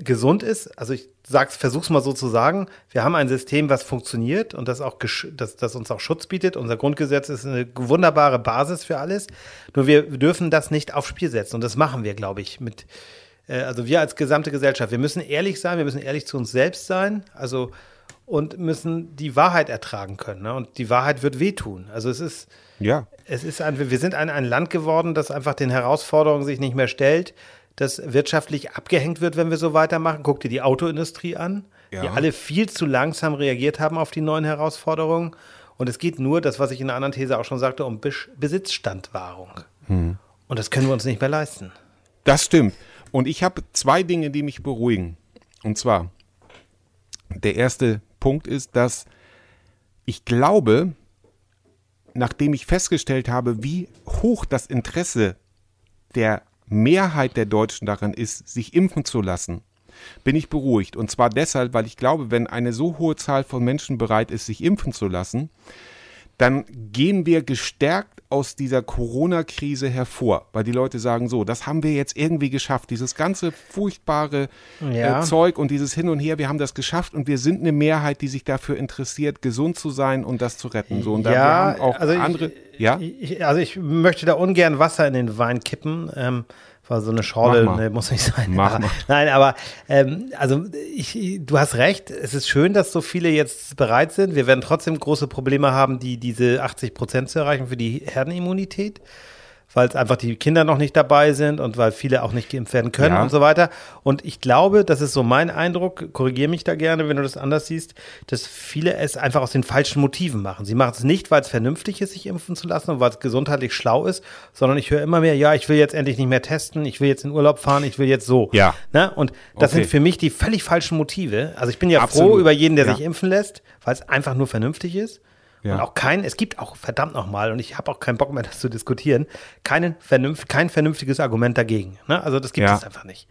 gesund 0.00 0.42
ist. 0.42 0.78
Also 0.78 0.92
ich 0.92 1.08
sag's, 1.26 1.56
versuch's 1.56 1.90
mal 1.90 2.00
so 2.00 2.12
zu 2.12 2.28
sagen. 2.28 2.66
Wir 2.90 3.04
haben 3.04 3.14
ein 3.14 3.28
System, 3.28 3.68
was 3.68 3.82
funktioniert 3.82 4.54
und 4.54 4.68
das 4.68 4.80
auch 4.80 4.96
das, 5.32 5.56
das 5.56 5.74
uns 5.74 5.90
auch 5.90 6.00
Schutz 6.00 6.26
bietet. 6.26 6.56
Unser 6.56 6.76
Grundgesetz 6.76 7.28
ist 7.28 7.46
eine 7.46 7.66
wunderbare 7.74 8.38
Basis 8.38 8.84
für 8.84 8.98
alles. 8.98 9.26
Nur 9.74 9.86
wir 9.86 10.02
dürfen 10.02 10.50
das 10.50 10.70
nicht 10.70 10.94
aufs 10.94 11.08
Spiel 11.08 11.30
setzen 11.30 11.56
und 11.56 11.64
das 11.64 11.76
machen 11.76 12.04
wir, 12.04 12.14
glaube 12.14 12.40
ich, 12.40 12.60
mit 12.60 12.86
äh, 13.48 13.60
also 13.60 13.86
wir 13.86 14.00
als 14.00 14.16
gesamte 14.16 14.50
Gesellschaft. 14.50 14.90
Wir 14.90 14.98
müssen 14.98 15.20
ehrlich 15.20 15.60
sein, 15.60 15.78
wir 15.78 15.84
müssen 15.84 16.00
ehrlich 16.00 16.26
zu 16.26 16.36
uns 16.36 16.52
selbst 16.52 16.86
sein. 16.86 17.24
Also 17.34 17.70
und 18.26 18.58
müssen 18.58 19.14
die 19.14 19.36
Wahrheit 19.36 19.68
ertragen 19.68 20.16
können. 20.16 20.42
Ne? 20.42 20.52
Und 20.52 20.78
die 20.78 20.90
Wahrheit 20.90 21.22
wird 21.22 21.38
wehtun. 21.38 21.86
Also 21.92 22.10
es 22.10 22.18
ist, 22.18 22.48
ja. 22.80 23.06
es 23.24 23.44
ist 23.44 23.62
ein, 23.62 23.78
wir 23.78 23.98
sind 23.98 24.16
ein, 24.16 24.30
ein 24.30 24.44
Land 24.44 24.68
geworden, 24.68 25.14
das 25.14 25.30
einfach 25.30 25.54
den 25.54 25.70
Herausforderungen 25.70 26.44
sich 26.44 26.58
nicht 26.58 26.74
mehr 26.74 26.88
stellt 26.88 27.34
das 27.76 28.00
wirtschaftlich 28.04 28.72
abgehängt 28.72 29.20
wird, 29.20 29.36
wenn 29.36 29.50
wir 29.50 29.58
so 29.58 29.74
weitermachen. 29.74 30.22
Guck 30.22 30.40
dir 30.40 30.48
die 30.48 30.62
Autoindustrie 30.62 31.36
an, 31.36 31.64
ja. 31.90 32.02
die 32.02 32.08
alle 32.08 32.32
viel 32.32 32.68
zu 32.68 32.86
langsam 32.86 33.34
reagiert 33.34 33.78
haben 33.78 33.98
auf 33.98 34.10
die 34.10 34.22
neuen 34.22 34.44
Herausforderungen. 34.44 35.36
Und 35.76 35.88
es 35.88 35.98
geht 35.98 36.18
nur, 36.18 36.40
das, 36.40 36.58
was 36.58 36.70
ich 36.70 36.80
in 36.80 36.88
einer 36.88 36.96
anderen 36.96 37.12
These 37.12 37.38
auch 37.38 37.44
schon 37.44 37.58
sagte, 37.58 37.84
um 37.84 38.00
Besitzstandwahrung. 38.00 39.60
Hm. 39.86 40.16
Und 40.48 40.58
das 40.58 40.70
können 40.70 40.86
wir 40.86 40.94
uns 40.94 41.04
nicht 41.04 41.20
mehr 41.20 41.28
leisten. 41.28 41.70
Das 42.24 42.44
stimmt. 42.44 42.74
Und 43.12 43.28
ich 43.28 43.42
habe 43.42 43.62
zwei 43.72 44.02
Dinge, 44.02 44.30
die 44.30 44.42
mich 44.42 44.62
beruhigen. 44.62 45.18
Und 45.62 45.76
zwar, 45.76 46.10
der 47.28 47.56
erste 47.56 48.00
Punkt 48.20 48.46
ist, 48.46 48.74
dass 48.74 49.04
ich 50.06 50.24
glaube, 50.24 50.94
nachdem 52.14 52.54
ich 52.54 52.64
festgestellt 52.64 53.28
habe, 53.28 53.62
wie 53.62 53.88
hoch 54.06 54.44
das 54.44 54.66
Interesse 54.66 55.36
der 56.14 56.42
Mehrheit 56.68 57.36
der 57.36 57.46
Deutschen 57.46 57.86
daran 57.86 58.12
ist, 58.12 58.48
sich 58.48 58.74
impfen 58.74 59.04
zu 59.04 59.22
lassen, 59.22 59.62
bin 60.24 60.36
ich 60.36 60.48
beruhigt. 60.48 60.96
Und 60.96 61.10
zwar 61.10 61.30
deshalb, 61.30 61.74
weil 61.74 61.86
ich 61.86 61.96
glaube, 61.96 62.30
wenn 62.30 62.46
eine 62.46 62.72
so 62.72 62.98
hohe 62.98 63.16
Zahl 63.16 63.44
von 63.44 63.64
Menschen 63.64 63.98
bereit 63.98 64.30
ist, 64.30 64.46
sich 64.46 64.62
impfen 64.62 64.92
zu 64.92 65.08
lassen, 65.08 65.50
dann 66.38 66.64
gehen 66.92 67.24
wir 67.26 67.42
gestärkt 67.42 68.15
aus 68.28 68.56
dieser 68.56 68.82
Corona-Krise 68.82 69.88
hervor, 69.88 70.46
weil 70.52 70.64
die 70.64 70.72
Leute 70.72 70.98
sagen 70.98 71.28
so, 71.28 71.44
das 71.44 71.66
haben 71.66 71.82
wir 71.82 71.92
jetzt 71.92 72.16
irgendwie 72.16 72.50
geschafft, 72.50 72.90
dieses 72.90 73.14
ganze 73.14 73.52
furchtbare 73.52 74.48
äh, 74.82 75.00
ja. 75.00 75.20
äh, 75.20 75.22
Zeug 75.24 75.58
und 75.58 75.70
dieses 75.70 75.94
Hin 75.94 76.08
und 76.08 76.18
Her, 76.18 76.38
wir 76.38 76.48
haben 76.48 76.58
das 76.58 76.74
geschafft 76.74 77.14
und 77.14 77.28
wir 77.28 77.38
sind 77.38 77.60
eine 77.60 77.72
Mehrheit, 77.72 78.20
die 78.20 78.28
sich 78.28 78.44
dafür 78.44 78.76
interessiert, 78.76 79.42
gesund 79.42 79.78
zu 79.78 79.90
sein 79.90 80.24
und 80.24 80.42
das 80.42 80.58
zu 80.58 80.68
retten. 80.68 81.02
So, 81.02 81.14
und 81.14 81.24
ja, 81.24 81.32
da 81.32 81.44
haben 81.44 81.80
auch 81.80 81.98
also 81.98 82.14
andere. 82.14 82.52
Ich, 82.72 82.80
ja? 82.80 82.98
Ich, 82.98 83.44
also 83.44 83.60
ich 83.60 83.76
möchte 83.76 84.26
da 84.26 84.34
ungern 84.34 84.78
Wasser 84.78 85.06
in 85.06 85.14
den 85.14 85.38
Wein 85.38 85.60
kippen. 85.60 86.10
Ähm, 86.16 86.44
war 86.88 87.00
so 87.00 87.10
eine 87.10 87.22
Schorle, 87.22 87.64
ne, 87.76 87.90
muss 87.90 88.10
nicht 88.10 88.22
sein. 88.22 88.54
Mach 88.54 88.78
mal. 88.78 88.90
Nein, 89.08 89.28
aber 89.28 89.54
ähm, 89.88 90.32
also 90.38 90.64
ich, 90.94 91.40
du 91.40 91.58
hast 91.58 91.74
recht, 91.76 92.10
es 92.10 92.34
ist 92.34 92.48
schön, 92.48 92.72
dass 92.72 92.92
so 92.92 93.00
viele 93.00 93.28
jetzt 93.28 93.76
bereit 93.76 94.12
sind. 94.12 94.34
Wir 94.34 94.46
werden 94.46 94.60
trotzdem 94.60 94.98
große 94.98 95.26
Probleme 95.26 95.72
haben, 95.72 95.98
die 95.98 96.16
diese 96.18 96.62
80 96.62 96.94
Prozent 96.94 97.30
zu 97.30 97.40
erreichen 97.40 97.68
für 97.68 97.76
die 97.76 98.02
Herdenimmunität. 98.06 99.00
Weil 99.74 99.88
es 99.88 99.96
einfach 99.96 100.16
die 100.16 100.36
Kinder 100.36 100.64
noch 100.64 100.78
nicht 100.78 100.96
dabei 100.96 101.32
sind 101.32 101.60
und 101.60 101.76
weil 101.76 101.92
viele 101.92 102.22
auch 102.22 102.32
nicht 102.32 102.50
geimpft 102.50 102.72
werden 102.72 102.92
können 102.92 103.16
ja. 103.16 103.22
und 103.22 103.30
so 103.30 103.40
weiter. 103.40 103.70
Und 104.02 104.24
ich 104.24 104.40
glaube, 104.40 104.84
das 104.84 105.00
ist 105.00 105.12
so 105.12 105.22
mein 105.22 105.50
Eindruck, 105.50 106.12
korrigiere 106.12 106.48
mich 106.48 106.64
da 106.64 106.74
gerne, 106.74 107.08
wenn 107.08 107.16
du 107.16 107.22
das 107.22 107.36
anders 107.36 107.66
siehst, 107.66 107.94
dass 108.26 108.46
viele 108.46 108.96
es 108.96 109.16
einfach 109.16 109.42
aus 109.42 109.52
den 109.52 109.64
falschen 109.64 110.00
Motiven 110.00 110.40
machen. 110.40 110.64
Sie 110.64 110.74
machen 110.74 110.92
es 110.96 111.04
nicht, 111.04 111.30
weil 111.30 111.40
es 111.42 111.48
vernünftig 111.48 112.00
ist, 112.00 112.12
sich 112.12 112.26
impfen 112.26 112.56
zu 112.56 112.66
lassen 112.68 112.92
und 112.92 113.00
weil 113.00 113.10
es 113.10 113.20
gesundheitlich 113.20 113.74
schlau 113.74 114.06
ist, 114.06 114.22
sondern 114.52 114.78
ich 114.78 114.90
höre 114.90 115.02
immer 115.02 115.20
mehr, 115.20 115.36
ja, 115.36 115.54
ich 115.54 115.68
will 115.68 115.76
jetzt 115.76 115.94
endlich 115.94 116.16
nicht 116.16 116.28
mehr 116.28 116.42
testen, 116.42 116.84
ich 116.84 117.00
will 117.00 117.08
jetzt 117.08 117.24
in 117.24 117.32
Urlaub 117.32 117.58
fahren, 117.58 117.84
ich 117.84 117.98
will 117.98 118.08
jetzt 118.08 118.26
so. 118.26 118.48
Ja. 118.52 118.74
Ne? 118.92 119.10
Und 119.14 119.32
das 119.58 119.72
okay. 119.72 119.82
sind 119.82 119.90
für 119.90 120.00
mich 120.00 120.16
die 120.16 120.30
völlig 120.30 120.62
falschen 120.62 120.96
Motive. 120.96 121.52
Also 121.56 121.70
ich 121.70 121.78
bin 121.78 121.90
ja 121.90 122.00
Absolut. 122.00 122.30
froh 122.30 122.38
über 122.38 122.52
jeden, 122.52 122.76
der 122.76 122.86
ja. 122.86 122.94
sich 122.94 123.04
impfen 123.04 123.28
lässt, 123.28 123.62
weil 123.84 123.94
es 123.94 124.08
einfach 124.08 124.34
nur 124.34 124.46
vernünftig 124.46 124.96
ist. 124.96 125.20
Ja. 125.66 125.74
Und 125.74 125.80
auch 125.80 125.94
kein, 125.94 126.24
es 126.24 126.36
gibt 126.36 126.58
auch 126.58 126.76
verdammt 126.76 127.14
nochmal, 127.14 127.52
und 127.52 127.58
ich 127.58 127.76
habe 127.76 127.90
auch 127.90 128.00
keinen 128.00 128.18
Bock 128.18 128.32
mehr, 128.32 128.42
das 128.42 128.60
zu 128.60 128.68
diskutieren, 128.68 129.26
keinen 129.64 129.96
vernünft, 129.98 130.48
kein 130.48 130.70
vernünftiges 130.70 131.20
Argument 131.20 131.58
dagegen. 131.58 131.98
Ne? 132.06 132.22
Also 132.22 132.38
das 132.40 132.52
gibt 132.52 132.68
ja. 132.68 132.76
es 132.76 132.84
einfach 132.84 133.04
nicht. 133.04 133.26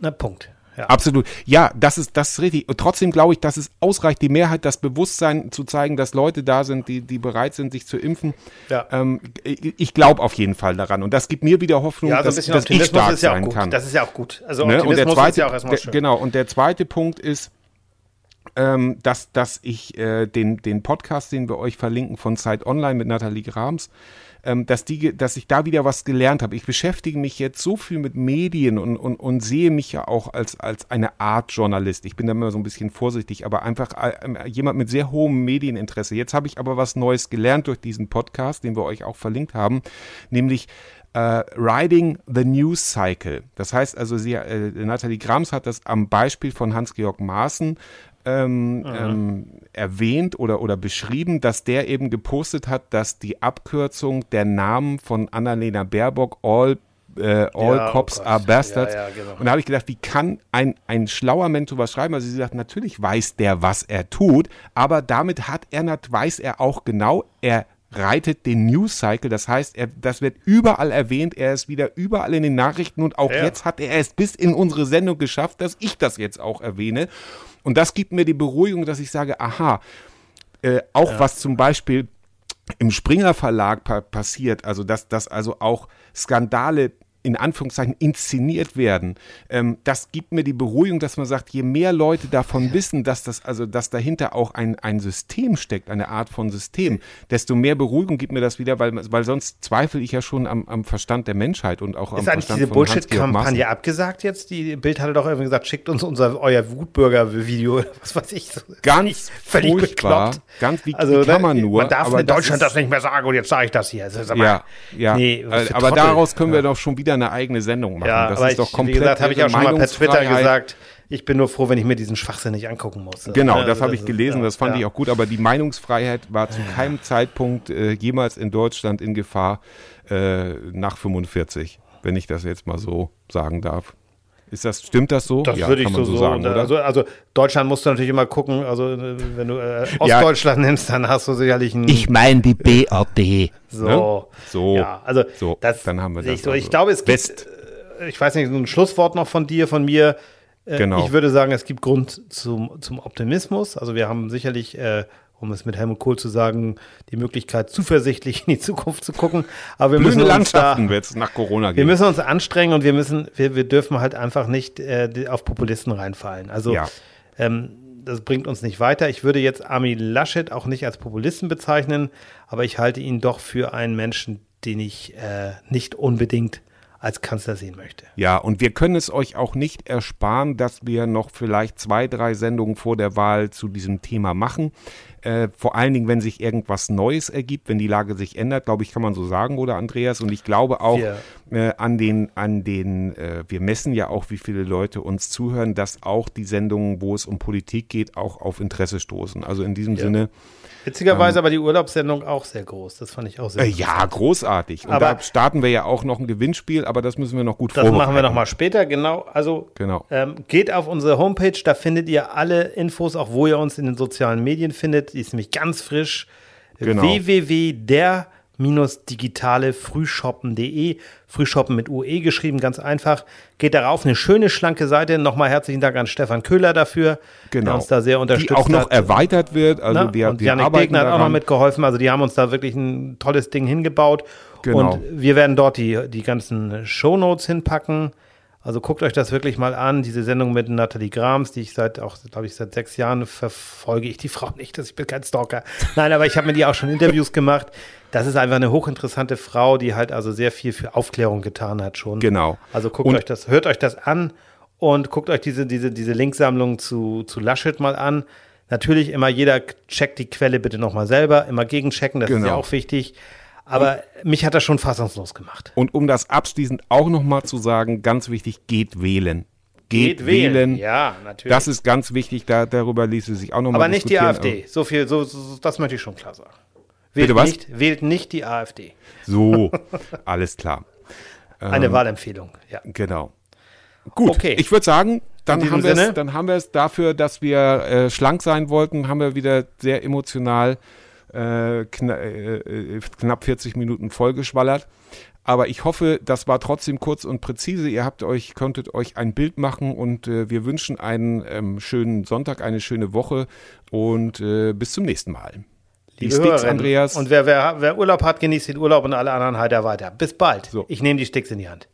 Na, 0.00 0.10
Punkt. 0.10 0.50
Ja. 0.76 0.86
Absolut. 0.86 1.26
Ja, 1.44 1.70
das 1.74 1.98
ist, 1.98 2.16
das 2.16 2.30
ist 2.30 2.40
richtig. 2.40 2.66
Und 2.66 2.78
trotzdem 2.78 3.10
glaube 3.10 3.34
ich, 3.34 3.40
dass 3.40 3.58
es 3.58 3.70
ausreicht, 3.80 4.22
die 4.22 4.30
Mehrheit, 4.30 4.64
das 4.64 4.78
Bewusstsein 4.78 5.52
zu 5.52 5.64
zeigen, 5.64 5.96
dass 5.96 6.14
Leute 6.14 6.42
da 6.42 6.64
sind, 6.64 6.88
die, 6.88 7.02
die 7.02 7.18
bereit 7.18 7.54
sind, 7.54 7.72
sich 7.72 7.86
zu 7.86 7.98
impfen. 7.98 8.32
Ja. 8.70 8.86
Ähm, 8.90 9.20
ich, 9.44 9.92
glaube 9.92 10.22
auf 10.22 10.32
jeden 10.34 10.54
Fall 10.54 10.76
daran. 10.76 11.02
Und 11.02 11.12
das 11.12 11.28
gibt 11.28 11.44
mir 11.44 11.60
wieder 11.60 11.82
Hoffnung, 11.82 12.12
ja, 12.12 12.18
also 12.18 12.30
dass, 12.30 12.46
dass 12.46 12.70
ich 12.70 12.84
stark 12.86 13.18
sein 13.18 13.50
kann. 13.50 13.70
Das 13.70 13.84
ist 13.84 13.92
ja 13.92 14.02
auch 14.02 14.14
gut. 14.14 14.42
Also 14.46 14.64
ne? 14.64 14.82
und 14.82 14.96
der 14.96 15.06
zweite, 15.06 15.30
ist 15.30 15.36
ja 15.36 15.46
auch 15.48 15.52
erstmal 15.52 15.76
schön. 15.76 15.92
Genau. 15.92 16.16
Und 16.16 16.34
der 16.34 16.46
zweite 16.46 16.86
Punkt 16.86 17.18
ist, 17.20 17.50
ähm, 18.56 18.98
dass, 19.02 19.32
dass 19.32 19.60
ich 19.62 19.96
äh, 19.98 20.26
den, 20.26 20.58
den 20.58 20.82
Podcast, 20.82 21.32
den 21.32 21.48
wir 21.48 21.58
euch 21.58 21.76
verlinken 21.76 22.16
von 22.16 22.36
Zeit 22.36 22.66
Online 22.66 22.94
mit 22.94 23.08
Nathalie 23.08 23.42
Grams, 23.42 23.90
ähm, 24.44 24.66
dass, 24.66 24.84
die, 24.84 25.16
dass 25.16 25.36
ich 25.36 25.46
da 25.46 25.64
wieder 25.64 25.84
was 25.84 26.04
gelernt 26.04 26.42
habe. 26.42 26.56
Ich 26.56 26.66
beschäftige 26.66 27.18
mich 27.18 27.38
jetzt 27.38 27.62
so 27.62 27.76
viel 27.76 27.98
mit 27.98 28.14
Medien 28.14 28.78
und, 28.78 28.96
und, 28.96 29.16
und 29.16 29.40
sehe 29.40 29.70
mich 29.70 29.92
ja 29.92 30.08
auch 30.08 30.32
als, 30.32 30.58
als 30.58 30.90
eine 30.90 31.20
Art 31.20 31.52
Journalist. 31.52 32.04
Ich 32.04 32.16
bin 32.16 32.26
da 32.26 32.32
immer 32.32 32.50
so 32.50 32.58
ein 32.58 32.64
bisschen 32.64 32.90
vorsichtig, 32.90 33.46
aber 33.46 33.62
einfach 33.62 33.90
äh, 33.94 34.48
jemand 34.48 34.78
mit 34.78 34.90
sehr 34.90 35.10
hohem 35.10 35.44
Medieninteresse. 35.44 36.14
Jetzt 36.14 36.34
habe 36.34 36.46
ich 36.46 36.58
aber 36.58 36.76
was 36.76 36.96
Neues 36.96 37.30
gelernt 37.30 37.68
durch 37.68 37.78
diesen 37.78 38.08
Podcast, 38.08 38.64
den 38.64 38.76
wir 38.76 38.82
euch 38.82 39.04
auch 39.04 39.16
verlinkt 39.16 39.54
haben, 39.54 39.82
nämlich 40.30 40.66
Uh, 41.14 41.42
Riding 41.58 42.16
the 42.26 42.42
News 42.42 42.92
Cycle. 42.92 43.42
Das 43.54 43.74
heißt 43.74 43.98
also, 43.98 44.16
sie, 44.16 44.32
äh, 44.32 44.70
Nathalie 44.70 45.18
Grams 45.18 45.52
hat 45.52 45.66
das 45.66 45.84
am 45.84 46.08
Beispiel 46.08 46.52
von 46.52 46.72
Hans-Georg 46.72 47.20
Maaßen 47.20 47.76
ähm, 48.24 48.84
ähm, 48.86 49.46
erwähnt 49.72 50.38
oder, 50.38 50.60
oder 50.60 50.76
beschrieben, 50.76 51.40
dass 51.40 51.64
der 51.64 51.88
eben 51.88 52.10
gepostet 52.10 52.68
hat, 52.68 52.92
dass 52.94 53.18
die 53.18 53.42
Abkürzung 53.42 54.24
der 54.30 54.44
Namen 54.44 54.98
von 54.98 55.28
Annalena 55.30 55.84
Baerbock 55.84 56.38
all 56.42 56.78
äh, 57.16 57.46
All 57.54 57.76
ja, 57.76 57.88
oh 57.88 57.92
Cops 57.92 58.20
oh 58.20 58.24
are 58.24 58.42
Bastards. 58.42 58.94
Ja, 58.94 59.08
ja, 59.08 59.14
genau. 59.14 59.38
Und 59.38 59.44
da 59.44 59.50
habe 59.50 59.60
ich 59.60 59.66
gedacht, 59.66 59.86
wie 59.86 59.96
kann 59.96 60.38
ein, 60.50 60.76
ein 60.86 61.08
schlauer 61.08 61.50
Mensch 61.50 61.70
sowas 61.70 61.92
schreiben? 61.92 62.14
Also 62.14 62.26
sie 62.26 62.36
sagt, 62.36 62.54
natürlich 62.54 63.00
weiß 63.00 63.36
der, 63.36 63.60
was 63.60 63.82
er 63.82 64.08
tut, 64.08 64.48
aber 64.74 65.02
damit 65.02 65.48
hat 65.48 65.66
er, 65.70 65.84
weiß 65.84 66.38
er 66.38 66.60
auch 66.60 66.84
genau, 66.84 67.24
er 67.42 67.66
reitet 67.94 68.46
den 68.46 68.66
News 68.66 68.98
Cycle. 68.98 69.28
Das 69.28 69.48
heißt, 69.48 69.76
er, 69.76 69.88
das 69.88 70.22
wird 70.22 70.36
überall 70.44 70.90
erwähnt. 70.90 71.36
Er 71.36 71.52
ist 71.52 71.68
wieder 71.68 71.90
überall 71.96 72.34
in 72.34 72.42
den 72.42 72.54
Nachrichten 72.54 73.02
und 73.02 73.18
auch 73.18 73.30
jetzt 73.30 73.64
hat 73.64 73.80
er 73.80 73.98
es 73.98 74.14
bis 74.14 74.34
in 74.34 74.54
unsere 74.54 74.86
Sendung 74.86 75.18
geschafft, 75.18 75.60
dass 75.60 75.76
ich 75.80 75.98
das 75.98 76.16
jetzt 76.16 76.40
auch 76.40 76.60
erwähne. 76.60 77.08
Und 77.62 77.76
das 77.76 77.94
gibt 77.94 78.12
mir 78.12 78.24
die 78.24 78.34
Beruhigung, 78.34 78.84
dass 78.84 78.98
ich 78.98 79.10
sage, 79.10 79.40
aha, 79.40 79.80
äh, 80.62 80.80
auch 80.92 81.12
ja. 81.12 81.18
was 81.18 81.38
zum 81.38 81.56
Beispiel 81.56 82.08
im 82.78 82.90
Springer 82.90 83.34
Verlag 83.34 83.84
pa 83.84 84.00
passiert, 84.00 84.64
also 84.64 84.84
dass, 84.84 85.08
dass 85.08 85.28
also 85.28 85.60
auch 85.60 85.88
Skandale 86.14 86.92
in 87.22 87.36
Anführungszeichen 87.36 87.94
inszeniert 87.98 88.76
werden, 88.76 89.16
ähm, 89.48 89.78
das 89.84 90.10
gibt 90.12 90.32
mir 90.32 90.44
die 90.44 90.52
Beruhigung, 90.52 90.98
dass 90.98 91.16
man 91.16 91.26
sagt, 91.26 91.50
je 91.50 91.62
mehr 91.62 91.92
Leute 91.92 92.26
davon 92.28 92.72
wissen, 92.72 93.04
dass 93.04 93.22
das 93.22 93.44
also, 93.44 93.66
dass 93.66 93.90
dahinter 93.90 94.34
auch 94.34 94.54
ein, 94.54 94.78
ein 94.78 95.00
System 95.00 95.56
steckt, 95.56 95.90
eine 95.90 96.08
Art 96.08 96.28
von 96.28 96.50
System, 96.50 97.00
desto 97.30 97.54
mehr 97.54 97.74
Beruhigung 97.74 98.18
gibt 98.18 98.32
mir 98.32 98.40
das 98.40 98.58
wieder, 98.58 98.78
weil, 98.78 98.92
weil 99.10 99.24
sonst 99.24 99.62
zweifle 99.64 100.00
ich 100.00 100.12
ja 100.12 100.22
schon 100.22 100.46
am, 100.46 100.68
am 100.68 100.84
Verstand 100.84 101.28
der 101.28 101.34
Menschheit 101.34 101.82
und 101.82 101.96
auch 101.96 102.12
Ist 102.12 102.20
am 102.20 102.34
eigentlich 102.34 102.46
Verstand 102.46 102.60
diese 102.60 102.66
Bullshit-Kampagne 102.68 103.68
abgesagt 103.68 104.22
jetzt? 104.22 104.50
Die 104.50 104.76
Bild 104.76 105.00
hatte 105.00 105.12
doch 105.12 105.26
irgendwie 105.26 105.44
gesagt, 105.44 105.66
schickt 105.66 105.88
uns 105.88 106.02
unser 106.02 106.40
euer 106.40 106.70
Wutbürger-Video, 106.70 107.84
was 108.00 108.16
weiß 108.16 108.32
ich. 108.32 108.50
Ganz 108.82 109.30
völlig. 109.44 109.72
Bekloppt. 109.72 110.40
Ganz 110.60 110.84
wie, 110.84 110.94
also, 110.94 111.22
wie 111.22 111.26
kann 111.26 111.42
man 111.42 111.60
nur. 111.60 111.80
Man 111.80 111.88
darf 111.88 112.12
in 112.12 112.26
Deutschland 112.26 112.62
das, 112.62 112.72
das, 112.72 112.76
nicht 112.76 112.90
mehr 112.90 113.00
sagen 113.00 113.26
und 113.26 113.34
jetzt 113.34 113.48
sage 113.48 113.66
ich 113.66 113.70
das 113.70 113.90
hier. 113.90 114.08
Das 114.08 114.28
ja, 114.28 114.64
ja. 114.96 115.16
Nee, 115.16 115.46
aber 115.72 115.90
daraus 115.92 116.34
können 116.34 116.52
wir 116.52 116.62
doch 116.62 116.76
schon 116.76 116.96
wieder 116.98 117.11
wieder 117.18 117.26
eine 117.26 117.32
eigene 117.32 117.62
Sendung 117.62 117.98
machen. 117.98 118.08
Ja, 118.08 118.28
das 118.28 118.40
ist 118.40 118.50
ich, 118.52 118.56
doch 118.56 118.72
komplett. 118.72 118.96
Wie 118.96 119.00
gesagt, 119.00 119.20
habe 119.20 119.32
ich 119.32 119.44
auch 119.44 119.50
schon 119.50 119.62
mal 119.62 119.74
per 119.74 119.86
Twitter 119.86 120.24
gesagt. 120.24 120.76
Ich 121.08 121.26
bin 121.26 121.36
nur 121.36 121.48
froh, 121.48 121.68
wenn 121.68 121.76
ich 121.76 121.84
mir 121.84 121.94
diesen 121.94 122.16
Schwachsinn 122.16 122.52
nicht 122.52 122.68
angucken 122.68 123.04
muss. 123.04 123.28
Genau, 123.34 123.58
das, 123.58 123.66
das 123.66 123.80
habe 123.82 123.94
ich 123.94 124.06
gelesen, 124.06 124.40
ist, 124.40 124.46
das 124.46 124.56
fand 124.56 124.74
ja. 124.74 124.80
ich 124.80 124.86
auch 124.86 124.94
gut, 124.94 125.10
aber 125.10 125.26
die 125.26 125.36
Meinungsfreiheit 125.36 126.22
war 126.30 126.48
zu 126.48 126.60
keinem 126.74 127.02
Zeitpunkt 127.02 127.68
äh, 127.68 127.90
jemals 127.92 128.38
in 128.38 128.50
Deutschland 128.50 129.02
in 129.02 129.12
Gefahr 129.12 129.60
äh, 130.08 130.54
nach 130.72 130.96
45, 130.96 131.80
wenn 132.02 132.16
ich 132.16 132.26
das 132.26 132.44
jetzt 132.44 132.66
mal 132.66 132.78
so 132.78 133.10
sagen 133.30 133.60
darf. 133.60 133.94
Ist 134.52 134.66
das, 134.66 134.82
stimmt 134.82 135.10
das 135.10 135.26
so? 135.26 135.42
Das 135.42 135.58
ja, 135.58 135.66
würde 135.66 135.80
ich 135.80 135.88
so, 135.88 136.04
so 136.04 136.18
sagen, 136.18 136.42
oder? 136.42 136.56
Also, 136.56 136.76
also, 136.76 137.04
Deutschland 137.32 137.70
musst 137.70 137.86
du 137.86 137.90
natürlich 137.90 138.10
immer 138.10 138.26
gucken, 138.26 138.62
also 138.64 138.98
wenn 138.98 139.48
du 139.48 139.56
äh, 139.56 139.86
Ostdeutschland 139.98 140.58
ja. 140.58 140.66
nimmst, 140.66 140.90
dann 140.90 141.08
hast 141.08 141.26
du 141.26 141.32
sicherlich 141.32 141.74
ein. 141.74 141.88
Ich 141.88 142.10
meine 142.10 142.42
die 142.42 142.52
BRD. 142.52 143.50
So. 143.70 143.86
Ne? 143.86 144.24
So. 144.50 144.76
Ja, 144.76 145.00
also 145.06 145.24
so. 145.38 145.56
Das, 145.58 145.82
dann 145.84 146.02
haben 146.02 146.16
wir 146.16 146.22
das. 146.22 146.34
Ich, 146.34 146.42
so, 146.42 146.52
ich 146.52 146.68
glaube, 146.68 146.92
es 146.92 147.06
gibt, 147.06 147.46
äh, 147.98 148.10
ich 148.10 148.20
weiß 148.20 148.34
nicht, 148.34 148.50
so 148.50 148.54
ein 148.54 148.66
Schlusswort 148.66 149.14
noch 149.14 149.26
von 149.26 149.46
dir, 149.46 149.66
von 149.66 149.86
mir. 149.86 150.16
Äh, 150.66 150.76
genau. 150.76 151.02
Ich 151.06 151.12
würde 151.12 151.30
sagen, 151.30 151.52
es 151.52 151.64
gibt 151.64 151.80
Grund 151.80 152.20
zum, 152.30 152.76
zum 152.82 152.98
Optimismus. 152.98 153.78
Also 153.78 153.94
wir 153.94 154.06
haben 154.06 154.28
sicherlich 154.28 154.76
äh, 154.76 155.04
um 155.42 155.50
es 155.50 155.64
mit 155.64 155.76
Helmut 155.76 155.98
Kohl 155.98 156.16
zu 156.16 156.28
sagen, 156.28 156.76
die 157.10 157.16
Möglichkeit, 157.16 157.68
zuversichtlich 157.68 158.44
in 158.46 158.54
die 158.54 158.60
Zukunft 158.60 159.04
zu 159.04 159.12
gucken. 159.12 159.44
Aber 159.76 159.92
wir 159.92 159.98
Blühende 159.98 160.18
müssen 160.18 160.20
uns 160.22 160.52
Landschaften 160.52 160.88
wird 160.88 161.04
es 161.04 161.16
nach 161.16 161.34
Corona 161.34 161.72
gehen. 161.72 161.78
Wir 161.78 161.84
müssen 161.84 162.06
uns 162.06 162.20
anstrengen 162.20 162.72
und 162.72 162.84
wir 162.84 162.92
müssen, 162.92 163.28
wir, 163.34 163.56
wir 163.56 163.64
dürfen 163.64 163.98
halt 163.98 164.14
einfach 164.14 164.46
nicht 164.46 164.78
äh, 164.78 165.26
auf 165.28 165.44
Populisten 165.44 165.92
reinfallen. 165.92 166.48
Also 166.48 166.72
ja. 166.72 166.88
ähm, 167.38 167.70
das 168.04 168.20
bringt 168.20 168.46
uns 168.46 168.62
nicht 168.62 168.78
weiter. 168.78 169.08
Ich 169.08 169.24
würde 169.24 169.40
jetzt 169.40 169.68
Armin 169.68 169.98
Laschet 169.98 170.52
auch 170.52 170.66
nicht 170.66 170.86
als 170.86 170.98
Populisten 170.98 171.48
bezeichnen, 171.48 172.10
aber 172.46 172.64
ich 172.64 172.78
halte 172.78 173.00
ihn 173.00 173.20
doch 173.20 173.40
für 173.40 173.74
einen 173.74 173.96
Menschen, 173.96 174.40
den 174.64 174.78
ich 174.78 175.16
äh, 175.16 175.52
nicht 175.68 175.96
unbedingt 175.96 176.62
als 177.02 177.20
Kanzler 177.20 177.56
sehen 177.56 177.74
möchte. 177.76 178.06
Ja, 178.14 178.36
und 178.36 178.60
wir 178.60 178.70
können 178.70 178.94
es 178.94 179.12
euch 179.12 179.34
auch 179.34 179.56
nicht 179.56 179.88
ersparen, 179.88 180.56
dass 180.56 180.86
wir 180.86 181.08
noch 181.08 181.30
vielleicht 181.30 181.80
zwei, 181.80 182.06
drei 182.06 182.34
Sendungen 182.34 182.76
vor 182.76 182.96
der 182.96 183.16
Wahl 183.16 183.50
zu 183.50 183.66
diesem 183.66 184.02
Thema 184.02 184.34
machen. 184.34 184.70
Äh, 185.22 185.48
vor 185.56 185.74
allen 185.74 185.94
Dingen, 185.94 186.06
wenn 186.06 186.20
sich 186.20 186.40
irgendwas 186.40 186.90
Neues 186.90 187.28
ergibt, 187.28 187.68
wenn 187.68 187.78
die 187.78 187.88
Lage 187.88 188.14
sich 188.14 188.38
ändert, 188.38 188.66
glaube 188.66 188.84
ich, 188.84 188.92
kann 188.92 189.02
man 189.02 189.14
so 189.14 189.26
sagen, 189.26 189.58
oder 189.58 189.74
Andreas? 189.74 190.20
Und 190.20 190.30
ich 190.30 190.44
glaube 190.44 190.80
auch 190.80 191.00
äh, 191.50 191.72
an 191.76 191.98
den, 191.98 192.30
an 192.36 192.62
den, 192.62 193.16
äh, 193.16 193.42
wir 193.48 193.60
messen 193.60 193.92
ja 193.94 194.08
auch, 194.08 194.30
wie 194.30 194.38
viele 194.38 194.62
Leute 194.62 195.00
uns 195.00 195.28
zuhören, 195.28 195.74
dass 195.74 196.04
auch 196.04 196.28
die 196.28 196.44
Sendungen, 196.44 197.00
wo 197.00 197.16
es 197.16 197.26
um 197.26 197.40
Politik 197.40 197.88
geht, 197.88 198.16
auch 198.16 198.40
auf 198.40 198.60
Interesse 198.60 199.00
stoßen. 199.00 199.42
Also 199.42 199.64
in 199.64 199.74
diesem 199.74 199.96
ja. 199.96 200.02
Sinne 200.02 200.28
Witzigerweise 200.84 201.38
ähm, 201.38 201.42
aber 201.42 201.50
die 201.50 201.58
Urlaubssendung 201.58 202.24
auch 202.24 202.44
sehr 202.44 202.64
groß. 202.64 202.98
Das 202.98 203.10
fand 203.10 203.28
ich 203.28 203.40
auch 203.40 203.50
sehr 203.50 203.64
äh, 203.64 203.68
Ja, 203.68 204.04
großartig. 204.04 204.86
Und 204.86 204.92
aber 204.92 205.14
da 205.14 205.20
starten 205.20 205.62
wir 205.62 205.70
ja 205.70 205.84
auch 205.84 206.04
noch 206.04 206.18
ein 206.18 206.26
Gewinnspiel, 206.26 206.84
aber 206.84 207.02
das 207.02 207.18
müssen 207.18 207.36
wir 207.36 207.44
noch 207.44 207.58
gut 207.58 207.70
das 207.70 207.82
vorbereiten. 207.82 207.98
Das 207.98 208.06
machen 208.06 208.16
wir 208.16 208.22
noch 208.22 208.34
mal 208.34 208.46
später, 208.46 208.86
genau. 208.86 209.26
Also 209.32 209.70
genau. 209.74 210.04
Ähm, 210.10 210.36
geht 210.48 210.72
auf 210.72 210.88
unsere 210.88 211.18
Homepage, 211.18 211.58
da 211.64 211.74
findet 211.74 212.08
ihr 212.08 212.34
alle 212.34 212.62
Infos, 212.62 213.16
auch 213.16 213.30
wo 213.30 213.46
ihr 213.46 213.58
uns 213.58 213.78
in 213.78 213.86
den 213.86 213.96
sozialen 213.96 214.42
Medien 214.42 214.72
findet. 214.72 215.12
Die 215.12 215.20
ist 215.20 215.32
nämlich 215.32 215.50
ganz 215.50 215.82
frisch. 215.82 216.26
Genau. 216.78 217.02
www.der 217.02 218.26
digitale 218.58 219.72
frühshoppen.de. 219.72 220.98
Frühshoppen 221.26 221.74
mit 221.74 221.88
UE 221.88 222.20
geschrieben, 222.20 222.58
ganz 222.58 222.78
einfach. 222.78 223.24
Geht 223.58 223.74
darauf, 223.74 224.04
eine 224.04 224.14
schöne, 224.14 224.50
schlanke 224.50 224.86
Seite. 224.86 225.18
Nochmal 225.18 225.50
herzlichen 225.50 225.80
Dank 225.80 225.96
an 225.96 226.06
Stefan 226.06 226.42
Köhler 226.42 226.72
dafür, 226.72 227.18
genau. 227.50 227.64
der 227.64 227.74
uns 227.76 227.86
da 227.86 228.00
sehr 228.00 228.20
unterstützt 228.20 228.50
hat. 228.50 228.58
Die 228.58 228.62
auch 228.62 228.68
noch 228.68 228.90
hat. 228.90 228.92
erweitert 228.92 229.54
wird. 229.54 229.80
Also 229.80 230.04
Na, 230.04 230.14
wir, 230.14 230.30
und 230.30 230.40
Janik 230.40 230.72
Degner 230.72 231.00
hat 231.00 231.06
auch 231.08 231.18
noch 231.18 231.28
mitgeholfen. 231.28 231.84
Also 231.84 231.98
die 231.98 232.10
haben 232.10 232.22
uns 232.22 232.34
da 232.34 232.50
wirklich 232.50 232.74
ein 232.74 233.18
tolles 233.18 233.50
Ding 233.50 233.66
hingebaut. 233.66 234.24
Genau. 234.62 234.92
Und 234.92 235.02
wir 235.10 235.36
werden 235.36 235.56
dort 235.56 235.76
die, 235.76 236.08
die 236.08 236.22
ganzen 236.22 236.86
Shownotes 236.86 237.46
hinpacken. 237.46 238.12
Also 238.64 238.80
guckt 238.80 239.02
euch 239.02 239.12
das 239.12 239.32
wirklich 239.32 239.58
mal 239.58 239.74
an, 239.74 240.02
diese 240.02 240.22
Sendung 240.22 240.52
mit 240.52 240.68
Nathalie 240.68 241.10
Grams, 241.10 241.50
die 241.50 241.62
ich 241.62 241.74
seit 241.74 241.98
auch, 241.98 242.16
glaube 242.30 242.46
ich, 242.46 242.54
seit 242.54 242.72
sechs 242.74 242.96
Jahren 242.96 243.26
verfolge 243.26 244.08
ich 244.08 244.18
die 244.18 244.28
Frau 244.28 244.50
nicht, 244.56 244.78
dass 244.78 244.86
ich 244.86 244.94
bin 244.94 245.06
kein 245.06 245.24
Stalker. 245.24 245.64
Nein, 245.96 246.12
aber 246.12 246.26
ich 246.26 246.36
habe 246.36 246.46
mit 246.46 246.56
ihr 246.56 246.70
auch 246.70 246.74
schon 246.74 246.88
Interviews 246.88 247.32
gemacht. 247.32 247.66
Das 248.12 248.26
ist 248.26 248.36
einfach 248.36 248.56
eine 248.56 248.70
hochinteressante 248.70 249.36
Frau, 249.36 249.78
die 249.78 249.94
halt 249.94 250.12
also 250.12 250.30
sehr 250.30 250.52
viel 250.52 250.72
für 250.72 250.94
Aufklärung 250.94 251.42
getan 251.42 251.82
hat 251.82 251.98
schon. 251.98 252.20
Genau. 252.20 252.56
Also 252.72 252.90
guckt 252.90 253.08
und 253.08 253.16
euch 253.16 253.24
das, 253.24 253.48
hört 253.48 253.66
euch 253.66 253.78
das 253.78 253.96
an 253.96 254.32
und 254.78 255.10
guckt 255.10 255.28
euch 255.28 255.40
diese, 255.40 255.66
diese, 255.66 255.90
diese 255.90 256.12
Linksammlung 256.12 256.78
zu, 256.78 257.24
zu 257.24 257.40
Laschet 257.40 257.80
mal 257.80 257.96
an. 257.96 258.24
Natürlich 258.70 259.08
immer 259.08 259.28
jeder 259.28 259.60
checkt 259.88 260.18
die 260.18 260.30
Quelle 260.30 260.60
bitte 260.60 260.78
nochmal 260.78 261.06
selber, 261.08 261.46
immer 261.46 261.64
gegenchecken, 261.64 262.20
das 262.20 262.28
genau. 262.28 262.38
ist 262.38 262.44
ja 262.44 262.50
genau. 262.50 262.60
auch 262.60 262.72
wichtig. 262.72 263.14
Aber 263.64 264.02
und, 264.16 264.30
mich 264.30 264.44
hat 264.44 264.54
das 264.54 264.64
schon 264.64 264.78
fassungslos 264.78 265.34
gemacht. 265.34 265.72
Und 265.74 265.94
um 265.94 266.06
das 266.06 266.28
abschließend 266.28 266.82
auch 266.88 267.08
nochmal 267.08 267.42
zu 267.42 267.58
sagen, 267.58 268.02
ganz 268.02 268.28
wichtig, 268.28 268.66
geht 268.66 269.00
wählen. 269.00 269.46
Geht, 269.88 270.18
geht 270.18 270.26
wählen. 270.26 270.54
wählen. 270.54 270.76
Ja, 270.76 271.16
natürlich. 271.24 271.54
Das 271.54 271.68
ist 271.68 271.84
ganz 271.84 272.14
wichtig, 272.14 272.46
da, 272.46 272.66
darüber 272.66 273.06
ließe 273.06 273.34
sich 273.36 273.52
auch 273.52 273.60
nochmal 273.60 273.82
Aber 273.82 273.88
nicht 273.88 274.08
die 274.08 274.18
AfD. 274.18 274.64
So 274.66 274.84
viel, 274.84 275.06
so, 275.06 275.24
so, 275.24 275.58
das 275.60 275.78
möchte 275.78 275.96
ich 275.96 276.00
schon 276.00 276.14
klar 276.14 276.34
sagen. 276.34 276.50
Wählt 277.14 277.28
Bitte 277.28 277.34
was? 277.38 277.50
Nicht, 277.50 277.78
wählt 277.78 278.02
nicht 278.02 278.32
die 278.32 278.44
AfD. 278.44 278.94
So, 279.26 279.70
alles 280.24 280.56
klar. 280.56 280.84
Eine 281.58 281.86
ähm, 281.86 281.92
Wahlempfehlung, 281.92 282.50
ja. 282.70 282.80
Genau. 282.84 283.32
Gut, 284.14 284.30
okay. 284.30 284.56
ich 284.58 284.72
würde 284.72 284.84
sagen, 284.84 285.22
dann 285.44 285.70
haben, 285.70 285.84
es, 285.84 286.14
dann 286.14 286.32
haben 286.32 286.48
wir 286.48 286.54
es 286.54 286.70
dafür, 286.72 287.14
dass 287.14 287.42
wir 287.42 287.58
äh, 287.58 288.10
schlank 288.10 288.42
sein 288.42 288.68
wollten, 288.68 289.08
haben 289.08 289.20
wir 289.20 289.34
wieder 289.34 289.66
sehr 289.78 290.02
emotional 290.02 290.78
äh, 291.32 291.84
kna 291.84 292.16
äh, 292.16 292.56
äh 292.56 293.00
knapp 293.18 293.44
40 293.44 293.76
Minuten 293.76 294.10
vollgeschwallert. 294.10 294.86
Aber 295.44 295.66
ich 295.66 295.84
hoffe, 295.84 296.20
das 296.24 296.46
war 296.46 296.60
trotzdem 296.60 297.00
kurz 297.00 297.24
und 297.24 297.40
präzise. 297.40 297.88
Ihr 297.88 298.04
habt 298.04 298.22
euch, 298.22 298.54
konntet 298.54 298.94
euch 298.94 299.16
ein 299.16 299.34
Bild 299.34 299.58
machen 299.58 299.96
und 299.96 300.28
äh, 300.28 300.48
wir 300.48 300.64
wünschen 300.64 301.00
einen 301.00 301.44
ähm, 301.48 301.80
schönen 301.80 302.24
Sonntag, 302.24 302.62
eine 302.62 302.80
schöne 302.80 303.12
Woche 303.12 303.48
und 303.90 304.40
äh, 304.40 304.72
bis 304.72 304.92
zum 304.92 305.04
nächsten 305.04 305.32
Mal. 305.32 305.64
Die 306.20 306.30
Sticks, 306.30 306.62
Andreas. 306.62 307.16
Und 307.16 307.30
wer, 307.30 307.46
wer, 307.46 307.76
wer 307.80 307.98
Urlaub 307.98 308.22
hat, 308.22 308.38
genießt 308.38 308.68
den 308.68 308.76
Urlaub 308.76 309.04
und 309.04 309.12
alle 309.12 309.32
anderen 309.32 309.58
halt 309.58 309.72
weiter. 309.72 310.12
Bis 310.12 310.34
bald. 310.34 310.66
So. 310.66 310.84
Ich 310.88 311.02
nehme 311.02 311.18
die 311.18 311.26
Sticks 311.26 311.50
in 311.50 311.58
die 311.58 311.68
Hand. 311.68 311.88